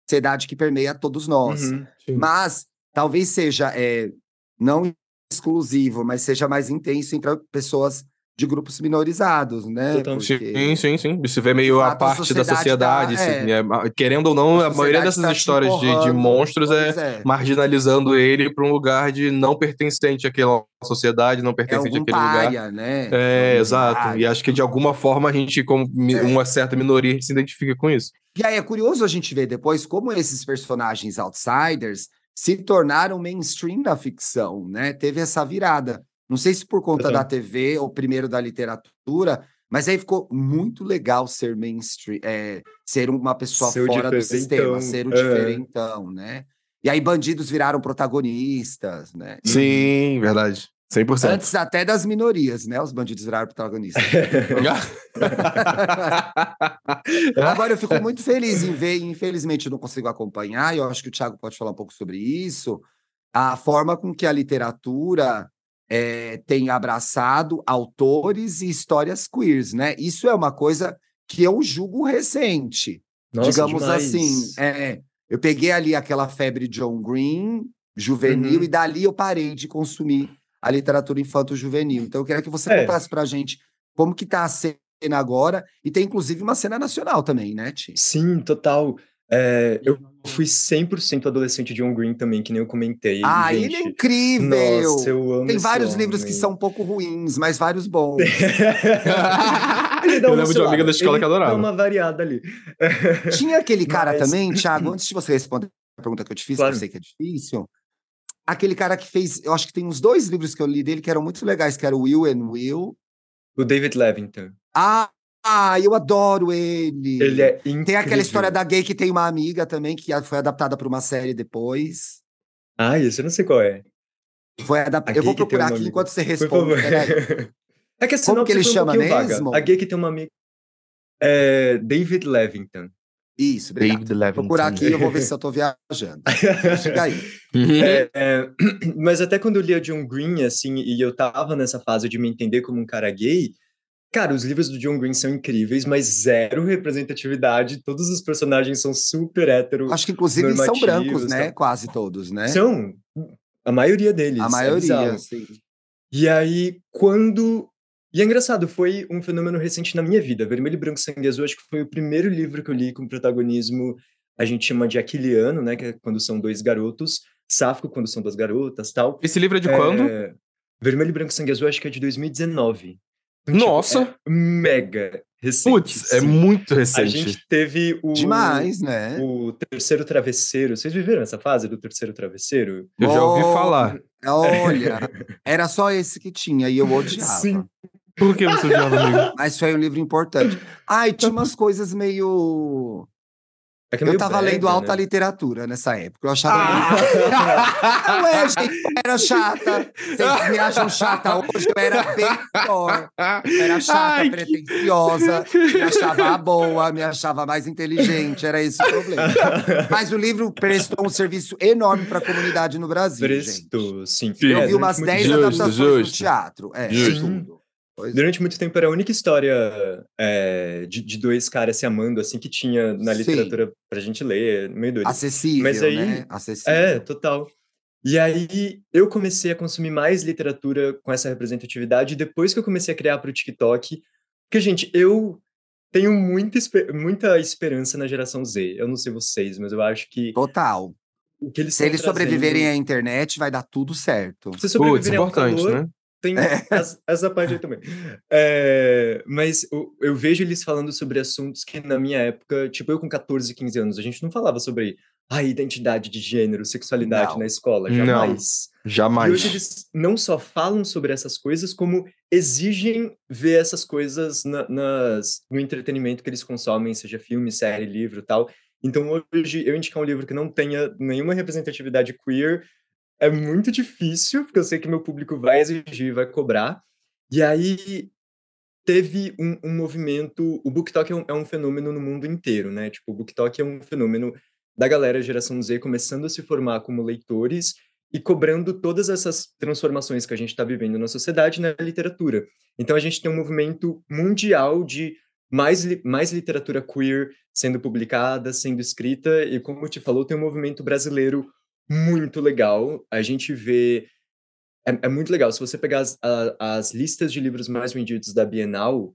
ansiedade 0.09 0.47
que 0.47 0.57
permeia 0.57 0.95
todos 0.95 1.27
nós. 1.29 1.63
uhum. 1.71 1.87
Mas 2.17 2.67
talvez 2.93 3.29
seja 3.29 3.73
é, 3.75 4.11
não 4.59 4.93
exclusivo, 5.31 6.05
mas 6.05 6.23
seja 6.23 6.49
mais 6.49 6.71
intenso 6.71 7.21
para 7.21 7.37
pessoas 7.53 8.05
de 8.39 8.47
grupos 8.47 8.79
minorizados, 8.83 9.65
né? 9.65 9.95
Porque 10.03 10.21
Sim, 10.21 10.77
sim, 10.77 10.99
sim. 10.99 11.21
Isso 11.25 11.41
vê 11.41 11.55
meio 11.55 11.81
a 11.81 11.93
a 11.93 11.97
parte 11.97 12.35
da 12.35 12.45
sociedade 12.45 13.17
tá- 13.17 13.23
é. 13.23 13.61
é, 13.61 13.91
querendo 13.97 14.27
ou 14.27 14.35
não, 14.35 14.61
a, 14.61 14.69
maioria 14.69 15.01
sociedade 15.01 15.05
dessas 15.07 15.23
tá 15.25 15.33
histórias 15.33 15.81
de, 15.81 16.01
de 16.05 16.13
monstros 16.13 16.71
é 16.71 16.89
é, 16.91 17.23
marginalizando 17.25 18.15
ele 18.15 18.53
para 18.53 18.63
um 18.67 18.71
lugar 18.71 19.11
de 19.11 19.31
não 19.31 19.57
pertencente 19.59 20.27
àquela 20.27 20.63
sociedade, 20.85 21.41
não 21.41 21.53
é 21.53 21.55
pertencente 21.55 21.97
algum 21.97 22.03
àquele 22.03 22.19
lugar. 22.19 22.45
paia, 22.45 22.71
né? 22.71 23.09
É, 23.11 23.49
Algum 23.53 23.61
exato. 23.63 24.03
paia. 24.03 24.19
E 24.21 24.27
acho 24.27 24.45
que 24.45 24.53
de 24.53 24.61
alguma 24.61 24.93
forma 24.93 25.31
a 25.31 25.33
gente, 25.33 25.65
como 25.65 25.87
É. 26.13 26.21
uma 26.23 26.45
certa 26.45 26.77
minoria, 26.77 27.13
a 27.13 27.15
gente 27.15 27.25
se 27.25 27.33
identifica 27.33 27.75
com 27.75 27.89
isso. 27.89 28.11
E 28.39 28.45
aí 28.45 28.57
é 28.57 28.63
curioso 28.63 29.03
a 29.03 29.09
gente 29.09 29.35
ver 29.35 29.47
depois 29.47 29.87
como 29.87 30.13
esses 30.13 30.45
personagens 30.45 31.19
outsiders 31.19 32.09
se 32.37 32.57
tornaram 32.59 33.19
mainstream 33.19 33.81
da 33.81 33.97
ficção, 33.97 34.69
né? 34.69 34.93
Teve 34.93 35.21
essa 35.21 35.45
virada. 35.45 36.05
Não 36.29 36.37
sei 36.37 36.53
se 36.53 36.67
por 36.67 36.83
conta 36.83 37.11
da 37.11 37.25
TV 37.25 37.79
ou 37.79 37.89
primeiro 37.89 38.29
da 38.29 38.41
literatura, 38.41 39.47
mas 39.71 39.89
aí 39.89 39.99
ficou 39.99 40.29
muito 40.31 40.85
legal 40.85 41.27
ser 41.27 41.57
mainstream, 41.57 42.21
é, 42.23 42.63
ser 42.85 43.09
uma 43.09 43.35
pessoa 43.35 43.71
Ser 43.71 43.87
fora 43.87 44.11
do 44.11 44.23
sistema, 44.23 44.81
ser 44.81 45.07
o 45.07 45.15
é. 45.15 45.17
diferentão, 45.17 46.11
né? 46.11 46.45
E 46.85 46.91
aí 46.91 47.01
bandidos 47.01 47.49
viraram 47.49 47.81
protagonistas, 47.81 49.15
né? 49.15 49.39
Sim, 49.45 50.21
verdade. 50.21 50.69
100%. 50.93 51.25
Antes 51.29 51.55
até 51.55 51.85
das 51.85 52.07
minorias, 52.07 52.67
né? 52.67 52.81
Os 52.81 52.93
bandidos 52.93 53.25
viraram 53.25 53.47
protagonistas. 53.47 54.03
Agora 57.37 57.73
eu 57.73 57.79
fico 57.79 58.01
muito 58.01 58.23
feliz 58.23 58.63
em 58.63 58.73
ver, 58.73 58.99
infelizmente 59.03 59.67
eu 59.67 59.71
não 59.71 59.79
consigo 59.79 60.09
acompanhar, 60.09 60.75
e 60.75 60.79
eu 60.79 60.85
acho 60.89 61.03
que 61.03 61.09
o 61.09 61.13
Thiago 61.13 61.39
pode 61.39 61.57
falar 61.57 61.73
um 61.73 61.75
pouco 61.75 61.93
sobre 61.93 62.17
isso, 62.19 62.81
a 63.33 63.57
forma 63.57 63.97
com 63.97 64.15
que 64.15 64.27
a 64.27 64.33
literatura 64.33 65.49
eh, 65.91 66.41
tem 66.47 66.71
abraçado 66.71 67.63
autores 67.67 68.63
e 68.63 68.69
histórias 68.69 69.27
queers, 69.27 69.73
né? 69.73 69.95
Isso 69.99 70.29
é 70.29 70.35
uma 70.35 70.53
coisa 70.53 70.97
que 71.29 71.43
eu 71.43 71.61
julgo 71.63 72.05
recente. 72.05 73.03
Nossa, 73.33 73.51
digamos 73.51 73.83
demais. 73.83 74.05
assim, 74.05 74.53
é, 74.59 75.01
eu 75.29 75.39
peguei 75.39 75.73
ali 75.73 75.95
aquela 75.95 76.29
febre 76.29 76.69
John 76.69 77.01
Green, 77.03 77.65
juvenil, 77.97 78.59
Uhum. 78.59 78.65
e 78.65 78.69
dali 78.69 79.03
eu 79.03 79.13
parei 79.13 79.55
de 79.55 79.67
consumir 79.67 80.31
a 80.67 80.71
literatura 80.71 81.21
infanto-juvenil. 81.21 82.05
Então 82.05 82.21
eu 82.21 82.25
queria 82.25 82.43
que 82.43 82.51
você 82.51 82.71
É. 82.73 82.81
contasse 82.83 83.09
pra 83.09 83.25
gente 83.25 83.59
como 83.97 84.15
que 84.15 84.27
tá 84.27 84.45
a 84.45 84.49
cena 84.49 84.77
agora, 85.13 85.65
e 85.85 85.91
tem 85.91 86.05
inclusive 86.05 86.43
uma 86.43 86.55
cena 86.55 86.79
nacional 86.79 87.23
também, 87.23 87.55
né, 87.55 87.73
Ti? 87.73 87.93
Sim, 87.97 88.41
total. 88.41 88.97
É, 89.31 89.81
eu 89.85 89.99
fui 90.25 90.45
100% 90.47 91.27
adolescente 91.27 91.75
John 91.75 91.93
Green 91.93 92.15
também, 92.15 92.43
que 92.45 92.53
nem 92.53 92.61
eu 92.63 92.67
comentei. 92.67 93.23
Ah, 93.25 93.53
gente. 93.53 93.65
ele 93.65 93.75
é 93.77 93.81
incrível! 93.81 94.83
Nossa, 94.83 95.11
eu 95.11 95.33
amo 95.33 95.47
tem 95.49 95.59
vários 95.59 95.95
homem. 95.95 96.01
livros 96.07 96.23
que 96.23 96.33
são 96.33 96.53
um 96.53 96.57
pouco 96.57 96.83
ruins, 96.85 97.37
mas 97.37 97.59
vários 97.59 97.89
bons. 97.89 98.19
ele 100.05 100.21
dá 100.21 100.29
Eu 100.29 100.35
lembro 100.35 100.53
de 100.53 100.61
uma 100.61 100.69
amiga 100.69 100.85
da 100.85 100.91
escola 100.91 101.13
ele 101.13 101.19
que 101.21 101.25
adorava. 101.25 101.51
Dá 101.53 101.57
uma 101.59 101.73
variada 101.73 102.23
ali. 102.23 102.41
Tinha 103.37 103.59
aquele 103.59 103.85
cara 103.87 104.13
Mas- 104.13 104.21
também, 104.21 104.53
Thiago, 104.53 104.93
antes 104.93 105.07
de 105.07 105.15
você 105.15 105.33
responder 105.33 105.69
a 105.99 106.03
pergunta 106.03 106.25
que 106.25 106.31
eu 106.33 106.37
te 106.37 106.45
fiz, 106.45 106.57
Claro. 106.57 106.71
que 106.73 106.77
eu 106.77 106.81
sei 106.81 106.89
que 106.89 106.97
é 106.97 107.01
difícil. 107.01 107.69
Aquele 108.47 108.75
cara 108.75 108.97
que 108.97 109.09
fez, 109.09 109.43
eu 109.43 109.53
acho 109.53 109.67
que 109.67 109.73
tem 109.73 109.85
uns 109.85 110.01
dois 110.01 110.29
livros 110.29 110.55
que 110.55 110.63
eu 110.63 110.67
li 110.67 110.83
dele 110.83 111.01
que 111.01 111.11
eram 111.11 111.23
muito 111.23 111.45
legais, 111.45 111.77
que 111.77 111.85
era 111.85 111.97
o 111.97 112.03
Will 112.03 112.27
and 112.27 112.49
Will. 112.49 112.97
O 113.57 113.65
David 113.65 113.99
Levington. 113.99 114.53
Ah, 114.75 115.11
ah, 115.45 115.81
eu 115.81 115.95
adoro 115.95 116.53
ele. 116.53 117.23
Ele 117.23 117.43
é 117.43 117.57
incrível. 117.59 117.85
Tem 117.85 117.97
aquela 117.97 118.23
história 118.23 118.51
da 118.51 118.63
gay 118.63 118.83
que 118.83 118.95
tem 118.95 119.11
uma 119.11 119.27
amiga 119.27 119.65
também, 119.67 119.97
que 119.97 120.13
foi 120.23 120.39
adaptada 120.39 120.77
para 120.77 120.87
uma 120.89 121.01
série 121.01 121.35
depois. 121.35 122.21
Ah, 122.79 122.99
isso 122.99 123.21
eu 123.21 123.25
não 123.25 123.31
sei 123.31 123.45
qual 123.45 123.61
é. 123.61 123.83
Foi 124.61 124.81
adaptada. 124.81 125.19
Eu 125.19 125.23
vou 125.23 125.35
procurar 125.35 125.69
aqui 125.73 125.87
enquanto 125.87 126.09
você 126.09 126.23
responde. 126.23 126.75
É 127.99 128.07
que 128.07 128.15
a 128.15 128.23
Como 128.23 128.45
que 128.45 128.53
ele 128.53 128.63
foi 128.63 128.71
um 128.73 128.75
chama 128.75 128.93
pouquinho 128.93 129.15
vaga. 129.15 129.29
mesmo? 129.29 129.55
A 129.55 129.61
gay 129.61 129.77
que 129.79 129.87
tem 129.87 129.97
uma 129.97 130.09
amiga. 130.09 130.31
É 131.19 131.79
David 131.79 132.27
Levington. 132.27 132.91
Isso, 133.39 133.73
obrigado. 133.73 133.99
David 133.99 134.13
Vou 134.13 134.19
Levington. 134.19 134.41
procurar 134.43 134.67
aqui, 134.69 134.93
eu 134.93 134.99
vou 134.99 135.11
ver 135.11 135.23
se 135.23 135.33
eu 135.33 135.39
tô 135.39 135.51
viajando. 135.51 136.23
Fica 136.83 137.03
aí. 137.03 137.15
Uhum. 137.55 137.83
É, 137.83 138.11
é, 138.15 138.51
mas 138.97 139.21
até 139.21 139.39
quando 139.39 139.57
eu 139.57 139.63
lia 139.63 139.81
John 139.81 140.07
Green, 140.07 140.43
assim, 140.43 140.77
e 140.77 141.01
eu 141.01 141.15
tava 141.15 141.55
nessa 141.55 141.79
fase 141.81 142.09
de 142.09 142.19
me 142.19 142.29
entender 142.29 142.63
como 142.63 142.81
um 142.81 142.87
cara 142.87 143.11
gay, 143.11 143.51
cara, 144.13 144.35
os 144.35 144.45
livros 144.45 144.71
do 144.71 144.79
John 144.79 144.99
Green 144.99 145.13
são 145.13 145.31
incríveis, 145.31 145.85
mas 145.85 146.23
zero 146.23 146.65
representatividade. 146.65 147.83
Todos 147.83 148.09
os 148.09 148.23
personagens 148.23 148.81
são 148.81 148.95
super 148.95 149.49
hétero. 149.49 149.93
Acho 149.93 150.07
que 150.07 150.13
inclusive 150.13 150.57
são 150.57 150.67
normativos, 150.67 150.81
brancos, 150.81 151.27
né? 151.27 151.47
tá? 151.47 151.53
Quase 151.53 151.89
todos, 151.89 152.31
né? 152.31 152.49
São 152.49 152.95
a 153.65 153.73
maioria 153.73 154.13
deles. 154.13 154.41
A 154.41 154.47
é 154.47 154.49
maioria, 154.49 154.81
bizarro. 154.81 155.19
sim. 155.19 155.47
E 156.13 156.29
aí, 156.29 156.79
quando. 156.91 157.69
E 158.17 158.23
é 158.23 158.25
engraçado, 158.25 158.67
foi 158.67 159.07
um 159.11 159.21
fenômeno 159.21 159.59
recente 159.59 159.95
na 159.95 160.01
minha 160.01 160.23
vida. 160.23 160.47
Vermelho, 160.47 160.79
Branco, 160.79 160.99
Sangue 160.99 161.29
Azul, 161.29 161.45
acho 161.45 161.55
que 161.55 161.65
foi 161.69 161.83
o 161.83 161.87
primeiro 161.87 162.31
livro 162.31 162.63
que 162.65 162.71
eu 162.71 162.75
li 162.75 162.91
com 162.91 163.07
protagonismo, 163.07 163.95
a 164.39 164.45
gente 164.47 164.65
chama 164.65 164.89
de 164.89 164.99
aquiliano, 164.99 165.61
né? 165.61 165.77
Que 165.77 165.85
é 165.85 165.93
quando 165.93 166.19
são 166.19 166.41
dois 166.41 166.63
garotos. 166.63 167.21
Sáfico, 167.47 167.91
quando 167.91 168.09
são 168.09 168.23
duas 168.23 168.35
garotas 168.35 168.91
tal. 168.91 169.21
Esse 169.23 169.39
livro 169.39 169.59
é 169.59 169.61
de 169.61 169.69
É, 169.69 169.77
quando? 169.77 170.03
Vermelho, 170.81 171.13
Branco, 171.13 171.31
Sangue 171.33 171.53
Azul, 171.53 171.69
acho 171.69 171.79
que 171.79 171.89
é 171.89 171.91
de 171.91 172.01
2019. 172.01 172.99
Então, 173.43 173.55
tipo, 173.55 173.67
Nossa! 173.67 174.17
é 174.27 174.31
mega 174.31 175.23
recente. 175.43 175.71
Putz, 175.71 176.13
é 176.15 176.21
muito 176.23 176.73
A 176.73 176.79
recente. 176.79 177.11
gente 177.19 177.47
teve 177.49 178.01
o. 178.03 178.15
Demais, 178.15 178.81
né? 178.81 179.19
O 179.21 179.53
terceiro 179.53 180.07
travesseiro. 180.07 180.75
Vocês 180.75 180.93
viveram 180.93 181.21
essa 181.21 181.39
fase 181.39 181.69
do 181.69 181.77
terceiro 181.79 182.15
travesseiro? 182.15 182.89
Eu 182.99 183.11
já 183.13 183.23
ouvi 183.23 183.45
Oh, 183.45 183.53
falar. 183.53 183.99
Olha, 184.27 184.99
era 185.45 185.69
só 185.69 185.91
esse 185.93 186.19
que 186.19 186.33
tinha 186.33 186.69
e 186.71 186.79
eu 186.79 186.91
odiava. 186.91 187.31
Sim. 187.41 187.63
Por 188.17 188.35
que 188.37 188.47
você 188.47 188.67
odiava, 188.67 188.99
amigo? 189.01 189.35
Mas 189.37 189.59
foi 189.59 189.75
um 189.75 189.79
livro 189.79 189.99
importante. 190.01 190.59
Ah, 190.89 191.07
e 191.09 191.13
tinha 191.13 191.31
umas 191.31 191.55
coisas 191.55 191.93
meio. 191.93 193.07
É 193.93 193.97
que 193.97 194.03
é 194.03 194.09
Eu 194.09 194.19
tava 194.19 194.39
brega, 194.39 194.53
lendo 194.53 194.69
alta 194.69 194.97
né? 194.97 195.03
literatura 195.03 195.65
nessa 195.67 195.97
época. 195.97 196.27
Eu 196.27 196.33
achava. 196.33 196.57
Ah! 196.61 198.19
Não 198.21 198.27
é, 198.27 198.49
gente, 198.49 198.75
eu 198.75 198.91
era 199.05 199.17
chata. 199.19 199.93
Vocês 199.97 200.19
me 200.51 200.59
acham 200.59 200.89
chata 200.89 201.37
hoje, 201.37 201.67
eu 201.69 201.75
era 201.81 202.03
bem 202.15 202.27
pior. 202.53 203.09
Eu 203.45 203.63
era 203.63 203.81
chata, 203.81 203.99
Ai, 204.01 204.25
que- 204.31 204.37
pretensiosa, 204.37 205.45
me 205.55 205.83
achava 205.83 206.39
boa, 206.39 206.91
me 206.93 207.03
achava 207.03 207.47
mais 207.47 207.67
inteligente, 207.69 208.45
era 208.45 208.61
esse 208.61 208.83
o 208.83 208.87
problema. 208.89 209.23
Mas 209.89 210.11
o 210.11 210.17
livro 210.17 210.51
prestou 210.51 211.07
um 211.07 211.11
serviço 211.11 211.57
enorme 211.61 212.07
para 212.07 212.19
a 212.19 212.23
comunidade 212.23 212.79
no 212.81 212.89
Brasil. 212.89 213.29
gente. 213.29 213.45
Prestou, 213.45 214.05
sim. 214.07 214.35
Sim. 214.35 214.47
Eu 214.49 214.59
É, 214.63 214.67
vi 214.67 214.75
umas 214.75 214.97
durante 214.99 215.17
10 215.17 215.27
muito- 215.29 215.43
Justo, 215.43 215.63
adaptações 215.63 215.79
no 215.93 215.99
justo. 216.01 216.17
teatro. 216.19 216.71
É, 216.75 216.89
Justo. 216.91 217.21
tudo. 217.21 217.61
Pois 217.97 218.13
é. 218.13 218.15
Durante 218.15 218.41
muito 218.41 218.59
tempo 218.59 218.77
era 218.77 218.87
a 218.89 218.91
única 218.91 219.11
história 219.11 220.05
é, 220.21 220.85
de, 220.87 221.01
de 221.03 221.17
dois 221.19 221.49
caras 221.49 221.77
se 221.79 221.87
amando, 221.87 222.21
assim, 222.21 222.39
que 222.39 222.49
tinha 222.49 222.93
na 222.95 223.13
Sim. 223.15 223.19
literatura 223.21 223.73
pra 223.89 224.01
gente 224.01 224.23
ler, 224.23 224.69
meio 224.69 224.93
doido. 224.95 225.07
Acessível, 225.07 225.63
Mas 225.63 225.83
aí- 225.83 225.97
né? 225.97 226.27
Acessível. 226.29 226.73
É, 226.75 226.99
total. 227.01 227.49
E 228.05 228.19
aí 228.19 228.81
eu 228.93 229.09
comecei 229.09 229.51
a 229.51 229.55
consumir 229.57 229.91
mais 229.91 230.23
literatura 230.23 230.93
com 231.03 231.11
essa 231.13 231.29
representatividade 231.29 232.15
depois 232.15 232.53
que 232.53 232.59
eu 232.59 232.63
comecei 232.65 232.93
a 232.95 232.97
criar 232.97 233.19
para 233.19 233.31
o 233.31 233.33
TikTok. 233.33 234.01
Porque, 234.49 234.61
gente, 234.61 234.91
eu 234.95 235.41
tenho 235.91 236.13
muita, 236.13 236.59
espe- 236.59 236.93
muita 236.93 237.39
esperança 237.41 237.97
na 237.99 238.07
geração 238.07 238.45
Z. 238.45 238.77
Eu 238.79 238.87
não 238.87 238.97
sei 238.97 239.11
vocês, 239.13 239.59
mas 239.59 239.73
eu 239.73 239.81
acho 239.83 240.07
que 240.11 240.33
Total. 240.35 240.95
o 241.41 241.51
que 241.51 241.63
eles 241.63 241.75
Se 241.75 241.85
eles 241.85 242.01
trazendo- 242.03 242.21
sobreviverem 242.23 242.69
à 242.69 242.77
internet, 242.77 243.39
vai 243.39 243.51
dar 243.51 243.63
tudo 243.65 243.93
certo. 243.95 244.53
Se 244.59 244.69
sobreviverem 244.69 245.19
ao 245.19 245.27
importante, 245.29 245.57
calor, 245.65 245.83
né? 245.83 245.89
Tem 246.35 246.79
as- 246.79 246.99
essa 247.07 247.31
parte 247.31 247.53
aí 247.55 247.59
também. 247.59 247.79
É, 248.31 249.23
mas 249.27 249.67
eu, 249.73 249.93
eu 250.01 250.15
vejo 250.17 250.43
eles 250.43 250.63
falando 250.65 250.93
sobre 250.93 251.19
assuntos 251.21 251.65
que 251.65 251.81
na 251.81 251.99
minha 251.99 252.19
época, 252.19 252.69
tipo 252.69 252.91
eu 252.91 252.99
com 252.99 253.09
14, 253.09 253.55
15 253.55 253.79
anos, 253.79 253.99
a 253.99 254.03
gente 254.03 254.23
não 254.23 254.31
falava 254.31 254.59
sobre 254.59 254.97
a 255.29 255.43
identidade 255.43 256.09
de 256.09 256.21
gênero, 256.21 256.65
sexualidade 256.65 257.33
Não. 257.33 257.41
na 257.41 257.47
escola, 257.47 257.89
Não. 257.89 257.97
jamais. 257.97 258.69
E 258.85 258.89
Jamais. 258.89 259.33
hoje 259.33 259.49
eles 259.49 259.87
não 259.93 260.17
só 260.17 260.39
falam 260.39 260.85
sobre 260.85 261.13
essas 261.13 261.37
coisas, 261.37 261.75
como 261.75 262.05
exigem 262.31 263.17
ver 263.29 263.59
essas 263.61 263.85
coisas 263.85 264.45
na- 264.45 264.69
nas, 264.69 265.41
no 265.51 265.59
entretenimento 265.59 266.23
que 266.23 266.31
eles 266.31 266.45
consomem, 266.45 266.95
seja 266.95 267.19
filme, 267.19 267.51
série, 267.51 267.87
livro 267.87 268.23
tal. 268.23 268.49
Então 268.85 269.25
hoje 269.33 269.67
eu 269.67 269.75
indicar 269.75 270.01
um 270.01 270.07
livro 270.07 270.25
que 270.27 270.35
não 270.35 270.49
tenha 270.49 270.95
nenhuma 271.01 271.35
representatividade 271.35 272.15
queer 272.25 272.63
é 273.21 273.31
muito 273.31 273.71
difícil, 273.71 274.45
porque 274.45 274.59
eu 274.59 274.65
sei 274.65 274.79
que 274.79 274.89
meu 274.89 275.01
público 275.01 275.39
vai 275.39 275.61
exigir, 275.61 276.15
vai 276.15 276.27
cobrar. 276.27 276.83
E 277.31 277.43
aí 277.43 278.11
teve 278.85 279.35
um, 279.39 279.59
um 279.65 279.75
movimento. 279.75 280.61
O 280.65 280.71
BookTok 280.71 281.13
é 281.13 281.15
um, 281.15 281.25
é 281.29 281.33
um 281.33 281.45
fenômeno 281.45 281.93
no 281.93 282.01
mundo 282.01 282.27
inteiro, 282.27 282.71
né? 282.71 282.91
Tipo, 282.91 283.13
o 283.13 283.15
BookTok 283.15 283.61
é 283.61 283.65
um 283.65 283.81
fenômeno 283.81 284.33
da 284.77 284.87
galera 284.87 285.23
geração 285.23 285.61
Z 285.61 285.79
começando 285.79 286.27
a 286.27 286.29
se 286.29 286.43
formar 286.43 286.81
como 286.81 287.03
leitores 287.03 287.75
e 288.13 288.21
cobrando 288.21 288.81
todas 288.81 289.09
essas 289.09 289.49
transformações 289.59 290.27
que 290.27 290.35
a 290.35 290.37
gente 290.37 290.51
está 290.51 290.63
vivendo 290.63 290.99
na 290.99 291.09
sociedade 291.09 291.61
na 291.61 291.73
literatura. 291.81 292.47
Então 292.79 292.95
a 292.95 293.01
gente 293.01 293.21
tem 293.21 293.31
um 293.31 293.37
movimento 293.37 294.03
mundial 294.09 294.85
de 294.85 295.17
mais, 295.51 295.85
mais 296.05 296.33
literatura 296.33 296.83
queer 296.83 297.31
sendo 297.53 297.81
publicada, 297.81 298.53
sendo 298.53 298.81
escrita, 298.81 299.45
e 299.45 299.59
como 299.59 299.89
te 299.89 299.99
falou, 299.99 300.25
tem 300.25 300.37
um 300.37 300.41
movimento 300.41 300.85
brasileiro 300.85 301.47
muito 301.89 302.41
legal. 302.41 303.05
A 303.11 303.23
gente 303.23 303.53
vê. 303.55 304.07
É, 304.87 304.99
é 305.03 305.09
muito 305.09 305.31
legal. 305.33 305.51
Se 305.53 305.61
você 305.61 305.77
pegar 305.77 306.01
as, 306.01 306.17
a- 306.23 306.57
as 306.79 306.95
listas 306.95 307.33
de 307.33 307.41
livros 307.41 307.69
mais 307.69 307.93
vendidos 307.93 308.33
da 308.35 308.45
Bienal, 308.45 309.13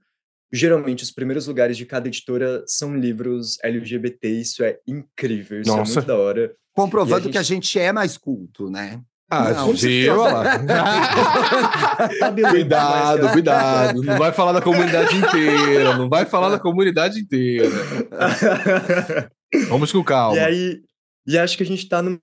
geralmente 0.51 1.03
os 1.03 1.11
primeiros 1.11 1.47
lugares 1.47 1.77
de 1.77 1.85
cada 1.85 2.07
editora 2.07 2.63
são 2.67 2.95
livros 2.97 3.57
LGBT. 3.63 4.27
Isso 4.29 4.63
é 4.63 4.77
incrível, 4.87 5.61
isso 5.61 5.71
é 5.71 5.75
Nossa. 5.75 5.93
muito 5.95 6.07
da 6.07 6.17
hora. 6.17 6.53
Comprovando 6.73 7.27
a 7.29 7.31
que 7.31 7.37
a 7.37 7.43
gente 7.43 7.77
é 7.79 7.91
mais 7.91 8.17
culto, 8.17 8.69
né? 8.69 9.01
Ah, 9.29 9.51
Não, 9.53 9.73
viu? 9.73 10.13
Cuidado, 12.49 13.29
cuidado. 13.31 14.03
Não 14.03 14.17
vai 14.17 14.31
falar 14.31 14.51
da 14.51 14.61
comunidade 14.61 15.15
inteira. 15.15 15.97
Não 15.97 16.09
vai 16.09 16.25
falar 16.25 16.49
da 16.49 16.59
comunidade 16.59 17.19
inteira. 17.19 17.69
Vamos 19.69 19.91
com 19.91 20.03
calma. 20.03 20.35
E 20.37 20.39
aí, 20.39 20.81
e 21.25 21.37
acho 21.37 21.55
que 21.57 21.63
a 21.63 21.65
gente 21.65 21.87
tá 21.87 22.01
numa, 22.01 22.19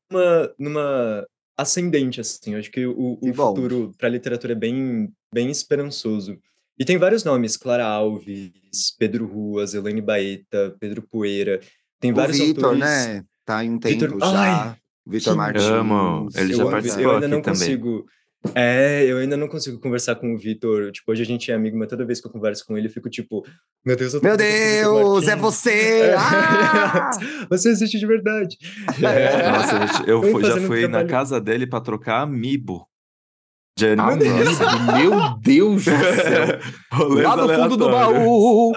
numa 0.59 1.27
ascendente, 1.57 2.21
assim. 2.21 2.55
Acho 2.55 2.71
que 2.71 2.87
o, 2.87 3.19
o 3.21 3.35
futuro 3.35 3.93
pra 3.99 4.09
literatura 4.09 4.53
é 4.53 4.57
bem, 4.57 5.09
bem 5.33 5.51
esperançoso. 5.51 6.39
E 6.79 6.85
tem 6.85 6.97
vários 6.97 7.25
nomes, 7.25 7.57
Clara 7.57 7.85
Alves, 7.85 8.53
Pedro 8.99 9.27
Ruas, 9.27 9.75
Elaine 9.75 10.01
Baeta, 10.01 10.77
Pedro 10.79 11.03
Poeira. 11.03 11.61
Tem 12.01 12.13
O 12.13 12.15
vários 12.15 12.39
Vitor, 12.39 12.65
autores... 12.65 12.81
né? 12.85 13.25
Tá 13.45 13.65
em 13.65 13.71
um 13.73 13.79
tempo 13.79 14.01
Vitor- 14.15 14.21
já. 14.31 14.41
Ai, 14.71 14.77
Vitor 15.07 15.37
Martins. 15.37 15.65
amo. 15.65 16.29
Ele 16.37 16.55
já 16.55 16.63
eu, 16.63 16.71
participou 16.71 17.03
eu 17.03 17.11
ainda 17.13 17.27
aqui 17.27 17.35
não 17.35 17.43
também. 17.43 17.59
consigo. 17.59 18.07
É, 18.55 19.05
eu 19.05 19.19
ainda 19.19 19.37
não 19.37 19.49
consigo 19.49 19.81
conversar 19.81 20.15
com 20.15 20.33
o 20.33 20.39
Vitor. 20.39 20.93
Tipo, 20.93 21.11
hoje 21.13 21.23
a 21.23 21.27
gente 21.27 21.51
é 21.51 21.55
amigo, 21.55 21.77
mas 21.77 21.89
toda 21.89 22.05
vez 22.07 22.21
que 22.21 22.27
eu 22.29 22.31
converso 22.31 22.65
com 22.65 22.79
ele, 22.79 22.87
eu 22.87 22.93
fico 22.93 23.11
tipo, 23.11 23.45
meu 23.85 23.97
Deus, 23.97 24.15
eu 24.15 24.21
tô 24.21 24.27
Meu 24.27 24.37
Deus, 24.37 25.25
é 25.27 25.35
Martins." 25.35 25.41
você! 25.41 26.15
Ah! 26.17 27.11
Você 27.51 27.69
existe 27.71 27.99
de 27.99 28.07
verdade. 28.07 28.57
É. 29.03 29.51
Nossa, 29.51 29.87
gente, 29.87 30.09
eu 30.09 30.23
fui- 30.23 30.45
já 30.45 30.57
fui 30.61 30.87
na 30.87 31.05
casa 31.05 31.41
dele 31.41 31.67
pra 31.67 31.81
trocar 31.81 32.23
amiibo. 32.23 32.87
De 33.77 33.87
Ah, 33.97 34.17
meu 34.17 35.39
Deus 35.41 35.85
do 35.85 35.91
céu. 35.91 36.59
Lá 37.23 37.37
no 37.37 37.49
fundo 37.55 37.77
do 37.77 37.89
baú. 37.89 38.73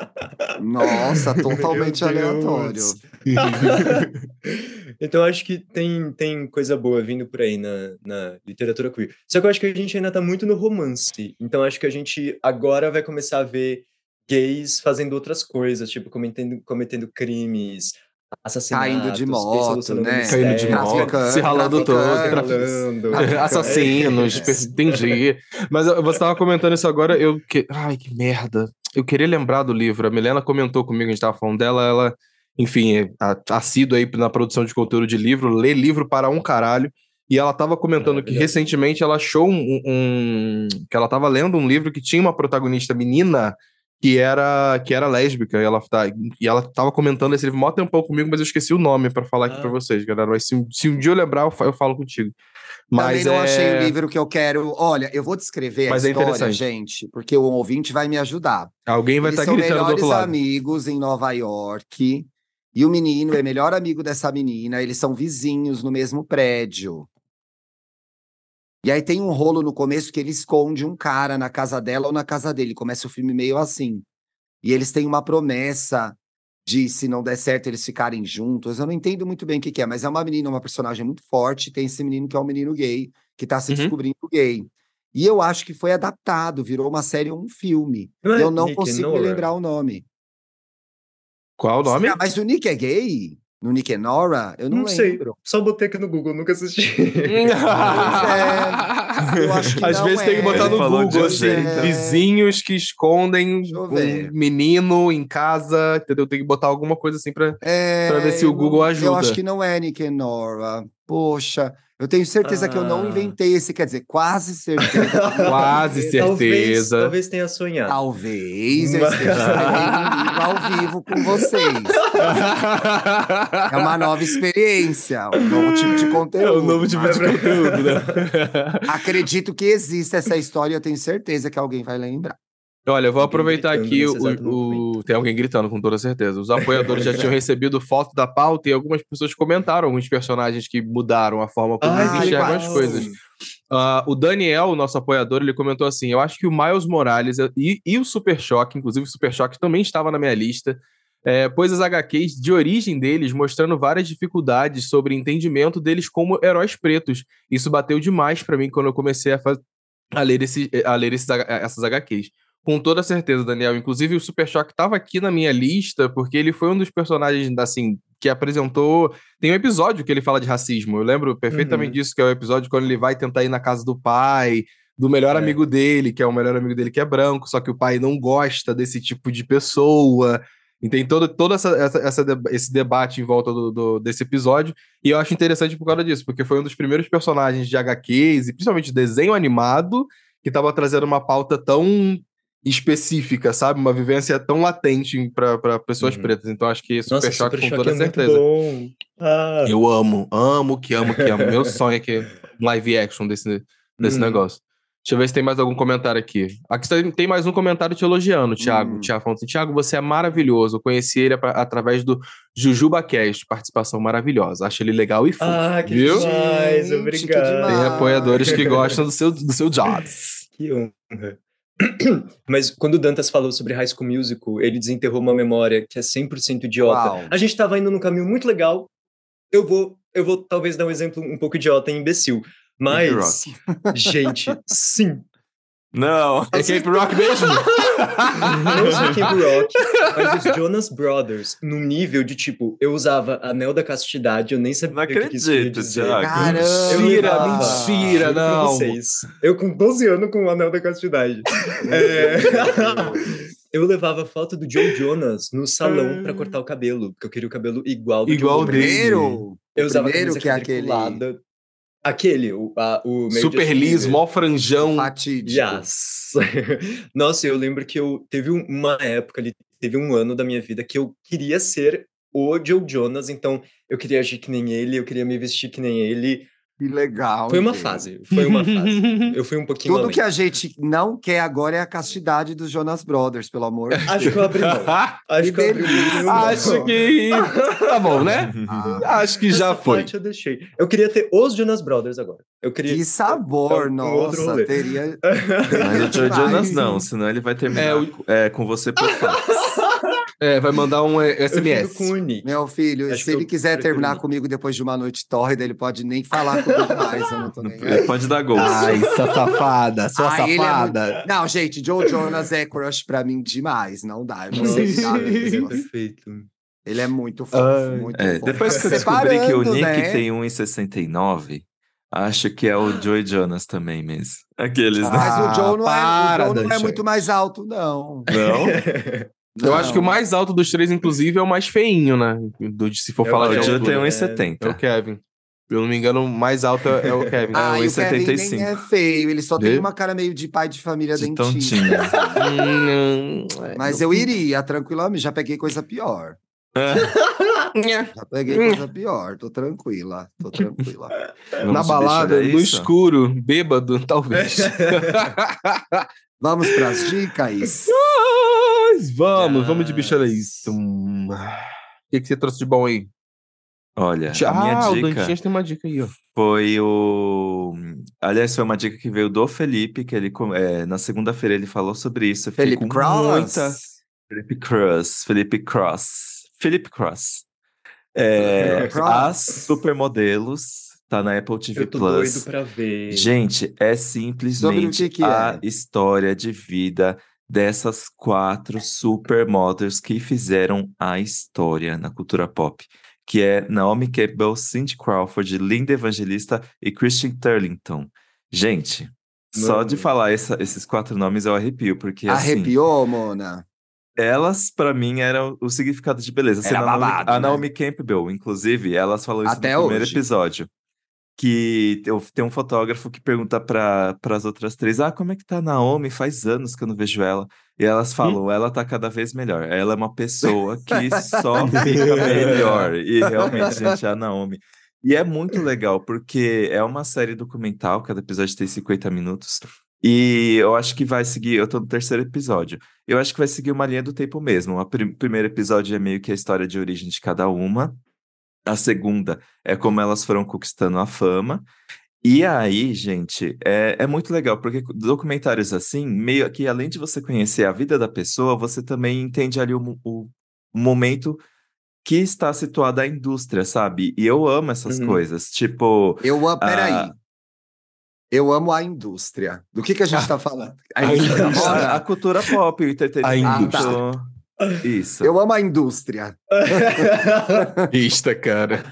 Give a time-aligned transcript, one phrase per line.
[0.60, 2.84] Nossa, totalmente aleatório.
[5.00, 9.16] então acho que tem, tem coisa boa vindo por aí na, na literatura queer.
[9.28, 11.36] Só que eu acho que a gente ainda tá muito no romance.
[11.40, 13.86] Então acho que a gente agora vai começar a ver
[14.30, 17.94] gays fazendo outras coisas, tipo cometendo, cometendo crimes,
[18.44, 20.28] assassinatos, Caindo de moto, né?
[20.30, 22.00] Caindo de moto, se ralando todo.
[23.40, 24.64] Assassinos, É.
[24.64, 25.38] entendi.
[25.70, 27.40] Mas você tava comentando isso agora, eu.
[27.42, 27.68] Que...
[27.70, 28.72] Ai, que merda.
[28.96, 30.08] Eu queria lembrar do livro.
[30.08, 32.16] A Milena comentou comigo, a gente tava falando dela, ela,
[32.58, 36.42] enfim, é a- assídua aí na produção de conteúdo de livro, lê livro para um
[36.42, 36.92] caralho.
[37.30, 38.40] E ela tava comentando que Maravilhoso.
[38.42, 42.94] recentemente ela achou um, um- que ela tava lendo um livro que tinha uma protagonista
[42.94, 43.56] menina
[44.02, 47.72] que era que era lésbica e ela tá, e ela tava comentando esse livro mó
[47.72, 49.62] tempão comigo, mas eu esqueci o nome pra falar aqui Ah.
[49.62, 50.30] pra vocês, galera.
[50.32, 52.32] Mas se, um- se um dia eu lembrar, eu, eu falo contigo.
[52.90, 53.44] Mas Também não é...
[53.46, 54.74] achei o livro que eu quero.
[54.76, 58.68] Olha, eu vou descrever Mas a é história, gente, porque o ouvinte vai me ajudar.
[58.86, 60.24] Alguém vai Eles estar são gritando do melhores outro lado.
[60.26, 62.26] amigos em Nova York.
[62.74, 64.82] E o menino é melhor amigo dessa menina.
[64.82, 67.08] Eles são vizinhos no mesmo prédio.
[68.86, 72.08] E aí tem um rolo no começo que ele esconde um cara na casa dela
[72.08, 72.74] ou na casa dele.
[72.74, 74.02] Começa o filme meio assim.
[74.64, 76.16] E eles têm uma promessa
[76.66, 78.80] de, se não der certo, eles ficarem juntos.
[78.80, 81.06] Eu não entendo muito bem o que, que é, mas é uma menina, uma personagem
[81.06, 81.72] muito forte.
[81.72, 83.78] Tem esse menino que é um menino gay, que tá se Uhum.
[83.78, 84.66] descobrindo gay.
[85.14, 88.10] E eu acho que foi adaptado, virou uma série ou um filme.
[88.24, 90.06] Não é eu não Nick consigo me lembrar o nome.
[91.62, 92.08] Qual o nome?
[92.08, 93.38] Ah, mas o Nick é gay?
[93.62, 94.56] No Nick and Nora?
[94.58, 95.12] Eu não, Não sei.
[95.12, 95.38] lembro.
[95.44, 96.82] Só botei aqui no Google, nunca assisti.
[96.92, 97.54] é,
[99.46, 100.44] eu acho que Às vezes tem que é.
[100.44, 101.46] botar Ele no Google, assim.
[101.48, 101.82] É.
[101.82, 103.88] vizinhos que escondem um
[104.32, 106.26] menino em casa, entendeu?
[106.26, 107.56] Tem que botar alguma coisa assim pra...
[107.62, 109.18] É, Pra ver se o Google não- Eu ajuda.
[109.18, 110.84] acho que não é Nick and Nora.
[111.06, 111.72] poxa,
[112.02, 113.08] eu tenho certeza que eu não Ah.
[113.08, 115.22] inventei esse, quer dizer, quase certeza.
[115.48, 117.00] Quase Talvez, certeza.
[117.02, 117.90] talvez tenha sonhado.
[117.90, 119.34] Talvez eu Mas- esteja
[120.18, 121.84] um livro ao vivo com vocês.
[123.72, 126.48] É uma nova experiência, um novo tipo de conteúdo.
[126.48, 128.02] É um novo tipo de mas conteúdo, né?
[128.88, 132.36] Acredito que existe essa história e eu tenho certeza que alguém vai lembrar.
[132.88, 134.16] Olha, eu vou aproveitar aqui o,
[134.98, 136.40] o- Tem alguém gritando, com toda certeza.
[136.42, 140.82] Os apoiadores já tinham recebido foto da pauta e algumas pessoas comentaram alguns personagens que
[140.82, 143.06] mudaram a forma como Ai, eles enxergam as coisas.
[143.72, 147.38] Ah, o Daniel, o nosso apoiador, ele comentou assim: Eu acho que o Miles Morales
[147.56, 150.80] e, e o Super Choque, inclusive o Super Choque também estava na minha lista,
[151.24, 156.76] é, pois as HQs de origem deles mostrando várias dificuldades sobre entendimento deles como heróis
[156.76, 157.24] pretos.
[157.50, 159.40] Isso bateu demais pra mim quando eu comecei a,
[160.16, 162.32] a ler, esse, a ler esses, essas HQs.
[162.64, 163.76] Com toda certeza, Daniel.
[163.76, 167.52] Inclusive, o Super Choque estava aqui na minha lista, porque ele foi um dos personagens,
[167.58, 169.12] assim, que apresentou.
[169.40, 170.98] Tem um episódio que ele fala de racismo.
[170.98, 171.94] Eu lembro perfeitamente Uhum.
[171.94, 174.64] disso, que é o episódio quando ele vai tentar ir na casa do pai,
[174.96, 175.40] do melhor É.
[175.40, 177.98] amigo dele, que é o melhor amigo dele que é branco, só que o pai
[177.98, 180.40] não gosta desse tipo de pessoa.
[180.84, 184.74] E tem todo, todo essa, essa, essa esse debate em volta do, do- desse episódio.
[185.04, 188.48] E eu acho interessante por causa disso, porque foi um dos primeiros personagens de HQs,
[188.50, 190.06] e principalmente de desenho animado,
[190.44, 192.20] que estava trazendo uma pauta tão
[192.64, 193.80] específica, sabe?
[193.80, 196.22] Uma vivência tão latente para pessoas Uhum.
[196.22, 196.50] pretas.
[196.50, 198.38] Então acho que Super Nossa, Choque Super com Choque toda é muito certeza.
[198.38, 198.90] bom.
[199.20, 199.66] Ah.
[199.68, 201.46] Eu amo, amo, que amo, que amo.
[201.46, 202.26] Meu sonho é que
[202.62, 203.64] live action desse,
[204.00, 204.22] desse Hum.
[204.22, 204.60] negócio.
[205.04, 206.46] Deixa eu ver se tem mais algum comentário aqui.
[206.70, 208.98] Aqui tem- tem mais um comentário te elogiando, Thiago.
[208.98, 209.00] Hum.
[209.00, 210.78] Thiago falando assim, Thiago, você é maravilhoso.
[210.78, 212.20] Eu conheci ele atra- através do
[212.56, 214.68] JujubaCast, participação maravilhosa.
[214.68, 216.20] Acho ele legal e fofo, Ah, que viu?
[216.20, 217.66] demais, obrigado.
[217.68, 220.42] Tem apoiadores que gostam do seu, do seu jobs.
[220.56, 221.40] Que honra.
[222.48, 226.02] Mas quando o Dantas falou sobre High School Musical, ele desenterrou uma memória que é
[226.02, 227.10] 100% idiota.
[227.10, 227.24] Uau.
[227.30, 228.86] A gente tava indo num caminho muito legal.
[229.52, 232.42] Eu vou, eu vou talvez dar um exemplo um pouco idiota e imbecil.
[232.80, 233.46] Mas,
[233.96, 235.22] gente, sim.
[235.94, 236.48] Não.
[236.54, 237.48] É Cape Rock mesmo?
[237.52, 239.74] Não só Camp Rock,
[240.16, 244.74] mas os Jonas Brothers, num nível de tipo, eu usava anel da castidade, eu nem
[244.74, 246.06] sabia Não o que que isso queria acredito, dizer.
[246.08, 246.60] Caramba!
[246.94, 248.68] Eu Mentira, mentira, não.
[248.68, 249.08] vocês.
[249.44, 251.42] Eu com 12 anos com o anel da castidade.
[251.92, 252.38] É.
[253.74, 257.48] Eu levava foto do Joe Jonas no salão pra cortar o cabelo, porque eu queria
[257.48, 258.82] o cabelo igual do Igual Joe dele.
[258.82, 258.96] Jonas.
[258.98, 260.88] Primeiro, Eu usava primeiro camisa que é aquele.
[262.04, 264.96] Aquele, o, a, o Super liso, mó franjão.
[264.96, 265.60] fatídico.
[265.60, 266.32] Yes.
[267.14, 270.62] Nossa, eu lembro que eu teve um- uma época ali, teve um ano da minha
[270.62, 274.98] vida que eu queria ser o Joe Jonas, então eu queria agir que nem ele,
[274.98, 276.48] eu queria me vestir que nem ele.
[276.82, 277.48] Que legal.
[277.48, 277.82] Foi uma gente.
[277.84, 279.34] fase, foi uma fase.
[279.38, 280.14] Eu fui um pouquinho Tudo além.
[280.16, 283.98] que a gente não quer agora é a castidade dos Jonas Brothers, pelo amor de
[284.00, 284.10] Deus.
[284.10, 284.84] Acho que eu abri mão.
[285.30, 286.36] Acho que eu abri mão.
[286.38, 287.30] Acho que.
[287.92, 288.52] Tá bom, né?
[288.68, 289.98] Ah, Acho que já Essa foi.
[289.98, 290.60] parte eu deixei.
[290.80, 292.40] Eu queria ter os Jonas Brothers agora.
[292.64, 292.96] Eu queria.
[292.96, 295.20] que sabor, um nossa, teria...
[295.22, 296.30] Mas o Joe.
[296.30, 299.46] Jonas não, senão ele vai terminar É, o- é, com você por fax.
[300.44, 302.00] É, vai mandar um SMS.
[302.24, 302.44] Nick.
[302.44, 305.76] Meu filho, Acho se ele quiser prefiro terminar comigo depois de uma noite tórrida, ele
[305.76, 307.74] pode nem falar comigo mais, eu não tô nem.
[307.80, 308.58] Ele pode dar gol.
[308.58, 311.14] Ai, sua safada, sua Ah, ele é safada.
[311.14, 314.48] muito- Não, gente, Joe Jonas é crush pra mim demais, não dá.
[314.48, 316.24] Eu não sei é perfeito.
[316.84, 317.98] Ele é muito fofo, Ai.
[318.00, 318.46] muito É, fofo.
[318.46, 320.12] depois que eu descobri que o Nick né?
[320.12, 321.62] tem 1,69,
[322.12, 324.34] acho que é o Joey Jonas também mesmo.
[324.58, 325.10] Aqueles, né?
[325.16, 328.24] Mas Ah, o Joe não, para, é, o Joe não é muito mais alto, não.
[328.28, 328.66] Não?
[329.62, 330.08] Eu acho que o Não.
[330.10, 332.38] mais alto dos três, inclusive, é o mais feinho, né?
[332.60, 333.80] Do, se for Eu falar o de altura.
[333.82, 334.58] tem é- 1,70.
[334.66, 335.16] É o Kevin.
[335.68, 337.54] Se eu não me engano, o mais alto é é o Kevin.
[337.56, 338.50] Ah, e o Kevin 1,75.
[338.52, 339.80] nem é feio, ele só tem Vê?
[339.80, 341.76] uma cara meio de pai de família De dentista.
[343.72, 346.36] é, Mas não- eu iria, tranquilamente, já peguei coisa pior.
[348.16, 351.10] Já peguei coisa pior, tô tranquila, tô tranquila.
[351.52, 354.58] Vamos Na de balada, no escuro, bêbado, talvez.
[356.42, 357.88] Vamos pras dicas?
[358.92, 359.94] Mas vamos, vamos de.
[360.68, 361.30] Hum.
[361.32, 361.38] O
[362.12, 363.08] que, que você trouxe de bom aí?
[363.96, 366.08] Olha, ah, a minha o dica Dantinhas tem uma dica aí, ó.
[366.34, 367.74] foi o...
[368.22, 371.94] Aliás, foi uma dica que veio do Felipe, que ele é, na segunda-feira ele falou
[371.94, 372.52] sobre isso.
[372.52, 373.28] Felipe Cross.
[373.28, 373.76] muita...
[374.30, 376.06] Felipe Cross, Felipe Cross,
[376.60, 377.44] Felipe Cross.
[378.16, 379.10] É, Felipe Cross.
[379.10, 380.64] as supermodelos,
[381.10, 382.34] tá na Apple TV Eu tô Plus.
[382.34, 383.12] doido pra ver.
[383.12, 385.68] Gente, é o simplesmente que que a é?
[385.68, 387.18] história de vida
[387.52, 392.86] dessas quatro supermodels que fizeram a história na cultura pop,
[393.28, 398.08] que é Naomi Campbell, Cindy Crawford, Linda Evangelista e Christian Turlington.
[398.50, 399.10] Gente,
[399.54, 399.86] só Mano.
[399.90, 403.66] de falar essa- esses quatro nomes eu arrepio, porque assim, Arrepiou, Mona?
[404.18, 406.62] elas pra mim eram o significado de beleza.
[406.62, 407.40] Era Sendo a Naomi, babado, a né?
[407.40, 410.14] Naomi Campbell, inclusive, elas falam isso Até no primeiro hoje.
[410.14, 410.68] episódio.
[411.46, 412.04] Que
[412.36, 415.62] tem um fotógrafo que pergunta para as outras três: Ah, como é que tá a
[415.62, 416.12] Naomi?
[416.12, 417.48] Faz anos que eu não vejo ela.
[417.80, 419.64] E elas falam: Ela tá cada vez melhor.
[419.64, 421.10] Ela é uma pessoa que
[421.42, 422.94] só fica melhor.
[422.96, 424.60] E realmente, gente, é a Naomi.
[425.04, 429.60] E é muito legal, porque é uma série documental, cada episódio tem 50 minutos.
[430.04, 432.78] E eu acho que vai seguir, eu tô no terceiro episódio.
[433.08, 434.80] Eu acho que vai seguir uma linha do tempo mesmo.
[434.80, 437.96] O prim- primeiro episódio é meio que a história de origem de cada uma.
[438.66, 441.64] A segunda é como elas foram conquistando a fama.
[442.24, 447.20] E aí, gente, é, é muito legal, porque documentários assim, meio que além de você
[447.20, 450.30] conhecer a vida da pessoa, você também entende ali o, o
[450.72, 451.36] momento
[452.06, 454.14] que está situada a indústria, sabe?
[454.18, 455.08] E eu amo essas Uhum.
[455.08, 455.50] coisas.
[455.50, 456.94] Tipo, Eu amo, peraí.
[456.94, 457.14] Ah.
[458.32, 459.64] Eu amo a indústria.
[459.74, 460.74] Do que, que a gente tá falando?
[460.96, 461.44] A A indústria.
[461.48, 461.72] indústria.
[461.72, 463.78] a, a cultura pop, o entretenimento.
[464.84, 465.24] Isso.
[465.24, 466.36] Eu amo a indústria.
[467.92, 468.84] Ista, cara.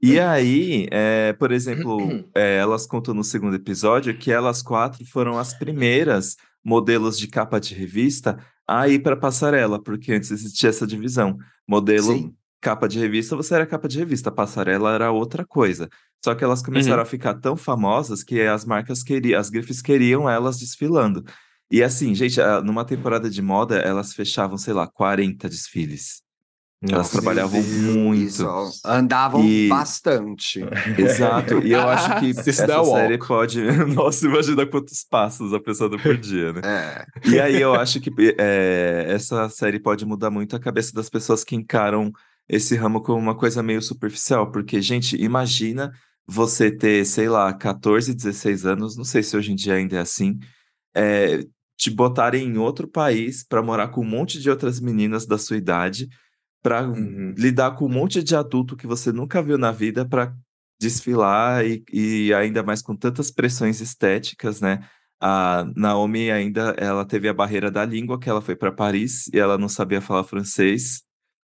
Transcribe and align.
E 0.00 0.18
aí, 0.18 0.88
é, 0.90 1.32
por 1.34 1.52
exemplo, 1.52 2.24
é, 2.34 2.56
elas 2.56 2.86
contam 2.86 3.14
no 3.14 3.22
segundo 3.22 3.54
episódio 3.54 4.16
que 4.16 4.32
elas 4.32 4.62
quatro 4.62 5.04
foram 5.06 5.38
as 5.38 5.54
primeiras 5.54 6.36
modelos 6.64 7.18
de 7.18 7.28
capa 7.28 7.60
de 7.60 7.74
revista 7.74 8.38
a 8.66 8.88
ir 8.88 9.00
para 9.00 9.16
passarela, 9.16 9.82
porque 9.82 10.12
antes 10.12 10.30
existia 10.30 10.68
essa 10.68 10.86
divisão. 10.86 11.36
Modelo, 11.66 12.14
Sim. 12.14 12.34
capa 12.60 12.88
de 12.88 12.98
revista, 12.98 13.36
você 13.36 13.54
era 13.54 13.66
capa 13.66 13.88
de 13.88 13.98
revista, 13.98 14.30
passarela 14.30 14.94
era 14.94 15.10
outra 15.10 15.44
coisa. 15.44 15.88
Só 16.24 16.34
que 16.34 16.44
elas 16.44 16.62
começaram 16.62 17.02
a 17.02 17.06
ficar 17.06 17.34
tão 17.34 17.56
famosas 17.56 18.22
que 18.22 18.40
as 18.42 18.64
marcas 18.64 19.02
queriam, 19.02 19.40
as 19.40 19.50
grifes 19.50 19.82
queriam 19.82 20.30
elas 20.30 20.58
desfilando. 20.58 21.24
E 21.70 21.82
assim, 21.82 22.14
gente, 22.14 22.38
numa 22.64 22.84
temporada 22.84 23.30
de 23.30 23.40
moda, 23.40 23.76
elas 23.78 24.12
fechavam, 24.12 24.58
sei 24.58 24.74
lá, 24.74 24.86
40 24.86 25.48
desfiles. 25.48 26.20
Elas 26.82 26.96
Nossa. 26.96 27.12
trabalhavam 27.12 27.62
Meu 27.62 27.70
Deus, 27.70 27.96
muito. 27.96 28.22
isso. 28.24 28.80
Andavam 28.84 29.44
E- 29.48 29.68
bastante. 29.68 30.60
Exato, 30.98 31.58
e 31.64 31.70
eu 31.72 31.88
acho 31.88 32.18
que 32.18 32.34
This 32.34 32.48
essa 32.58 32.66
série 32.84 33.14
walk. 33.14 33.28
pode. 33.28 33.62
Nossa, 33.94 34.26
imagina 34.26 34.66
quantos 34.66 35.04
passos 35.08 35.54
a 35.54 35.60
pessoa 35.60 35.88
dá 35.88 35.96
por 35.96 36.16
dia, 36.18 36.52
né? 36.52 36.60
É. 36.64 37.06
E 37.28 37.40
aí 37.40 37.60
eu 37.60 37.72
acho 37.74 38.00
que 38.00 38.10
é, 38.36 39.06
essa 39.08 39.48
série 39.48 39.78
pode 39.78 40.04
mudar 40.04 40.28
muito 40.30 40.56
a 40.56 40.60
cabeça 40.60 40.92
das 40.92 41.08
pessoas 41.08 41.44
que 41.44 41.54
encaram 41.54 42.10
esse 42.48 42.74
ramo 42.74 43.00
como 43.00 43.18
uma 43.20 43.36
coisa 43.36 43.62
meio 43.62 43.80
superficial, 43.80 44.50
porque, 44.50 44.82
gente, 44.82 45.16
imagina 45.22 45.92
você 46.26 46.68
ter, 46.70 47.04
sei 47.06 47.28
lá, 47.28 47.52
14, 47.54 48.12
16 48.12 48.66
anos, 48.66 48.96
não 48.96 49.04
sei 49.04 49.22
se 49.22 49.36
hoje 49.36 49.52
em 49.52 49.54
dia 49.54 49.74
ainda 49.74 49.96
é 49.96 50.00
assim, 50.00 50.36
é, 50.94 51.44
te 51.76 51.90
botarem 51.90 52.46
em 52.46 52.58
outro 52.58 52.86
país 52.88 53.44
para 53.44 53.62
morar 53.62 53.88
com 53.88 54.02
um 54.02 54.08
monte 54.08 54.40
de 54.40 54.50
outras 54.50 54.80
meninas 54.80 55.26
da 55.26 55.38
sua 55.38 55.56
idade, 55.56 56.08
para 56.62 56.82
Uhum. 56.82 57.34
lidar 57.36 57.72
com 57.76 57.86
um 57.86 57.88
monte 57.88 58.22
de 58.22 58.36
adulto 58.36 58.76
que 58.76 58.86
você 58.86 59.10
nunca 59.12 59.42
viu 59.42 59.58
na 59.58 59.72
vida 59.72 60.08
para 60.08 60.34
desfilar 60.80 61.64
e, 61.64 61.84
e 61.92 62.34
ainda 62.34 62.62
mais 62.62 62.82
com 62.82 62.94
tantas 62.96 63.30
pressões 63.30 63.80
estéticas, 63.80 64.60
né? 64.60 64.80
A 65.20 65.64
Naomi 65.76 66.30
ainda 66.30 66.74
ela 66.78 67.04
teve 67.04 67.28
a 67.28 67.34
barreira 67.34 67.70
da 67.70 67.84
língua, 67.84 68.18
que 68.18 68.28
ela 68.28 68.40
foi 68.40 68.56
para 68.56 68.72
Paris 68.72 69.28
e 69.32 69.38
ela 69.38 69.56
não 69.56 69.68
sabia 69.68 70.00
falar 70.00 70.24
francês. 70.24 71.02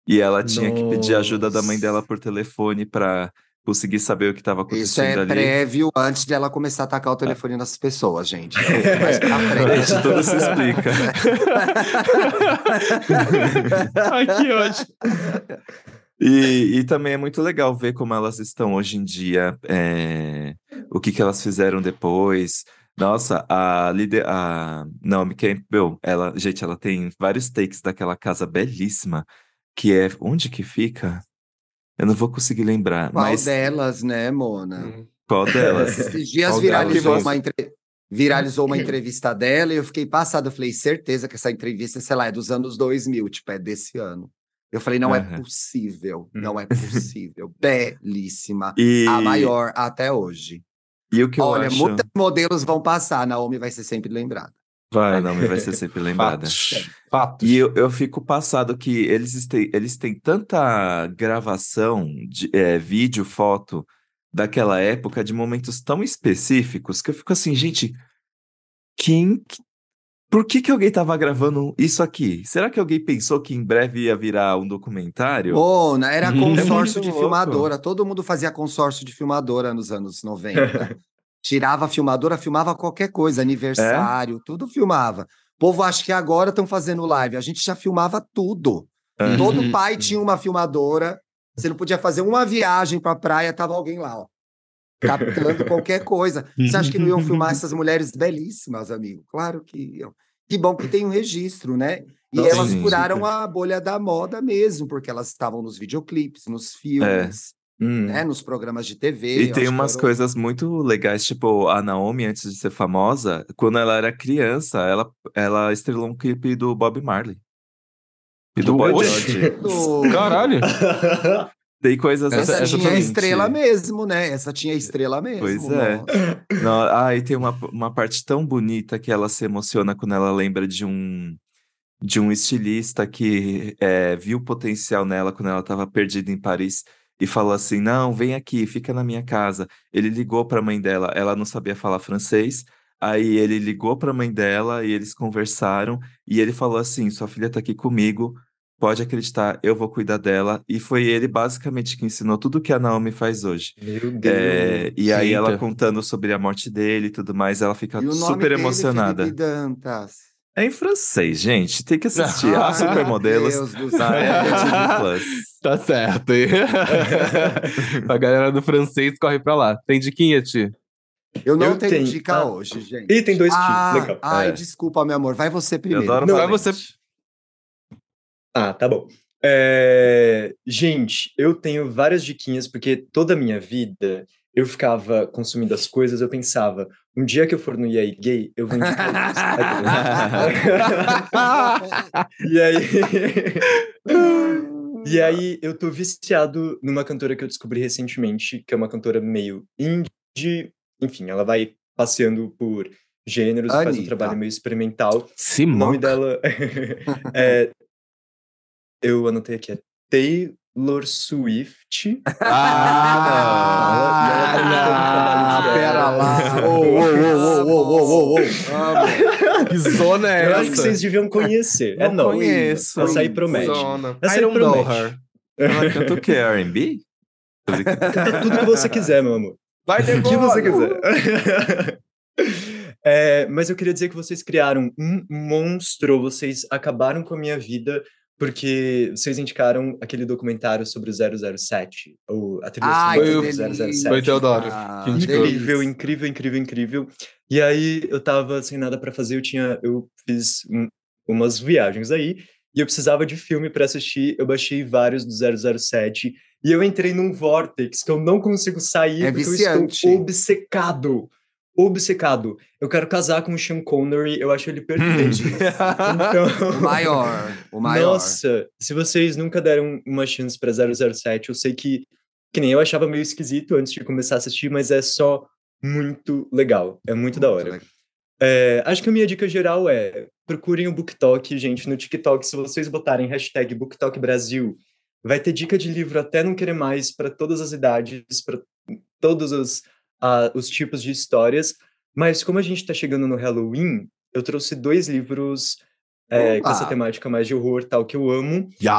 E 0.07 0.21
ela 0.21 0.43
tinha 0.43 0.73
que 0.73 0.83
pedir 0.85 1.15
ajuda 1.15 1.51
da 1.51 1.63
mãe 1.63 1.77
Nossa. 1.77 1.81
dela 1.81 2.03
por 2.03 2.19
telefone 2.19 2.85
para 2.85 3.33
conseguir 3.71 4.01
saber 4.01 4.31
o 4.31 4.35
que 4.35 4.41
estava 4.41 4.63
Isso 4.63 5.01
acontecendo 5.01 5.19
é 5.19 5.23
ali. 5.23 5.29
prévio 5.29 5.91
antes 5.97 6.25
de 6.25 6.35
ela 6.35 6.51
começar 6.51 6.83
a 6.83 6.87
atacar 6.87 7.13
o 7.13 7.17
telefone 7.17 7.57
nas 7.57 7.77
pessoas, 7.77 8.29
gente. 8.29 8.59
Frente. 8.59 9.87
Gente, 9.87 10.03
tudo 10.03 10.25
se 10.25 10.37
explica. 10.37 10.91
Ai, 14.11 14.27
que 14.27 14.51
ótimo. 14.51 14.89
E, 16.21 16.79
e 16.81 16.85
também 16.85 17.13
é 17.13 17.17
muito 17.17 17.41
legal 17.41 17.77
ver 17.77 17.93
como 17.93 18.13
elas 18.13 18.41
estão 18.41 18.75
hoje 18.75 18.97
em 18.97 19.05
dia, 19.05 19.57
é, 19.69 20.55
o 20.91 20.99
que, 20.99 21.13
que 21.13 21.23
elas 21.23 21.41
fizeram 21.41 21.81
depois. 21.81 22.65
Nossa, 22.99 23.47
a 23.49 23.93
líder, 23.95 24.27
a 24.27 24.85
Naomi 25.01 25.37
Campbell, 25.37 25.97
ela, 26.03 26.33
gente, 26.37 26.65
ela 26.65 26.77
tem 26.77 27.09
vários 27.21 27.49
takes 27.49 27.81
daquela 27.81 28.17
casa 28.17 28.47
belíssima, 28.47 29.25
que 29.77 29.97
é, 29.97 30.09
onde 30.21 30.51
que 30.51 30.65
fica? 30.65 31.23
Eu 32.01 32.07
não 32.07 32.15
vou 32.15 32.31
conseguir 32.31 32.65
lembrar, 32.65 33.13
Qual 33.13 33.25
mas 33.25 33.45
delas, 33.45 34.03
né, 34.03 34.31
Mona? 34.31 35.07
qual 35.29 35.45
delas? 35.45 35.99
Esses 35.99 36.31
dias 36.31 36.51
Qual 36.53 36.61
viralizou 36.63 37.11
delas? 37.13 37.23
uma, 37.23 37.37
entre- 37.37 37.73
viralizou 38.11 38.67
uma 38.67 38.77
entrevista 38.79 39.35
dela 39.35 39.75
e 39.75 39.77
eu 39.77 39.85
fiquei 39.85 40.07
passada. 40.07 40.49
Eu 40.49 40.53
falei, 40.53 40.73
certeza 40.73 41.29
que 41.29 41.35
essa 41.37 41.51
entrevista, 41.51 42.01
sei 42.01 42.17
lá, 42.17 42.27
é 42.29 42.33
dos 42.33 42.51
anos 42.51 42.79
2000, 42.79 43.29
tipo, 43.29 43.53
é 43.53 43.59
desse 43.59 43.99
ano. 43.99 44.31
Eu 44.73 44.81
falei, 44.81 44.99
não 44.99 45.15
é 45.15 45.19
Aham. 45.19 45.43
possível, 45.43 46.31
não 46.33 46.59
é 46.59 46.65
possível. 46.65 47.53
Belíssima. 47.61 48.73
E, 48.79 49.05
A 49.07 49.21
maior 49.21 49.73
até 49.75 50.11
hoje. 50.11 50.63
e 51.13 51.23
o 51.23 51.29
que 51.31 51.39
eu 51.41 51.45
Olha, 51.45 51.67
acho... 51.67 51.77
muitos 51.77 52.07
modelos 52.17 52.65
vão 52.65 52.81
passar, 52.81 53.21
a 53.21 53.27
Naomi 53.27 53.59
vai 53.59 53.71
ser 53.71 53.85
sempre 53.85 54.11
lembrada. 54.11 54.53
A 54.93 55.21
Naomi 55.21 55.47
vai 55.47 55.61
ser 55.61 55.73
sempre 55.73 56.01
lembrada. 56.03 56.47
Fatos. 56.47 56.91
Fatos. 57.09 57.49
E 57.49 57.55
eu, 57.57 57.73
eu 57.75 57.89
fico 57.91 58.21
passado 58.25 58.77
que 58.77 58.99
eles 59.05 59.47
têm, 59.47 59.71
eles 59.73 59.97
têm 59.97 60.19
tanta 60.19 61.07
gravação, 61.09 62.13
de, 62.29 62.51
é, 62.53 62.77
vídeo, 62.79 63.25
foto 63.25 63.87
daquela 64.33 64.81
época, 64.81 65.23
de 65.23 65.33
momentos 65.33 65.81
tão 65.81 66.03
específicos, 66.03 67.01
que 67.03 67.11
eu 67.11 67.15
fico 67.15 67.33
assim, 67.33 67.55
gente, 67.55 67.93
quem. 68.97 69.37
que- 69.49 69.63
Por 70.29 70.45
que, 70.45 70.61
que 70.61 70.71
alguém 70.71 70.91
tava 70.91 71.17
gravando 71.17 71.75
isso 71.79 72.03
aqui? 72.03 72.43
Será 72.45 72.69
que 72.71 72.79
alguém 72.79 73.05
pensou 73.05 73.41
que 73.41 73.55
em 73.55 73.65
breve 73.65 74.03
ia 74.05 74.17
virar 74.17 74.57
um 74.57 74.67
documentário? 74.67 75.55
Mona, 75.55 76.11
era 76.13 76.31
Uhum. 76.33 76.57
consórcio 76.57 76.99
É 76.99 77.03
de 77.03 77.09
louco. 77.09 77.21
filmadora. 77.23 77.79
Todo 77.79 78.05
mundo 78.07 78.23
fazia 78.25 78.51
consórcio 78.53 79.05
de 79.05 79.13
filmadora 79.13 79.73
nos 79.75 79.91
anos 79.93 80.23
90. 80.25 80.97
Tirava 81.43 81.87
a 81.87 81.89
filmadora, 81.89 82.37
filmava 82.37 82.75
qualquer 82.75 83.11
coisa, 83.11 83.41
aniversário, 83.43 84.37
É? 84.37 84.41
tudo 84.45 84.69
filmava. 84.69 85.23
O 85.57 85.59
povo 85.59 85.83
acha 85.83 86.05
que 86.05 86.13
agora 86.13 86.51
estão 86.51 86.67
fazendo 86.67 87.05
live. 87.07 87.37
A 87.37 87.41
gente 87.41 87.63
já 87.65 87.75
filmava 87.75 88.27
tudo. 88.35 88.87
Todo 89.37 89.61
Uhum. 89.63 89.71
pai 89.71 89.97
tinha 89.97 90.21
uma 90.21 90.39
filmadora. 90.39 91.21
Você 91.57 91.69
não 91.69 91.77
podia 91.77 91.99
fazer 91.99 92.23
uma 92.23 92.45
viagem 92.47 92.99
pra 93.01 93.15
praia, 93.15 93.53
tava 93.53 93.75
alguém 93.75 93.99
lá, 93.99 94.19
ó. 94.19 94.27
Captando 95.01 95.65
qualquer 95.65 96.05
coisa. 96.05 96.45
Você 96.59 96.77
acha 96.77 96.91
que 96.91 96.99
não 96.99 97.09
iam 97.09 97.21
filmar 97.21 97.53
essas 97.53 97.73
mulheres 97.73 98.11
belíssimas, 98.13 98.91
amigo? 98.91 99.25
Claro 99.29 99.63
que 99.65 99.79
iam. 99.99 100.15
Que 100.49 100.59
bom 100.59 100.75
que 100.75 100.89
tem 100.89 101.07
um 101.07 101.11
registro, 101.11 101.77
né? 101.77 102.05
E 102.33 102.41
Sim. 102.41 102.47
elas 102.49 102.75
furaram 102.75 103.25
a 103.25 103.47
bolha 103.47 103.81
da 103.81 103.99
moda 103.99 104.41
mesmo, 104.43 104.87
porque 104.87 105.11
elas 105.11 105.29
estavam 105.29 105.63
nos 105.63 105.79
videoclipes, 105.79 106.45
nos 106.49 106.75
filmes, 106.75 107.55
Hum. 107.81 108.07
né? 108.07 108.25
Nos 108.25 108.43
programas 108.43 108.87
de 108.87 108.95
TV. 108.95 109.43
E 109.45 109.53
tem 109.53 109.67
umas 109.69 109.93
foram- 109.93 110.03
coisas 110.03 110.35
muito 110.35 110.83
legais, 110.83 111.25
tipo, 111.25 111.69
a 111.69 111.81
Naomi, 111.83 112.27
antes 112.27 112.43
de 112.53 112.59
ser 112.59 112.71
famosa, 112.71 113.47
quando 113.57 113.79
ela 113.79 113.97
era 113.97 114.13
criança, 114.13 114.81
ela, 114.81 115.11
ela 115.35 115.73
estrelou 115.73 116.07
um 116.09 116.17
clipe 116.17 116.55
do 116.55 116.75
Bob 116.75 117.01
Marley. 117.01 117.39
E 118.57 118.61
do 118.63 118.73
Do 118.73 118.77
Boy. 118.79 119.05
George. 119.05 119.51
Do- 119.63 120.03
Caralho. 120.13 120.61
Tem 121.83 121.97
coisas 121.97 122.31
Essa, 122.31 122.57
essa, 122.63 122.77
tinha 122.79 122.99
estrela 122.99 123.49
mesmo, 123.49 124.05
né? 124.05 124.29
Essa 124.29 124.53
tinha 124.53 124.75
estrela 124.75 125.23
mesmo. 125.23 125.41
Pois 125.41 125.65
é. 125.71 126.03
Não, 126.63 126.83
ah, 126.95 127.17
e 127.17 127.23
tem 127.23 127.35
uma, 127.35 127.59
uma 127.73 127.91
parte 127.91 128.23
tão 128.23 128.45
bonita 128.45 128.99
que 128.99 129.11
ela 129.11 129.31
se 129.31 129.47
emociona 129.47 129.95
quando 129.95 130.15
ela 130.15 130.31
lembra 130.31 130.69
de 130.69 130.85
um 130.85 131.35
de 132.03 132.21
um 132.21 132.31
estilista 132.31 133.07
que 133.07 133.75
é, 133.81 134.15
viu 134.17 134.39
o 134.39 134.45
potencial 134.45 135.07
nela 135.07 135.33
quando 135.33 135.49
ela 135.49 135.61
estava 135.61 135.87
perdida 135.87 136.31
em 136.31 136.37
Paris 136.39 136.85
e 137.21 137.27
falou 137.27 137.53
assim: 137.53 137.81
Não, 137.81 138.13
vem 138.13 138.35
aqui, 138.35 138.67
fica 138.67 138.95
na 138.95 139.05
minha 139.05 139.23
casa. 139.23 139.69
Ele 139.93 140.09
ligou 140.09 140.45
para 140.45 140.61
a 140.61 140.63
mãe 140.63 140.81
dela, 140.81 141.13
ela 141.15 141.37
não 141.37 141.45
sabia 141.45 141.77
falar 141.77 141.99
francês. 141.99 142.65
Aí 143.01 143.39
ele 143.39 143.59
ligou 143.59 143.97
para 143.97 144.11
a 144.11 144.15
mãe 144.15 144.33
dela 144.33 144.85
e 144.85 144.91
eles 144.91 145.15
conversaram. 145.15 145.99
E 146.27 146.41
ele 146.41 146.53
falou 146.53 146.79
assim: 146.79 147.11
Sua 147.11 147.29
filha 147.29 147.47
está 147.47 147.61
aqui 147.61 147.75
comigo, 147.75 148.35
pode 148.79 149.03
acreditar, 149.03 149.61
eu 149.63 149.77
vou 149.77 149.89
cuidar 149.89 150.17
dela. 150.17 150.65
E 150.69 150.81
foi 150.81 151.05
ele 151.05 151.29
basicamente 151.29 151.97
que 151.97 152.05
ensinou 152.05 152.39
tudo 152.39 152.61
que 152.61 152.73
a 152.73 152.79
Naomi 152.79 153.13
faz 153.13 153.45
hoje. 153.45 153.75
Meu 153.81 154.11
Deus. 154.11 154.35
É, 154.35 154.93
e 154.97 155.13
aí 155.13 155.33
ela 155.33 155.59
contando 155.59 156.03
sobre 156.03 156.33
a 156.33 156.39
morte 156.39 156.71
dele 156.71 157.09
e 157.09 157.11
tudo 157.11 157.35
mais, 157.35 157.61
ela 157.61 157.75
fica 157.75 158.01
super 158.13 158.49
dele, 158.49 158.55
emocionada. 158.55 159.25
Felipe 159.25 159.37
Dantas. 159.37 160.30
É 160.57 160.65
em 160.65 160.71
francês, 160.71 161.39
gente. 161.41 161.85
Tem 161.85 161.99
que 161.99 162.09
assistir. 162.09 162.49
Ai, 162.55 162.55
A 162.71 162.73
Supermodelos 162.75 163.55
Deus 163.55 163.73
do 163.75 163.97
na 163.97 164.09
céu. 164.09 164.33
Apple 164.41 164.51
TV 164.51 164.99
Plus. 165.01 165.51
Tá 165.61 165.77
certo. 165.77 166.33
a 168.09 168.17
galera 168.17 168.51
do 168.51 168.63
francês 168.63 169.19
corre 169.21 169.39
pra 169.39 169.55
lá. 169.55 169.77
Tem 169.87 170.01
diquinha, 170.01 170.41
Ti? 170.41 170.73
Eu 171.45 171.55
não 171.55 171.67
Eu 171.73 171.79
tenho 171.79 171.91
tenho. 171.93 172.05
dica 172.07 172.37
Ah. 172.37 172.45
hoje, 172.47 172.81
gente. 172.81 173.13
E 173.13 173.23
tem 173.23 173.37
dois 173.37 173.53
ah, 173.55 173.91
times, 173.93 174.09
legal. 174.09 174.19
Ai, 174.23 174.49
É. 174.49 174.53
desculpa, 174.53 175.05
meu 175.05 175.17
amor. 175.17 175.35
Vai 175.35 175.51
você 175.51 175.75
Eu 175.75 175.81
primeiro. 175.81 176.05
adoro 176.11 176.27
Não, 176.27 176.35
vai 176.35 176.47
você- 176.49 176.71
Ah, 178.55 178.73
tá 178.73 178.89
bom. 178.89 179.07
É, 179.43 180.55
Gente, 180.67 181.31
eu 181.37 181.55
tenho 181.55 181.91
várias 181.91 182.25
diquinhas, 182.25 182.67
porque 182.67 182.97
toda 182.97 183.35
a 183.35 183.37
minha 183.37 183.61
vida 183.61 184.27
eu 184.55 184.67
ficava 184.67 185.27
consumindo 185.27 185.73
as 185.75 185.87
coisas, 185.87 186.21
eu 186.21 186.29
pensava, 186.29 186.89
um 187.17 187.25
dia 187.25 187.47
que 187.47 187.55
eu 187.55 187.59
for 187.59 187.77
no 187.77 187.87
EA 187.87 188.15
Gay, 188.19 188.53
eu 188.57 188.67
vou 188.67 188.77
indicar 188.77 189.11
isso. 189.31 189.41
E 192.49 192.61
aí. 192.61 192.77
E 195.07 195.21
aí, 195.21 195.59
eu 195.63 195.77
tô 195.77 195.91
viciado 195.91 196.79
numa 196.83 197.03
cantora 197.05 197.35
que 197.35 197.43
eu 197.43 197.49
descobri 197.49 197.81
recentemente, 197.81 198.63
que 198.67 198.75
é 198.75 198.77
uma 198.77 198.89
cantora 198.89 199.21
meio 199.21 199.65
indie. 199.79 200.73
Enfim, 201.01 201.31
ela 201.31 201.43
vai 201.43 201.75
passeando 201.97 202.51
por 202.59 202.89
gêneros, 203.27 203.73
faz 203.73 203.87
um 203.87 203.91
Anitta. 203.91 204.07
trabalho 204.07 204.39
meio 204.39 204.49
experimental. 204.49 205.19
O 205.19 205.31
Simão. 205.37 205.79
nome 205.79 205.99
dela 205.99 206.41
é. 207.35 207.71
Eu 209.03 209.27
anotei 209.27 209.57
aqui, 209.57 209.73
é 209.73 209.79
Taylor 210.75 211.07
Swift. 211.07 212.21
Ah, 212.41 214.55
E 214.57 214.59
ela 214.75 215.61
de- 215.61 215.73
pera 215.79 216.11
lá. 216.11 216.67
Ô, 216.67 216.71
Ô, 216.71 216.83
ô, 216.83 216.85
ô, 217.65 217.67
ô, 217.67 217.73
ô, 217.73 218.35
ô, 218.35 218.35
ô. 218.35 218.37
Que 219.69 219.79
zona 219.79 220.29
é 220.35 220.47
Eu 220.47 220.51
essa? 220.51 220.61
acho 220.61 220.71
que 220.71 220.77
vocês 220.77 221.01
deviam 221.01 221.29
conhecer. 221.29 221.97
é 222.01 222.09
Não 222.09 222.15
não. 222.15 222.25
conheço. 222.33 223.01
Essa 223.01 223.21
aí 223.21 223.29
promete. 223.29 223.67
Zona. 223.67 224.17
Essa 224.23 224.35
I 224.35 224.39
aí 224.39 224.43
don't 224.45 224.59
know 224.59 224.73
promete. 224.85 225.01
her. 225.01 225.19
Ela 225.59 225.91
canta 225.93 226.15
o 226.15 226.21
quê? 226.21 226.33
R&B? 226.33 226.99
Canta 227.67 228.41
tudo 228.41 228.59
que 228.59 228.65
você 228.65 228.89
quiser, 228.89 229.23
meu 229.23 229.35
amor. 229.35 229.57
Vai 229.87 230.01
O 230.03 230.23
que 230.23 230.37
você 230.37 230.63
quiser. 230.63 231.99
É, 233.03 233.47
mas 233.47 233.71
eu 233.71 233.77
queria 233.77 233.95
dizer 233.95 234.11
que 234.11 234.15
vocês 234.15 234.43
criaram 234.43 234.93
um 234.99 235.25
monstro, 235.31 236.21
vocês 236.21 236.67
acabaram 236.71 237.23
com 237.23 237.33
a 237.35 237.39
minha 237.39 237.59
vida 237.59 238.03
porque 238.41 239.13
vocês 239.15 239.39
indicaram 239.39 239.99
aquele 240.01 240.25
documentário 240.25 240.87
sobre 240.87 241.11
o 241.11 241.13
007, 241.59 242.17
ou 242.27 242.59
a 242.65 242.71
trilha 242.71 242.87
Ai, 242.91 243.19
sonora 243.19 243.35
do 243.35 243.43
delícia. 243.43 243.85
007. 243.93 244.09
Foi 244.09 244.23
Teodoro. 244.23 244.65
Ah, 244.73 245.05
que. 245.05 245.11
Incrível, 245.11 245.83
incrível, 245.83 246.27
incrível, 246.27 246.59
incrível. 246.59 247.09
E 247.51 247.61
aí 247.61 248.03
eu 248.09 248.19
tava 248.19 248.63
sem 248.63 248.79
nada 248.79 248.99
pra 248.99 249.13
fazer, 249.13 249.37
eu 249.37 249.43
tinha, 249.43 249.79
eu 249.83 250.09
fiz 250.27 250.63
um- 250.71 250.89
umas 251.29 251.59
viagens 251.61 252.11
aí 252.11 252.37
e 252.75 252.81
eu 252.81 252.87
precisava 252.87 253.27
de 253.27 253.37
filme 253.37 253.69
pra 253.69 253.85
assistir. 253.85 254.35
Eu 254.39 254.47
baixei 254.47 254.83
vários 254.85 255.25
do 255.27 255.33
007 255.79 256.33
e 256.65 256.73
eu 256.73 256.83
entrei 256.83 257.13
num 257.13 257.33
vortex 257.35 258.03
que 258.03 258.11
eu 258.11 258.19
não 258.19 258.41
consigo 258.41 258.81
sair 258.81 259.25
É 259.25 259.31
porque 259.33 259.47
eu 259.47 259.51
viciante. 259.53 259.95
estou 260.07 260.21
obcecado. 260.23 261.29
Obcecado. 261.87 262.57
Eu 262.81 262.89
quero 262.89 263.07
casar 263.07 263.43
com 263.43 263.55
o 263.55 263.59
Sean 263.59 263.83
Connery, 263.83 264.41
eu 264.41 264.51
acho 264.51 264.69
ele 264.69 264.81
perfeito. 264.81 265.39
então, 265.49 266.71
O 266.79 266.83
maior. 266.83 267.57
O 267.73 267.81
maior. 267.81 268.13
nossa, 268.13 268.69
se 268.79 268.93
vocês 268.93 269.37
nunca 269.37 269.61
deram 269.61 270.01
uma 270.07 270.27
chance 270.27 270.59
pra 270.59 270.73
007, 270.73 271.49
eu 271.49 271.55
sei 271.55 271.73
que, 271.75 272.07
que 272.53 272.61
nem 272.61 272.73
eu 272.73 272.81
achava 272.81 273.07
meio 273.07 273.23
esquisito 273.23 273.77
antes 273.77 273.93
de 273.93 274.05
começar 274.05 274.37
a 274.37 274.39
assistir, 274.39 274.71
mas 274.71 274.91
é 274.91 275.03
só 275.03 275.47
muito 275.83 276.49
legal. 276.53 277.01
É 277.07 277.15
muito, 277.15 277.41
da 277.41 277.51
hora. 277.51 277.81
É, 278.41 278.83
acho 278.87 279.03
que 279.03 279.09
a 279.09 279.13
minha 279.13 279.27
dica 279.27 279.49
geral 279.49 279.89
é 279.89 280.27
procurem 280.47 280.89
o 280.89 280.93
BookTok, 280.93 281.57
gente, 281.59 281.89
no 281.89 281.97
TikTok. 281.97 282.47
Se 282.47 282.57
vocês 282.57 282.89
botarem 282.89 283.29
hashtag 283.29 283.75
BookTok 283.75 284.19
Brasil, 284.19 284.77
vai 285.23 285.39
ter 285.39 285.53
dica 285.53 285.79
de 285.79 285.89
livro 285.91 286.19
até 286.19 286.43
não 286.43 286.55
querer 286.55 286.73
mais 286.73 287.15
para 287.15 287.31
todas 287.31 287.61
as 287.61 287.73
idades, 287.73 288.43
para 288.45 288.61
todos 289.21 289.53
os, 289.53 289.83
ah, 290.21 290.51
os 290.55 290.69
tipos 290.69 291.03
de 291.03 291.11
histórias. 291.11 291.75
Mas 292.15 292.43
como 292.43 292.59
a 292.59 292.63
gente 292.63 292.79
está 292.79 292.93
chegando 292.93 293.27
no 293.27 293.37
Halloween, 293.37 294.09
eu 294.35 294.43
trouxe 294.43 294.75
dois 294.75 295.09
livros 295.09 295.79
é, 296.29 296.61
com 296.61 296.71
essa 296.71 296.87
temática 296.87 297.29
mais 297.29 297.47
de 297.47 297.55
horror, 297.55 297.85
tal, 297.85 298.05
que 298.05 298.17
eu 298.17 298.31
amo. 298.31 298.69
Yes. 298.81 298.91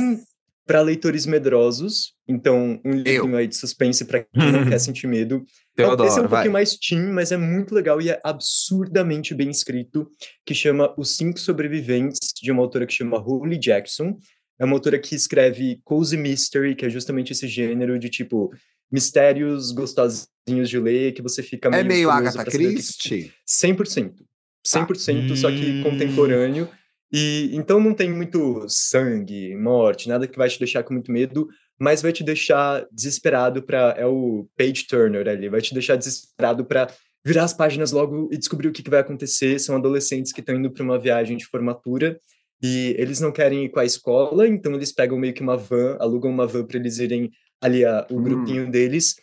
Um 0.00 0.28
para 0.68 0.82
leitores 0.82 1.24
medrosos, 1.24 2.12
então 2.28 2.78
um 2.84 2.90
livro 2.90 3.34
aí 3.34 3.48
de 3.48 3.56
suspense 3.56 4.04
para 4.04 4.22
quem 4.22 4.52
não 4.52 4.68
quer 4.68 4.78
sentir 4.78 5.06
medo. 5.06 5.42
Teodoro, 5.74 6.06
Esse 6.06 6.18
é 6.18 6.20
um 6.20 6.28
vai. 6.28 6.40
pouquinho 6.40 6.52
mais 6.52 6.76
teen, 6.76 7.10
mas 7.10 7.32
é 7.32 7.38
muito 7.38 7.74
legal 7.74 8.02
e 8.02 8.10
é 8.10 8.20
absurdamente 8.22 9.34
bem 9.34 9.48
escrito, 9.48 10.06
que 10.44 10.54
chama 10.54 10.94
Os 10.98 11.16
Cinco 11.16 11.40
Sobreviventes, 11.40 12.34
de 12.42 12.52
uma 12.52 12.60
autora 12.60 12.86
que 12.86 12.92
chama 12.92 13.18
Holly 13.18 13.58
Jackson. 13.58 14.18
É 14.58 14.64
uma 14.64 14.74
autora 14.74 14.98
que 14.98 15.14
escreve 15.14 15.80
cozy 15.84 16.16
mystery, 16.16 16.74
que 16.74 16.84
é 16.84 16.90
justamente 16.90 17.32
esse 17.32 17.46
gênero 17.46 17.98
de, 17.98 18.08
tipo, 18.08 18.52
mistérios 18.90 19.70
gostosinhos 19.70 20.68
de 20.68 20.78
ler, 20.78 21.12
que 21.12 21.22
você 21.22 21.42
fica 21.42 21.70
meio 21.70 21.80
É 21.80 21.84
meio 21.84 22.10
Agatha 22.10 22.44
Christie? 22.44 23.32
100%. 23.46 24.24
100%, 24.66 25.36
só 25.36 25.50
que 25.50 25.70
Hum. 25.70 25.82
contemporâneo. 25.82 26.68
E 27.12 27.50
então 27.54 27.80
não 27.80 27.94
tem 27.94 28.12
muito 28.12 28.66
sangue, 28.68 29.56
morte, 29.56 30.08
nada 30.08 30.26
que 30.26 30.36
vai 30.36 30.48
te 30.48 30.58
deixar 30.58 30.82
com 30.82 30.92
muito 30.92 31.10
medo, 31.10 31.48
mas 31.78 32.02
vai 32.02 32.12
te 32.12 32.22
deixar 32.22 32.86
desesperado 32.92 33.62
para 33.62 33.94
é 33.96 34.04
o 34.04 34.46
page 34.58 34.86
turner 34.86 35.26
ali, 35.26 35.48
vai 35.48 35.62
te 35.62 35.72
deixar 35.72 35.96
desesperado 35.96 36.66
para 36.66 36.88
virar 37.24 37.44
as 37.44 37.54
páginas 37.54 37.92
logo 37.92 38.28
e 38.30 38.36
descobrir 38.36 38.68
o 38.68 38.72
que, 38.72 38.82
que 38.82 38.90
vai 38.90 39.00
acontecer. 39.00 39.58
São 39.58 39.76
adolescentes 39.76 40.32
que 40.32 40.40
estão 40.40 40.54
indo 40.54 40.70
para 40.70 40.82
uma 40.82 40.98
viagem 40.98 41.36
de 41.36 41.46
formatura 41.46 42.20
e 42.62 42.94
eles 42.98 43.20
não 43.20 43.30
querem 43.32 43.64
ir 43.64 43.68
com 43.70 43.80
a 43.80 43.84
escola, 43.84 44.46
então 44.48 44.74
eles 44.74 44.92
pegam 44.92 45.18
meio 45.18 45.32
que 45.34 45.42
uma 45.42 45.56
van, 45.56 45.96
alugam 46.00 46.30
uma 46.30 46.46
van 46.46 46.64
para 46.64 46.78
eles 46.78 46.98
irem 46.98 47.30
ali 47.60 47.84
a, 47.84 48.06
o 48.10 48.16
Hum. 48.18 48.22
grupinho 48.22 48.70
deles. 48.70 49.14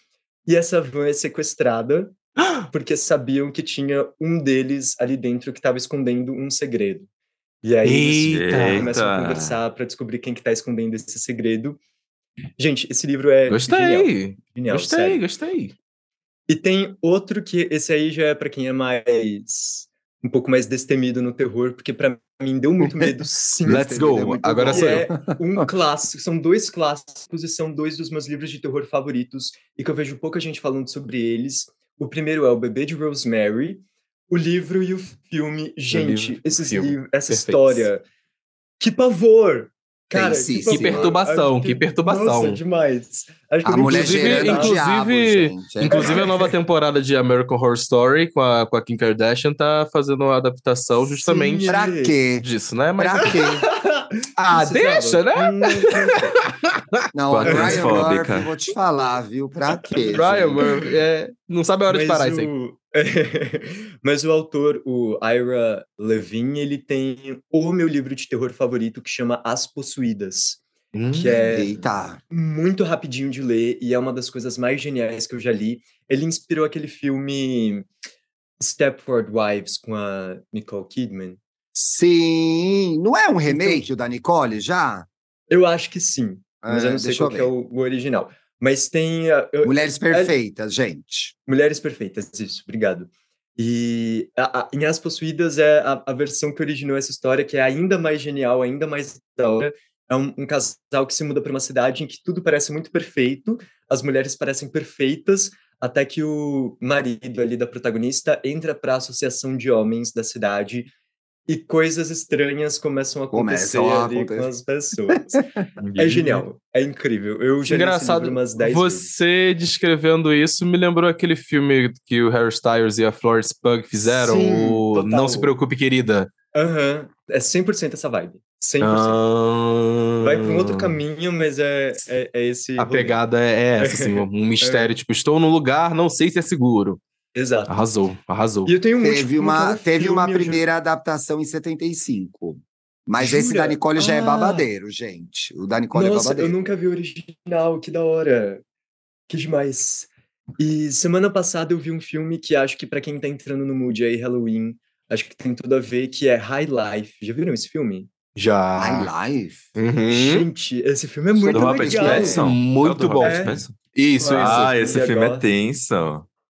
E 0.48 0.56
essa 0.56 0.80
van 0.82 1.08
é 1.08 1.14
sequestrada 1.14 2.12
porque 2.72 2.96
sabiam 2.96 3.52
que 3.52 3.62
tinha 3.64 4.08
um 4.22 4.38
deles 4.42 4.96
ali 5.00 5.18
dentro 5.18 5.52
que 5.52 5.60
estava 5.60 5.78
escondendo 5.78 6.32
um 6.34 6.50
segredo. 6.50 7.06
E 7.64 7.76
aí 7.76 7.90
eles 7.90 8.42
Eita. 8.42 8.78
começam 8.80 9.10
a 9.10 9.22
conversar 9.22 9.70
para 9.72 9.86
descobrir 9.86 10.20
quem 10.20 10.34
que 10.34 10.42
tá 10.44 10.52
escondendo 10.52 10.94
esse 10.96 11.18
segredo. 11.20 11.80
Gente, 12.60 12.86
esse 12.92 13.08
livro 13.08 13.32
é 13.32 13.46
genial. 13.60 14.04
Gostei. 14.04 14.38
genial, 14.56 14.78
Gostei, 14.78 14.98
sério. 15.00 15.20
gostei. 15.22 15.74
E 16.48 16.56
tem 16.56 16.96
outro 17.02 17.42
que 17.42 17.68
esse 17.72 17.92
aí 17.92 18.12
já 18.12 18.28
é 18.28 18.36
para 18.36 18.50
quem 18.50 18.68
é 18.68 18.72
mais 18.72 19.88
um 20.26 20.30
pouco 20.30 20.50
mais 20.50 20.66
destemido 20.66 21.22
no 21.22 21.32
terror, 21.32 21.74
porque 21.74 21.94
para 21.94 22.20
mim 22.42 22.58
deu 22.58 22.74
muito 22.74 22.98
medo 22.98 23.24
sim. 23.26 23.68
Let's 23.68 23.98
é 23.98 24.00
go. 24.00 24.40
Agora 24.42 24.74
sou 24.74 24.88
eu. 24.88 24.98
é 25.00 25.10
um 25.40 25.64
clássico, 25.68 26.22
são 26.22 26.36
dois 26.38 26.70
clássicos 26.70 27.44
e 27.44 27.48
são 27.48 27.72
dois 27.72 27.96
dos 27.96 28.10
meus 28.10 28.28
livros 28.28 28.50
de 28.50 28.60
terror 28.60 28.86
favoritos 28.86 29.52
e 29.78 29.84
que 29.84 29.92
eu 29.92 29.96
vejo 29.96 30.18
pouca 30.18 30.40
gente 30.40 30.60
falando 30.60 30.90
sobre 30.90 31.22
eles. 31.22 31.68
O 32.00 32.08
primeiro 32.08 32.44
é 32.46 32.50
O 32.50 32.60
Bebê 32.60 32.86
de 32.86 32.96
Rosemary, 32.96 33.80
o 34.30 34.36
livro 34.36 34.82
e 34.82 34.96
o 34.96 34.98
filme. 34.98 35.74
Gente, 35.78 36.30
livro, 36.30 36.42
esses 36.44 36.70
filme. 36.70 36.90
livros, 36.90 37.10
essa 37.14 37.28
Perfeitos. 37.28 37.38
história. 37.38 38.04
Que 38.80 38.92
pavor! 38.92 39.72
Cara, 40.16 40.36
pavor. 40.36 40.72
Que 40.72 40.78
perturbação, 40.80 41.56
Acho 41.58 41.66
que 41.66 41.76
perturbação. 41.76 42.26
Nossa, 42.26 42.52
demais. 42.52 43.26
Acho 43.52 43.64
que 43.66 43.72
A 43.72 43.78
mulher 43.78 44.00
Inclusive- 44.00 44.44
diabo, 44.44 44.52
inclusive- 45.12 45.48
gente. 45.50 45.78
É 45.80 45.84
Inclusive, 45.84 46.22
a 46.22 46.26
nova 46.26 46.50
temporada 46.50 47.02
de 47.02 47.16
American 47.16 47.58
Horror 47.58 47.74
Story 47.76 48.32
com 48.32 48.42
a, 48.42 48.66
com 48.66 48.76
a 48.76 48.82
Kim 48.84 48.98
Kardashian 48.98 49.54
tá 49.54 49.88
fazendo 49.94 50.24
uma 50.26 50.38
adaptação 50.38 51.06
justamente 51.06 51.62
Sim. 51.66 51.68
Pra 51.68 51.86
quê? 52.04 52.40
disso, 52.42 52.76
né? 52.76 52.92
Mas 52.92 53.12
Pra 53.12 53.22
quê? 53.32 53.40
Ah, 54.38 54.66
Precisava. 54.66 54.74
deixa, 54.74 55.24
né? 55.24 55.52
Hum, 55.52 55.60
não 57.14 57.34
Ryan. 57.34 57.84
Murphy, 57.86 58.40
vou 58.44 58.56
te 58.56 58.74
falar, 58.74 59.22
viu? 59.22 59.50
Pra 59.50 59.78
quê? 59.78 60.14
Ryan? 60.16 60.48
Murphy, 60.48 60.96
é, 60.96 61.30
não 61.48 61.64
sabe 61.64 61.84
a 61.84 61.88
hora 61.88 61.98
de 62.00 62.06
Mas 62.06 62.18
parar 62.18 62.30
isso 62.30 62.40
aí. 62.40 62.48
o- 62.48 62.78
Mas 64.04 64.24
o 64.24 64.32
autor, 64.32 64.82
o 64.86 65.18
Ira 65.24 65.86
Levine, 66.00 66.60
ele 66.60 66.78
tem 66.78 67.42
o 67.52 67.72
meu 67.74 67.88
livro 67.88 68.16
de 68.16 68.28
terror 68.28 68.54
favorito 68.54 69.02
que 69.02 69.10
chama 69.10 69.42
As 69.46 69.68
Possuídas, 69.68 70.58
que 71.14 71.28
é 71.28 71.60
Eita. 71.60 72.18
muito 72.32 72.84
rapidinho 72.84 73.30
de 73.30 73.42
ler 73.42 73.78
e 73.82 73.94
é 73.94 74.00
uma 74.00 74.14
das 74.14 74.30
coisas 74.30 74.58
mais 74.58 74.80
geniais 74.82 75.28
que 75.28 75.36
eu 75.36 75.40
já 75.40 75.52
li. 75.52 75.82
Ele 76.10 76.24
inspirou 76.26 76.64
aquele 76.66 76.88
filme 76.88 77.84
Stepford 78.64 79.30
Wives 79.32 79.78
com 79.78 79.94
a 79.94 80.38
Nicole 80.54 80.88
Kidman. 80.88 81.38
Sim. 81.74 82.98
Não 83.02 83.18
é 83.18 83.28
um 83.30 83.36
remake 83.36 83.92
o 83.92 83.96
da 83.96 84.08
Nicole 84.08 84.60
já? 84.62 85.06
Eu 85.50 85.66
acho 85.66 85.90
que 85.90 86.00
sim, 86.00 86.38
mas 86.64 86.84
É, 86.84 86.88
eu 86.88 86.92
não 86.92 87.00
sei 87.00 87.12
eu 87.14 87.18
qual 87.18 87.30
que 87.30 87.38
é 87.38 87.44
o, 87.44 87.68
o 87.70 87.80
original. 87.80 88.32
Mas 88.60 88.90
tem 88.90 89.30
ah, 89.32 89.50
eu- 89.52 89.66
Mulheres 89.66 89.98
Perfeitas, 89.98 90.74
gente. 90.74 91.36
Mulheres 91.48 91.80
Perfeitas, 91.80 92.32
isso, 92.40 92.64
obrigado. 92.66 93.10
E 93.58 94.30
a, 94.36 94.60
a, 94.60 94.70
em 94.74 94.86
As 94.86 95.00
Possuídas 95.00 95.58
é 95.58 95.80
a, 95.80 96.04
a 96.06 96.14
versão 96.14 96.54
que 96.54 96.62
originou 96.62 96.98
essa 96.98 97.12
história, 97.12 97.46
que 97.46 97.58
é 97.58 97.62
ainda 97.62 97.98
mais 97.98 98.22
genial, 98.22 98.62
ainda 98.62 98.86
mais 98.86 99.22
da 99.38 99.50
hora. 99.50 99.74
É 100.10 100.16
um, 100.16 100.34
um 100.38 100.46
casal 100.46 101.08
que 101.08 101.14
se 101.14 101.24
muda 101.24 101.42
para 101.42 101.52
uma 101.52 101.60
cidade 101.60 102.04
em 102.04 102.08
que 102.08 102.22
tudo 102.24 102.44
parece 102.44 102.72
muito 102.72 102.92
perfeito, 102.92 103.58
as 103.90 104.02
mulheres 104.02 104.36
parecem 104.36 104.70
perfeitas, 104.70 105.50
até 105.80 106.06
que 106.06 106.24
o 106.24 106.78
marido 106.82 107.42
ali 107.42 107.58
da 107.58 107.66
protagonista 107.66 108.40
entra 108.44 108.76
para 108.76 108.94
a 108.94 108.98
associação 108.98 109.58
de 109.58 109.72
homens 109.72 110.12
da 110.12 110.24
cidade 110.24 110.86
e 111.48 111.58
coisas 111.58 112.10
estranhas 112.10 112.78
começam 112.80 113.22
a 113.22 113.26
acontecer 113.26 113.78
Começam 113.78 113.90
a 114.02 114.06
ali 114.06 114.16
acontecer. 114.22 114.40
com 114.42 114.48
as 114.48 114.62
pessoas. 114.64 115.26
é 115.98 116.08
genial, 116.10 116.58
é 116.74 116.82
incrível. 116.82 117.42
Eu 117.42 117.64
já 117.64 117.76
Engraçado, 117.76 118.30
umas 118.30 118.56
10 118.56 118.74
vezes. 118.76 118.94
você 118.94 119.54
descrevendo 119.54 120.34
isso 120.34 120.66
me 120.66 120.78
lembrou 120.78 121.10
aquele 121.10 121.36
filme 121.36 121.92
que 122.06 122.22
o 122.24 122.30
Harry 122.30 122.50
Styles 122.50 122.98
e 122.98 123.06
a 123.06 123.12
Florence 123.12 123.54
Pugh 123.62 123.84
fizeram, 123.84 124.36
Sim, 124.36 124.68
o 124.72 124.94
total. 124.96 125.10
Não 125.10 125.28
Se 125.28 125.40
Preocupe, 125.40 125.76
Querida. 125.76 126.28
Aham, 126.56 127.08
é 127.30 127.38
100% 127.38 127.94
essa 127.94 128.10
vibe. 128.10 128.34
100%. 128.64 128.82
Ah, 128.84 130.22
Vai 130.24 130.38
para 130.38 130.46
um 130.48 130.58
outro 130.58 130.78
caminho, 130.78 131.32
mas 131.32 131.60
é, 131.60 131.92
é, 132.08 132.30
é 132.34 132.46
esse. 132.48 132.80
A 132.80 132.84
rolê. 132.84 132.98
pegada 133.00 133.40
é 133.40 133.82
essa, 133.84 133.94
assim, 134.04 134.14
um 134.18 134.26
mistério, 134.48 134.96
tipo, 134.96 135.12
estou 135.12 135.40
num 135.40 135.52
lugar, 135.52 135.94
não 135.94 136.10
sei 136.10 136.30
se 136.32 136.40
é 136.40 136.42
seguro. 136.42 137.00
Exato. 137.36 137.70
Arrasou, 137.70 138.18
arrasou. 138.28 138.66
E 138.70 138.74
eu 138.74 138.80
tenho 138.80 138.98
um 138.98 139.04
Teve 139.04 139.38
uma, 139.38 139.72
é 139.72 139.74
um 139.74 139.78
teve 139.78 140.10
uma 140.10 140.24
eu 140.24 140.28
já- 140.30 140.34
primeira 140.40 140.76
adaptação 140.78 141.42
em 141.42 141.46
75. 141.46 142.58
Mas 143.08 143.34
esse 143.34 143.50
Jura? 143.50 143.60
da 143.62 143.68
Nicole 143.68 144.00
já 144.02 144.16
é 144.16 144.20
Ah. 144.20 144.24
babadeiro, 144.26 144.90
gente. 144.90 145.54
O 145.56 145.68
da 145.68 145.80
Nicole 145.80 146.08
é 146.08 146.10
Nossa, 146.10 146.26
eu 146.26 146.30
babadeiro. 146.30 146.52
nunca 146.52 146.76
vi 146.76 146.88
o 146.88 146.92
original, 146.92 147.80
que 147.80 147.92
da 147.92 148.04
hora. 148.04 148.62
Que 149.30 149.38
demais. 149.38 150.08
E 150.60 150.92
semana 150.92 151.30
passada 151.30 151.74
eu 151.74 151.78
vi 151.78 151.92
um 151.92 152.00
filme 152.02 152.38
que 152.38 152.56
acho 152.56 152.78
que 152.78 152.86
pra 152.88 153.02
quem 153.02 153.20
tá 153.20 153.28
entrando 153.28 153.66
no 153.66 153.76
mood 153.76 154.04
aí, 154.04 154.16
Halloween, 154.16 154.76
acho 155.10 155.26
que 155.26 155.36
tem 155.36 155.54
tudo 155.54 155.76
a 155.76 155.80
ver, 155.80 156.08
que 156.08 156.28
é 156.28 156.36
High 156.36 156.66
Life. 156.68 157.14
Já 157.22 157.34
viram 157.34 157.54
esse 157.54 157.68
filme? 157.70 158.08
Já. 158.36 158.80
High 158.80 159.30
Life? 159.34 159.60
Uhum. 159.76 160.12
Gente, 160.12 160.78
esse 160.80 161.08
filme 161.08 161.30
é 161.30 161.34
muito 161.34 161.46
legal. 161.58 161.76
Muito 162.50 162.90
É 162.90 162.92
o 162.92 162.94
do 162.96 163.10
bom. 163.10 163.26
É. 163.26 163.54
Isso, 163.54 163.74
isso. 163.96 164.34
Ah, 164.36 164.78
esse 164.78 165.00
Filme 165.06 165.26
é 165.26 165.38
tenso. 165.38 165.96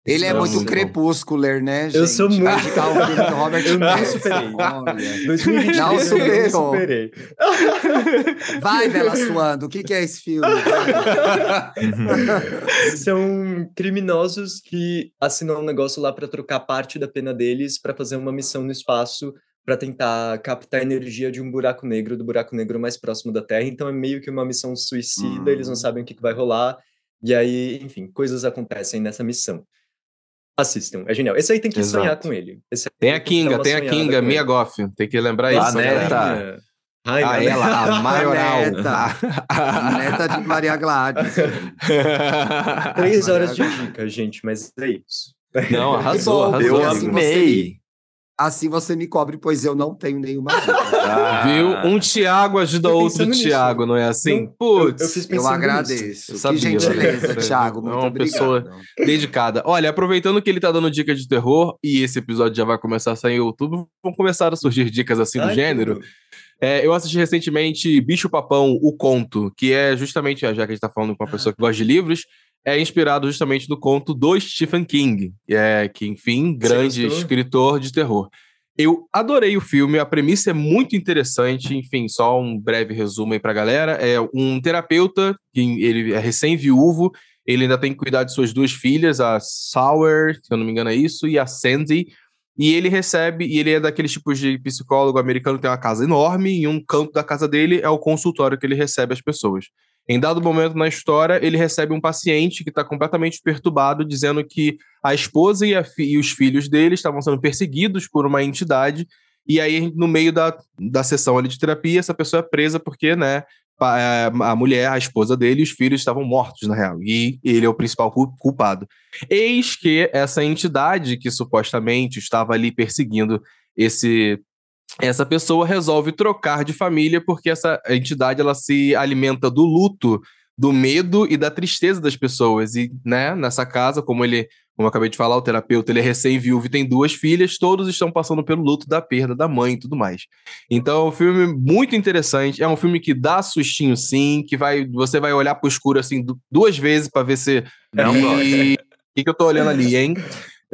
Ele 0.06 0.26
é 0.26 0.34
muito 0.34 0.66
crepúscular, 0.66 1.64
né, 1.64 1.86
gente? 1.86 1.96
Eu 1.98 2.08
sou 2.08 2.30
muito- 2.30 2.60
ficar 2.60 2.90
o 2.90 3.06
filme 3.06 3.16
do 3.30 3.36
Robert 3.36 3.64
Eu 3.66 3.80
não 3.80 4.06
superei. 4.06 4.54
Olha. 4.54 5.26
2023 5.26 5.78
Não 5.78 5.94
eu 5.94 6.00
superou. 6.02 6.50
superei. 6.74 7.12
Vai, 8.62 8.90
Bela 8.90 9.16
Suando, 9.16 9.66
o 9.66 9.70
que, 9.70 9.82
que 9.82 9.94
é 9.94 10.04
esse 10.04 10.20
filme? 10.22 10.46
São 12.98 13.70
criminosos 13.76 14.60
que 14.60 15.12
assinam 15.20 15.62
um 15.62 15.66
negócio 15.66 16.02
lá 16.02 16.12
pra 16.12 16.28
trocar 16.28 16.60
parte 16.62 17.00
da 17.00 17.08
pena 17.08 17.34
deles 17.34 17.80
pra 17.80 17.94
fazer 17.96 18.16
uma 18.16 18.32
missão 18.32 18.64
no 18.64 18.72
espaço 18.72 19.34
pra 19.66 19.78
tentar 19.78 20.38
captar 20.40 20.82
a 20.82 20.84
energia 20.84 21.32
de 21.32 21.42
um 21.42 21.50
buraco 21.50 21.88
negro, 21.88 22.18
do 22.18 22.26
buraco 22.26 22.54
negro 22.56 22.78
mais 22.80 22.98
próximo 22.98 23.32
da 23.32 23.42
Terra. 23.42 23.64
Então 23.64 23.88
é 23.88 23.94
meio 23.94 24.20
que 24.20 24.30
uma 24.30 24.44
missão 24.46 24.76
suicida, 24.76 25.50
eles 25.50 25.68
não 25.68 25.74
Hum. 25.74 25.78
sabem 25.78 26.04
o 26.04 26.06
que, 26.06 26.14
que 26.14 26.22
vai 26.22 26.34
rolar. 26.34 26.78
E 27.24 27.34
aí, 27.34 27.80
enfim, 27.82 28.08
coisas 28.12 28.44
acontecem 28.44 29.00
nessa 29.00 29.24
missão. 29.24 29.64
Assistam, 30.58 31.04
é 31.08 31.14
genial. 31.14 31.36
Esse 31.36 31.52
aí 31.52 31.60
tem 31.60 31.72
que 31.72 31.80
Exato. 31.80 32.04
sonhar 32.04 32.16
com 32.20 32.32
ele. 32.32 32.60
Tem 33.00 33.12
a 33.14 33.20
Kinga, 33.20 33.60
tem 33.60 33.74
a 33.74 33.82
Kinga, 33.82 34.22
Mia. 34.22 34.44
Goff. 34.44 34.88
Tem 34.96 35.08
que 35.10 35.20
lembrar 35.20 35.48
A 35.48 35.54
isso. 35.54 35.78
né? 35.78 35.84
neta. 35.96 36.10
galera. 36.10 36.60
Ai, 37.06 37.24
Ah, 37.24 37.32
a 37.32 37.44
ela, 37.44 37.66
a 37.98 38.00
maioral. 38.04 38.60
neta. 38.62 39.06
A 39.50 39.92
neta 39.98 40.28
de 40.30 40.48
Maria 40.48 40.76
Gladys. 40.78 41.36
Três 42.96 43.28
horas 43.28 43.56
de 43.56 43.64
dica, 43.68 44.08
gente, 44.08 44.42
mas 44.44 44.72
é 44.80 44.88
isso. 44.88 45.34
Não, 45.72 45.96
arrasou, 45.96 46.44
arrasou. 46.46 46.62
Eu 46.82 46.90
assim 46.90 47.10
amei. 47.10 47.76
Assim 48.36 48.68
você 48.68 48.96
me 48.96 49.06
cobre, 49.08 49.38
pois 49.38 49.64
eu 49.64 49.76
não 49.76 49.94
tenho 49.94 50.20
nenhuma 50.20 50.50
dica. 50.60 50.76
Ah. 50.76 51.44
Viu? 51.46 51.68
Um 51.92 52.00
Tiago 52.00 52.58
ajuda 52.58 52.90
outro. 52.90 53.30
Tiago, 53.32 53.86
não 53.86 53.96
é 53.96 54.06
assim? 54.06 54.42
Não, 54.46 54.54
Putz, 54.58 55.02
eu 55.04 55.08
fiz 55.10 55.24
Eu 55.26 55.30
pensando 55.30 55.54
agradeço. 55.54 56.32
Eu 56.32 56.38
sabia, 56.38 56.60
que 56.60 56.80
gentileza, 56.80 57.28
velho. 57.28 57.42
Thiago. 57.48 57.80
É 57.80 57.82
Muito 57.84 57.96
uma 57.98 58.08
obrigado. 58.08 58.32
pessoa- 58.32 58.64
dedicada. 59.06 59.62
Olha, 59.66 59.90
aproveitando 59.92 60.42
que 60.42 60.50
ele 60.50 60.60
tá 60.60 60.72
dando 60.72 60.90
dica 60.90 61.14
de 61.14 61.28
terror 61.28 61.78
e 61.84 62.02
esse 62.02 62.18
episódio 62.20 62.56
já 62.58 62.66
vai 62.66 62.78
começar 62.80 63.12
a 63.12 63.16
sair 63.16 63.36
em 63.36 63.40
outubro, 63.40 63.88
vão 64.04 64.14
começar 64.14 64.52
a 64.52 64.56
surgir 64.56 64.90
dicas 64.90 65.20
assim 65.20 65.40
do 65.40 65.46
Ai, 65.50 65.56
gênero. 65.56 65.96
tudo. 65.96 66.06
É, 66.62 66.86
eu 66.86 66.94
assisti 66.94 67.18
recentemente 67.18 68.00
Bicho 68.02 68.30
Papão, 68.30 68.72
o 68.82 68.96
conto, 68.96 69.52
que 69.58 69.74
é 69.74 69.96
justamente, 69.98 70.42
já 70.42 70.54
que 70.54 70.62
a 70.62 70.68
gente 70.68 70.80
tá 70.80 70.90
falando 70.90 71.16
com 71.16 71.24
uma 71.24 71.30
pessoa 71.30 71.54
que 71.54 71.60
gosta 71.60 71.76
de 71.76 71.84
livros, 71.84 72.26
é 72.66 72.80
inspirado 72.80 73.28
justamente 73.28 73.70
no 73.70 73.78
conto 73.78 74.14
do 74.14 74.40
Stephen 74.40 74.86
King, 74.86 75.34
que 75.46 75.54
é 75.54 75.90
que, 75.90 76.08
enfim, 76.08 76.58
grande 76.58 77.04
gostou? 77.04 77.20
escritor 77.20 77.80
de 77.80 77.92
terror. 77.92 78.30
Eu 78.76 79.08
adorei 79.14 79.56
o 79.56 79.62
filme, 79.62 80.00
a 80.00 80.06
premissa 80.06 80.50
é 80.50 80.54
muito 80.54 80.96
interessante, 80.96 81.76
enfim, 81.76 82.08
só 82.08 82.42
um 82.42 82.60
breve 82.60 82.94
resumo 82.94 83.34
aí 83.34 83.40
pra 83.40 83.54
galera. 83.54 83.94
É 83.94 84.20
um 84.34 84.60
terapeuta, 84.60 85.36
que 85.54 85.62
ele 85.84 86.14
é 86.14 86.18
recém-viúvo, 86.18 87.12
ele 87.46 87.64
ainda 87.64 87.78
tem 87.78 87.92
que 87.92 88.00
cuidar 88.00 88.24
de 88.24 88.34
suas 88.34 88.52
duas 88.52 88.72
filhas, 88.72 89.20
a 89.20 89.40
Sour, 89.40 90.34
se 90.42 90.52
eu 90.52 90.58
não 90.58 90.66
me 90.66 90.72
engano 90.72 90.90
é 90.90 90.96
isso, 90.96 91.28
e 91.28 91.38
a 91.38 91.46
Sandy. 91.46 92.08
E 92.58 92.74
ele 92.74 92.88
recebe, 92.88 93.46
e 93.46 93.60
ele 93.60 93.72
é 93.72 93.80
daqueles 93.80 94.12
tipos 94.12 94.40
de 94.40 94.58
psicólogo 94.60 95.20
americano 95.20 95.58
que 95.58 95.64
tem 95.64 95.72
uma 95.72 95.78
casa 95.78 96.04
enorme, 96.04 96.62
e 96.62 96.68
um 96.68 96.84
canto 96.84 97.12
da 97.12 97.24
casa 97.24 97.48
dele 97.48 97.80
é 97.82 97.90
o 97.90 98.00
consultório 98.00 98.58
que 98.58 98.66
ele 98.66 98.76
recebe 98.76 99.14
as 99.14 99.22
pessoas. 99.22 99.66
Em 100.08 100.20
dado 100.20 100.42
momento 100.42 100.76
na 100.76 100.88
história, 100.88 101.40
ele 101.42 101.58
recebe 101.58 101.94
um 101.94 102.02
paciente 102.02 102.64
que 102.64 102.70
está 102.70 102.84
completamente 102.84 103.40
perturbado, 103.42 104.04
dizendo 104.04 104.44
que 104.44 104.78
a 105.04 105.14
esposa 105.14 105.66
e, 105.66 105.76
a 105.76 105.84
e 105.98 106.18
os 106.18 106.32
filhos 106.32 106.68
dele 106.68 106.96
estavam 106.96 107.22
sendo 107.22 107.40
perseguidos 107.40 108.08
por 108.08 108.26
uma 108.26 108.44
entidade, 108.44 109.08
e 109.48 109.60
aí, 109.60 109.92
no 109.96 110.08
meio 110.08 110.32
da, 110.32 110.58
da 110.80 111.04
sessão 111.04 111.38
ali 111.38 111.48
de 111.48 111.60
terapia, 111.60 112.00
essa 112.00 112.14
pessoa 112.14 112.40
é 112.40 112.44
presa 112.44 112.80
porque, 112.80 113.16
né, 113.16 113.44
é, 113.82 114.32
a 114.42 114.56
mulher, 114.56 114.90
a 114.90 114.98
esposa 114.98 115.36
dele 115.36 115.62
e 115.62 115.64
os 115.64 115.72
filhos 115.72 116.00
estavam 116.00 116.24
mortos, 116.24 116.68
na 116.68 116.76
real, 116.76 117.02
e 117.02 117.40
ele 117.44 117.66
é 117.66 117.70
o 117.70 117.74
principal 117.74 118.12
cu- 118.12 118.34
culpado. 118.38 118.88
Eis 119.30 119.76
que 119.76 120.10
essa 120.14 120.44
entidade 120.44 121.18
que 121.18 121.30
supostamente 121.30 122.20
estava 122.20 122.54
ali 122.54 122.72
perseguindo 122.72 123.42
esse 123.76 124.40
essa 125.00 125.26
pessoa 125.26 125.66
resolve 125.66 126.12
trocar 126.12 126.64
de 126.64 126.74
família 126.74 127.24
porque 127.24 127.50
essa 127.50 127.82
entidade 127.90 128.42
ela 128.42 128.54
se 128.54 128.96
alimenta 128.96 129.50
do 129.50 129.64
luto, 129.64 130.22
do 130.58 130.72
medo 130.72 131.26
e 131.30 131.36
da 131.36 131.50
tristeza 131.50 132.00
das 132.00 132.16
pessoas 132.16 132.76
e, 132.76 132.92
né, 133.04 133.36
nessa 133.36 133.66
casa, 133.66 134.04
como 134.04 134.24
ele, 134.24 134.48
como 134.76 134.86
eu 134.86 134.90
acabei 134.90 135.10
de 135.10 135.18
falar, 135.18 135.36
o 135.36 135.42
terapeuta, 135.42 135.92
ele 135.92 136.00
é 136.00 136.04
recém-viúvo 136.04 136.68
e 136.68 136.70
tem 136.70 136.88
duas 136.88 137.12
filhas, 137.14 137.58
todos 137.58 137.88
estão 137.88 138.12
passando 138.12 138.44
pelo 138.44 138.64
luto 138.64 138.88
da 138.88 139.02
perda 139.02 139.36
da 139.36 139.48
mãe 139.48 139.74
e 139.74 139.80
tudo 139.80 139.96
mais. 139.96 140.28
Então, 140.70 141.06
é 141.06 141.10
um 141.10 141.12
filme 141.12 141.48
muito 141.48 141.96
interessante, 141.96 142.62
é 142.62 142.68
um 142.68 142.78
filme 142.78 143.00
que 143.00 143.16
dá 143.16 143.42
sustinho 143.42 143.98
sim, 143.98 144.44
que 144.48 144.56
vai 144.56 144.86
você 144.88 145.20
vai 145.20 145.34
olhar 145.34 145.56
pro 145.56 145.68
escuro 145.68 146.00
assim 146.00 146.24
du- 146.24 146.40
duas 146.52 146.78
vezes 146.78 147.10
para 147.10 147.24
ver 147.24 147.38
se 147.38 147.64
Não 147.94 148.16
e... 148.42 148.74
O 148.74 148.78
que, 149.16 149.24
que 149.24 149.30
eu 149.30 149.36
tô 149.36 149.46
olhando 149.46 149.70
ali, 149.70 149.96
hein? 149.96 150.16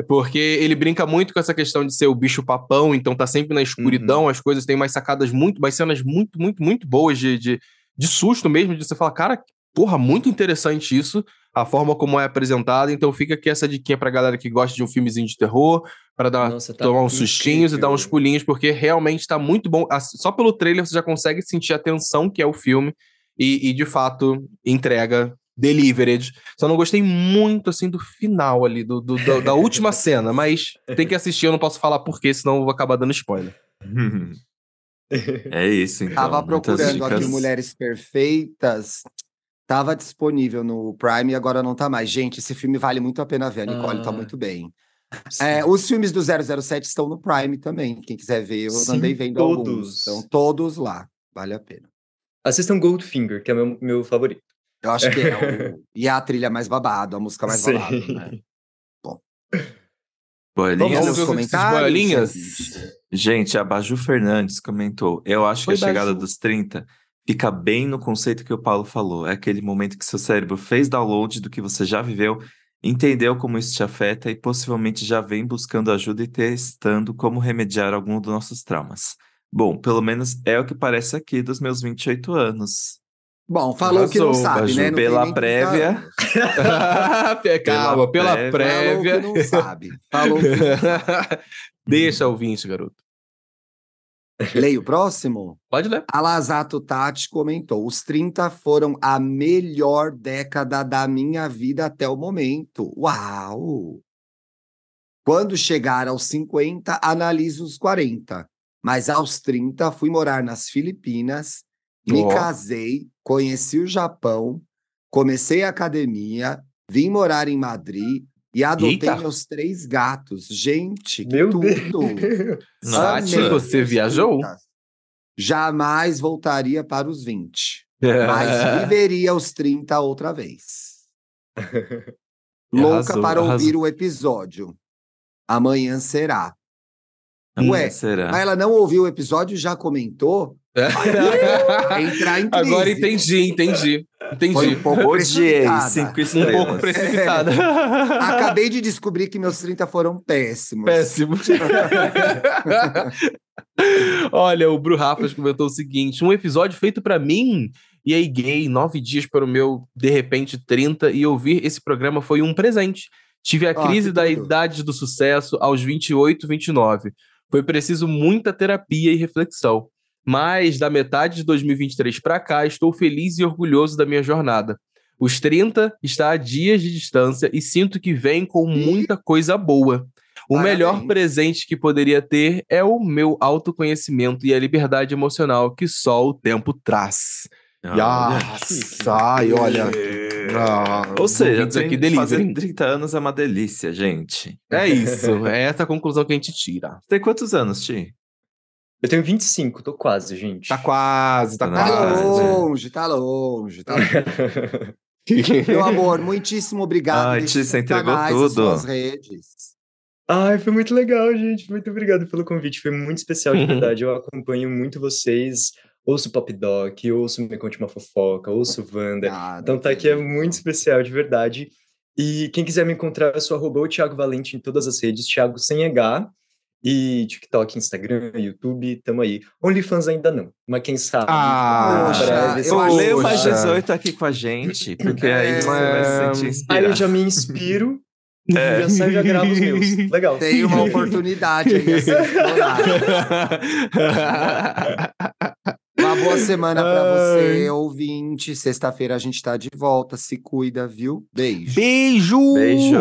Porque 0.08 0.38
ele 0.38 0.76
brinca 0.76 1.06
muito 1.06 1.34
com 1.34 1.40
essa 1.40 1.54
questão 1.54 1.86
de 1.86 1.94
ser 1.94 2.08
o 2.08 2.16
bicho 2.16 2.44
papão, 2.44 2.96
então 2.96 3.16
tá 3.16 3.28
sempre 3.28 3.54
na 3.54 3.62
escuridão, 3.62 4.30
as 4.30 4.40
coisas 4.40 4.66
têm 4.66 4.76
mais 4.76 4.92
sacadas 4.92 5.32
muito, 5.32 5.60
mais 5.60 5.76
cenas 5.76 6.02
muito, 6.02 6.40
muito, 6.40 6.64
muito 6.64 6.88
boas 6.88 7.18
de, 7.18 7.38
de, 7.38 7.60
de 7.98 8.08
susto 8.08 8.50
mesmo, 8.50 8.76
de 8.76 8.86
você 8.86 8.96
falar, 8.96 9.12
cara, 9.12 9.44
porra, 9.74 9.98
muito 9.98 10.30
interessante 10.30 10.98
isso, 10.98 11.24
a 11.54 11.66
forma 11.66 11.96
como 11.96 12.20
é 12.20 12.26
apresentado. 12.26 12.92
Então 12.92 13.12
fica 13.12 13.34
aqui 13.34 13.50
essa 13.50 13.68
diquinha 13.68 13.98
pra 13.98 14.10
galera 14.10 14.38
que 14.38 14.50
gosta 14.50 14.76
de 14.76 14.84
um 14.84 14.88
filmezinho 14.88 15.28
de 15.28 15.38
terror, 15.38 15.84
pra 16.16 16.30
dar, 16.30 16.50
Nossa, 16.50 16.74
tá 16.74 16.84
tomar 16.86 17.02
uns 17.04 17.14
sustinhos 17.14 17.74
e 17.74 17.78
dar 17.78 17.90
uns 17.90 18.02
incrível. 18.02 18.12
pulinhos, 18.12 18.44
porque 18.44 18.72
realmente 18.72 19.26
tá 19.26 19.40
muito 19.40 19.70
bom. 19.70 19.86
Só 20.02 20.32
pelo 20.32 20.54
trailer 20.54 20.86
você 20.86 20.94
já 20.94 21.04
consegue 21.04 21.42
sentir 21.42 21.74
a 21.74 21.80
tensão 21.80 22.30
que 22.30 22.42
é 22.42 22.46
o 22.46 22.54
filme 22.54 22.94
e, 23.38 23.70
e, 23.70 23.74
de 23.74 23.86
fato 23.86 24.46
entrega 24.66 25.34
delivered. 25.60 26.32
Só 26.60 26.68
não 26.68 26.76
gostei 26.78 27.02
muito 27.04 27.70
assim 27.70 27.90
do 27.90 28.00
final 28.00 28.66
ali, 28.66 28.84
do, 28.84 29.02
do- 29.02 29.24
da- 29.26 29.40
da 29.40 29.54
última 29.54 29.92
cena, 29.94 30.32
mas 30.34 30.74
tem 30.96 31.08
que 31.08 31.14
assistir, 31.16 31.46
eu 31.48 31.52
não 31.52 31.60
posso 31.60 31.80
falar 31.80 32.00
porquê, 32.00 32.34
senão 32.34 32.56
eu 32.58 32.62
vou 32.64 32.72
acabar 32.72 32.96
dando 32.96 33.12
spoiler. 33.12 33.56
É 35.52 35.68
isso, 35.68 36.04
então. 36.04 36.16
Tava 36.16 36.44
procurando 36.44 37.04
aqui. 37.06 37.26
Mulheres 37.26 37.74
Perfeitas. 37.74 39.02
Tava 39.68 39.96
disponível 39.96 40.64
no 40.64 40.96
Prime 40.96 41.32
e 41.32 41.36
agora 41.36 41.62
não 41.62 41.76
tá 41.76 41.90
mais. 41.90 42.10
Gente, 42.10 42.40
esse 42.40 42.56
filme 42.56 42.78
vale 42.78 43.00
muito 43.00 43.22
a 43.22 43.26
pena 43.26 43.50
ver. 43.50 43.62
A 43.62 43.66
Nicole 43.76 44.02
tá 44.02 44.10
Ah. 44.10 44.14
muito 44.14 44.36
bem. 44.38 44.72
É, 45.42 45.66
os 45.66 45.88
filmes 45.88 46.12
do 46.12 46.22
007 46.22 46.86
estão 46.86 47.08
no 47.10 47.20
Prime 47.20 47.58
também. 47.58 48.00
Quem 48.02 48.16
quiser 48.16 48.44
ver, 48.44 48.66
eu 48.66 48.72
Sim, 48.72 48.98
andei 48.98 49.14
vendo 49.16 49.36
todos. 49.38 49.68
alguns. 49.68 49.98
Estão 49.98 50.22
todos 50.28 50.78
lá. 50.78 51.08
Vale 51.34 51.54
a 51.56 51.60
pena. 51.60 51.88
Assistam 52.44 52.80
Goldfinger, 52.80 53.44
que 53.44 53.52
é 53.52 53.54
meu, 53.54 53.78
meu 53.82 54.04
favorito. 54.04 54.42
Eu 54.82 54.92
acho 54.92 55.12
que 55.12 55.22
é 55.22 55.74
o... 55.76 55.84
E 55.94 56.08
a 56.08 56.20
trilha 56.22 56.50
mais 56.50 56.68
babado, 56.68 57.16
a 57.16 57.20
música 57.20 57.46
mais 57.46 57.62
Sim. 57.62 57.74
babado, 57.74 58.14
né? 58.14 58.40
Bolinhas? 60.56 61.06
Vamos 61.06 61.24
comentários, 61.24 61.82
bolinhas? 61.82 62.34
gente? 62.34 63.00
Gente, 63.12 63.58
a 63.58 63.64
Baju 63.64 63.96
Fernandes 63.96 64.60
comentou. 64.60 65.22
Eu 65.26 65.46
acho 65.46 65.70
Oi, 65.70 65.78
que 65.78 65.84
a 65.84 65.88
chegada 65.88 66.14
Baju. 66.14 66.20
dos 66.20 66.38
30 66.38 66.86
fica 67.26 67.50
bem 67.50 67.88
no 67.88 68.00
conceito 68.00 68.44
que 68.44 68.54
o 68.54 68.62
Paulo 68.62 68.84
falou. 68.84 69.26
É 69.26 69.32
aquele 69.32 69.62
momento 69.62 69.98
que 69.98 70.06
seu 70.06 70.20
cérebro 70.20 70.58
fez 70.58 70.90
download 70.90 71.40
do 71.40 71.50
que 71.50 71.62
você 71.62 71.86
já 71.86 72.02
viveu, 72.02 72.40
entendeu 72.84 73.38
como 73.38 73.58
isso 73.58 73.74
te 73.74 73.84
afeta 73.84 74.30
e 74.30 74.36
possivelmente 74.36 75.06
já 75.06 75.22
vem 75.22 75.46
buscando 75.46 75.92
ajuda 75.92 76.24
e 76.24 76.28
testando 76.28 77.14
como 77.14 77.40
remediar 77.40 77.94
algum 77.94 78.20
dos 78.20 78.34
nossos 78.34 78.64
traumas. 78.64 79.16
Bom, 79.52 79.78
pelo 79.78 80.02
menos 80.02 80.42
é 80.46 80.60
o 80.60 80.66
que 80.66 80.76
parece 80.76 81.16
aqui 81.16 81.42
dos 81.42 81.60
meus 81.60 81.82
28 81.82 82.34
anos. 82.34 82.99
Bom, 83.52 83.76
falou 83.76 84.08
que 84.08 84.20
não 84.20 84.34
sabe, 84.34 84.62
Baju. 84.62 84.76
né? 84.78 84.92
Não 84.92 84.96
Pela 84.96 85.26
nem 85.26 85.34
30 85.34 85.42
prévia. 85.42 86.10
Calma, 87.66 88.12
pela 88.12 88.34
prévia. 88.36 88.52
prévia. 88.52 89.22
Falou 89.22 89.34
que 89.34 89.40
não 89.40 89.48
sabe. 89.48 89.90
Falou 90.12 90.40
que 90.40 90.50
não 90.50 90.78
sabe. 90.78 91.44
Deixa 91.88 92.28
ouvinte, 92.28 92.68
garoto. 92.68 93.04
Leio 94.54 94.82
o 94.82 94.84
próximo? 94.84 95.60
Pode 95.68 95.90
ler. 95.90 96.06
Alazato 96.14 96.80
Tati 96.80 97.28
comentou: 97.28 97.86
os 97.86 98.04
30 98.04 98.52
foram 98.52 98.96
a 99.02 99.20
melhor 99.20 100.12
década 100.12 100.84
da 100.84 101.08
minha 101.08 101.50
vida 101.50 101.88
até 101.88 102.08
o 102.08 102.16
momento. 102.16 102.94
Uau! 102.96 104.00
Quando 105.26 105.58
chegar 105.58 106.08
aos 106.08 106.24
50, 106.26 107.00
analiso 107.04 107.64
os 107.66 107.78
40. 107.78 108.48
Mas 108.82 109.10
aos 109.10 109.42
30, 109.42 109.92
fui 109.92 110.10
morar 110.10 110.42
nas 110.42 110.70
Filipinas, 110.70 111.64
me 112.08 112.24
Ó. 112.24 112.30
casei, 112.30 113.08
conheci 113.30 113.78
o 113.78 113.86
Japão, 113.86 114.60
comecei 115.12 115.62
a 115.62 115.70
academia, 115.70 116.60
vim 116.90 117.12
morar 117.12 117.48
em 117.48 117.56
Madrid 117.56 118.26
e 118.56 118.64
adotei 118.64 118.94
Eita. 118.94 119.18
meus 119.18 119.46
três 119.46 119.86
gatos. 119.86 120.48
Gente, 120.48 121.24
que 121.24 121.36
Meu 121.36 121.52
tudo! 121.52 121.68
Deus. 122.16 122.66
Nath, 122.84 123.30
você 123.52 123.84
viajou? 123.84 124.40
30. 124.40 124.58
Jamais 125.38 126.20
voltaria 126.20 126.84
para 126.84 127.08
os 127.08 127.24
20, 127.24 127.86
mas 128.02 128.82
viveria 128.82 129.36
os 129.36 129.54
30 129.54 130.00
outra 130.00 130.34
vez. 130.34 131.06
Louca 132.74 132.96
Arrasou, 133.14 133.22
para 133.22 133.40
arrasou. 133.42 133.54
ouvir 133.54 133.76
o 133.76 133.86
episódio. 133.86 134.76
Amanhã 135.48 136.00
será. 136.00 136.56
Ué, 137.60 137.88
Hum, 137.88 137.92
será? 137.92 138.32
Mas 138.32 138.42
ela 138.42 138.56
não 138.56 138.72
ouviu 138.72 139.04
o 139.04 139.08
episódio 139.08 139.54
e 139.54 139.58
já 139.58 139.76
comentou? 139.76 140.59
Entrar 142.00 142.40
em 142.40 142.50
crise. 142.50 142.70
Agora 142.70 142.90
entendi, 142.90 143.50
entendi. 143.50 144.06
Entendi. 144.32 144.54
Foi 144.54 144.76
um 144.76 144.82
pouco 144.82 145.02
Odiei, 145.14 145.66
cinco 145.90 146.22
Um 146.22 146.52
pouco 146.52 146.78
precipitada. 146.80 147.52
Acabei 148.20 148.70
de 148.70 148.80
descobrir 148.80 149.28
que 149.28 149.40
meus 149.40 149.58
30 149.60 149.88
foram 149.88 150.22
péssimos. 150.22 150.86
Péssimo. 150.86 151.36
Olha, 154.32 154.70
o 154.70 154.78
Bru 154.78 154.96
Rafas 154.96 155.34
comentou 155.34 155.66
o 155.68 155.72
seguinte: 155.72 156.24
um 156.24 156.32
episódio 156.32 156.78
feito 156.78 157.02
pra 157.02 157.18
mim. 157.18 157.70
E 158.06 158.14
aí, 158.14 158.28
gay, 158.28 158.70
nove 158.70 159.02
dias 159.02 159.26
para 159.26 159.44
o 159.44 159.48
meu, 159.48 159.84
de 159.96 160.10
repente, 160.10 160.64
30, 160.66 161.12
e 161.12 161.26
ouvir 161.26 161.66
esse 161.66 161.82
programa 161.82 162.22
foi 162.22 162.42
um 162.42 162.54
presente. 162.54 163.10
Tive 163.44 163.68
a 163.68 163.72
Ah, 163.72 163.88
crise 163.88 164.12
da 164.12 164.26
tudo. 164.26 164.46
idade 164.46 164.84
do 164.84 164.94
sucesso 164.94 165.58
aos 165.60 165.82
28, 165.82 166.48
29. 166.48 167.12
Foi 167.52 167.64
preciso 167.64 168.08
muita 168.08 168.54
terapia 168.54 169.12
e 169.12 169.16
reflexão. 169.16 169.88
Mas, 170.26 170.78
da 170.78 170.90
metade 170.90 171.38
de 171.38 171.44
2023 171.44 172.20
para 172.20 172.40
cá, 172.40 172.66
estou 172.66 172.94
feliz 172.94 173.40
e 173.40 173.46
orgulhoso 173.46 173.98
da 173.98 174.06
minha 174.06 174.22
jornada. 174.22 174.78
Os 175.20 175.40
30 175.40 175.94
está 176.02 176.32
a 176.32 176.38
dias 176.38 176.82
de 176.82 176.92
distância 176.94 177.50
e 177.54 177.62
sinto 177.62 178.00
que 178.00 178.14
vem 178.14 178.46
com 178.46 178.66
muita 178.66 179.18
coisa 179.18 179.58
boa. 179.58 180.08
O 180.50 180.56
Parabéns. 180.56 180.78
melhor 180.78 181.06
presente 181.06 181.68
que 181.68 181.76
poderia 181.76 182.22
ter 182.22 182.64
é 182.70 182.84
o 182.84 183.00
meu 183.00 183.38
autoconhecimento 183.42 184.46
e 184.46 184.54
a 184.54 184.60
liberdade 184.60 185.14
emocional 185.14 185.76
que 185.76 185.88
só 185.88 186.26
o 186.26 186.34
tempo 186.34 186.74
traz. 186.74 187.48
Yes. 187.86 189.00
Ai, 189.08 189.54
olha. 189.54 189.86
Ah, 190.58 191.16
Ou 191.20 191.28
seja, 191.28 191.60
ouvintes 191.60 191.78
aqui 191.78 191.96
delivery. 191.96 192.54
30 192.54 192.86
anos 192.86 193.14
é 193.14 193.20
uma 193.20 193.32
delícia, 193.32 193.94
gente. 193.94 194.60
É 194.72 194.88
isso. 194.88 195.46
É 195.48 195.64
essa 195.64 195.84
a 195.84 195.86
conclusão 195.86 196.26
que 196.26 196.34
a 196.34 196.36
gente 196.36 196.52
tira. 196.52 197.00
Tem 197.08 197.20
quantos 197.20 197.54
anos, 197.54 197.84
Ti? 197.84 198.14
Eu 199.02 199.08
tenho 199.10 199.24
25, 199.24 199.82
tô 199.82 199.94
quase, 199.94 200.36
gente. 200.36 200.68
Tá 200.68 200.78
quase, 200.78 201.58
tá 201.58 201.68
Tá 201.70 201.74
Tá 201.76 201.84
Ah, 201.86 202.08
quase. 202.14 202.24
longe, 202.24 202.90
tá 202.90 203.08
longe, 203.08 203.84
tá 203.84 203.96
longe. 203.96 204.10
Meu 205.68 205.84
amor, 205.84 206.20
muitíssimo 206.20 206.84
obrigado. 206.84 207.28
Ai, 207.28 207.46
Ti, 207.46 207.64
você 207.64 207.80
entregou 207.80 208.16
tudo. 208.28 208.50
suas 208.50 208.84
redes. 208.84 209.46
Ai, 210.28 210.58
foi 210.60 210.74
muito 210.74 210.94
legal, 210.94 211.32
gente. 211.36 211.70
Muito 211.72 211.90
obrigado 211.90 212.28
pelo 212.28 212.44
convite. 212.44 212.82
Foi 212.82 212.92
muito 212.92 213.18
especial, 213.20 213.56
de 213.56 213.66
verdade. 213.68 214.04
Eu 214.04 214.16
acompanho 214.16 214.70
muito 214.70 215.00
vocês. 215.00 215.72
Ouço 216.06 216.32
Pop 216.32 216.52
Doc, 216.52 216.98
ouço 217.14 217.42
Me 217.48 217.58
Conte 217.58 217.78
Uma 217.78 217.88
Fofoca, 217.88 218.50
ouço 218.50 218.82
Wanda. 218.94 219.28
Obrigado, 219.28 219.62
Então 219.62 219.78
tá 219.78 219.92
aqui, 219.92 220.10
é 220.10 220.16
muito 220.16 220.54
especial, 220.54 221.04
de 221.04 221.12
verdade. 221.12 221.70
E 222.18 222.50
quem 222.50 222.66
quiser 222.66 222.86
me 222.86 222.94
encontrar, 222.94 223.34
eu 223.36 223.42
sou 223.42 223.56
arroba 223.56 223.80
o 223.82 223.88
Thiago 223.88 224.16
Valente 224.16 224.56
em 224.58 224.60
todas 224.60 224.88
as 224.88 225.02
redes, 225.04 225.28
Thiago 225.28 225.60
sem 225.60 225.86
H. 225.86 226.28
E 226.84 227.26
TikTok, 227.28 227.78
Instagram, 227.78 228.32
YouTube, 228.36 229.02
tamo 229.04 229.22
aí. 229.22 229.42
OnlyFans 229.62 230.08
ainda 230.08 230.32
não, 230.32 230.50
mas 230.68 230.82
quem 230.82 230.96
sabe. 230.96 231.26
Ah, 231.28 232.06
Poxa, 232.08 232.24
eu 232.24 232.28
se 232.28 232.60
acho- 232.60 232.70
for- 232.70 232.92
Lê 232.96 233.08
o 233.14 233.16
Poxa. 233.18 233.24
mais 233.28 233.44
18 233.44 233.92
aqui 233.92 234.12
com 234.14 234.24
a 234.26 234.32
gente, 234.32 234.96
porque 234.96 235.28
aí 235.28 235.62
você 235.62 235.68
vai 235.68 236.04
se 236.06 236.12
sentir 236.18 236.40
Aí 236.40 236.46
eu 236.46 236.50
inspirado. 236.92 236.96
já 236.96 237.08
me 237.10 237.22
inspiro, 237.22 238.00
É. 238.56 238.82
já 238.84 238.90
saio 238.90 239.12
já 239.12 239.22
gravo 239.22 239.52
os 239.52 239.60
meus. 239.60 240.10
Legal. 240.10 240.38
Tem 240.38 240.64
uma 240.64 240.84
oportunidade 240.84 241.76
aí 241.76 241.94
a 241.94 242.02
ser 242.02 242.22
explorada. 242.22 243.60
Uma 246.00 246.16
boa 246.16 246.38
semana 246.38 246.82
pra 246.82 247.04
você, 247.14 247.70
ouvinte. 247.70 248.56
Sexta-feira 248.56 249.16
a 249.16 249.20
gente 249.20 249.42
tá 249.42 249.58
de 249.58 249.68
volta. 249.76 250.16
Se 250.16 250.38
cuida, 250.38 250.88
viu? 250.88 251.26
Beijo. 251.36 251.74
Beijo! 251.76 252.54
Beijo! 252.54 252.98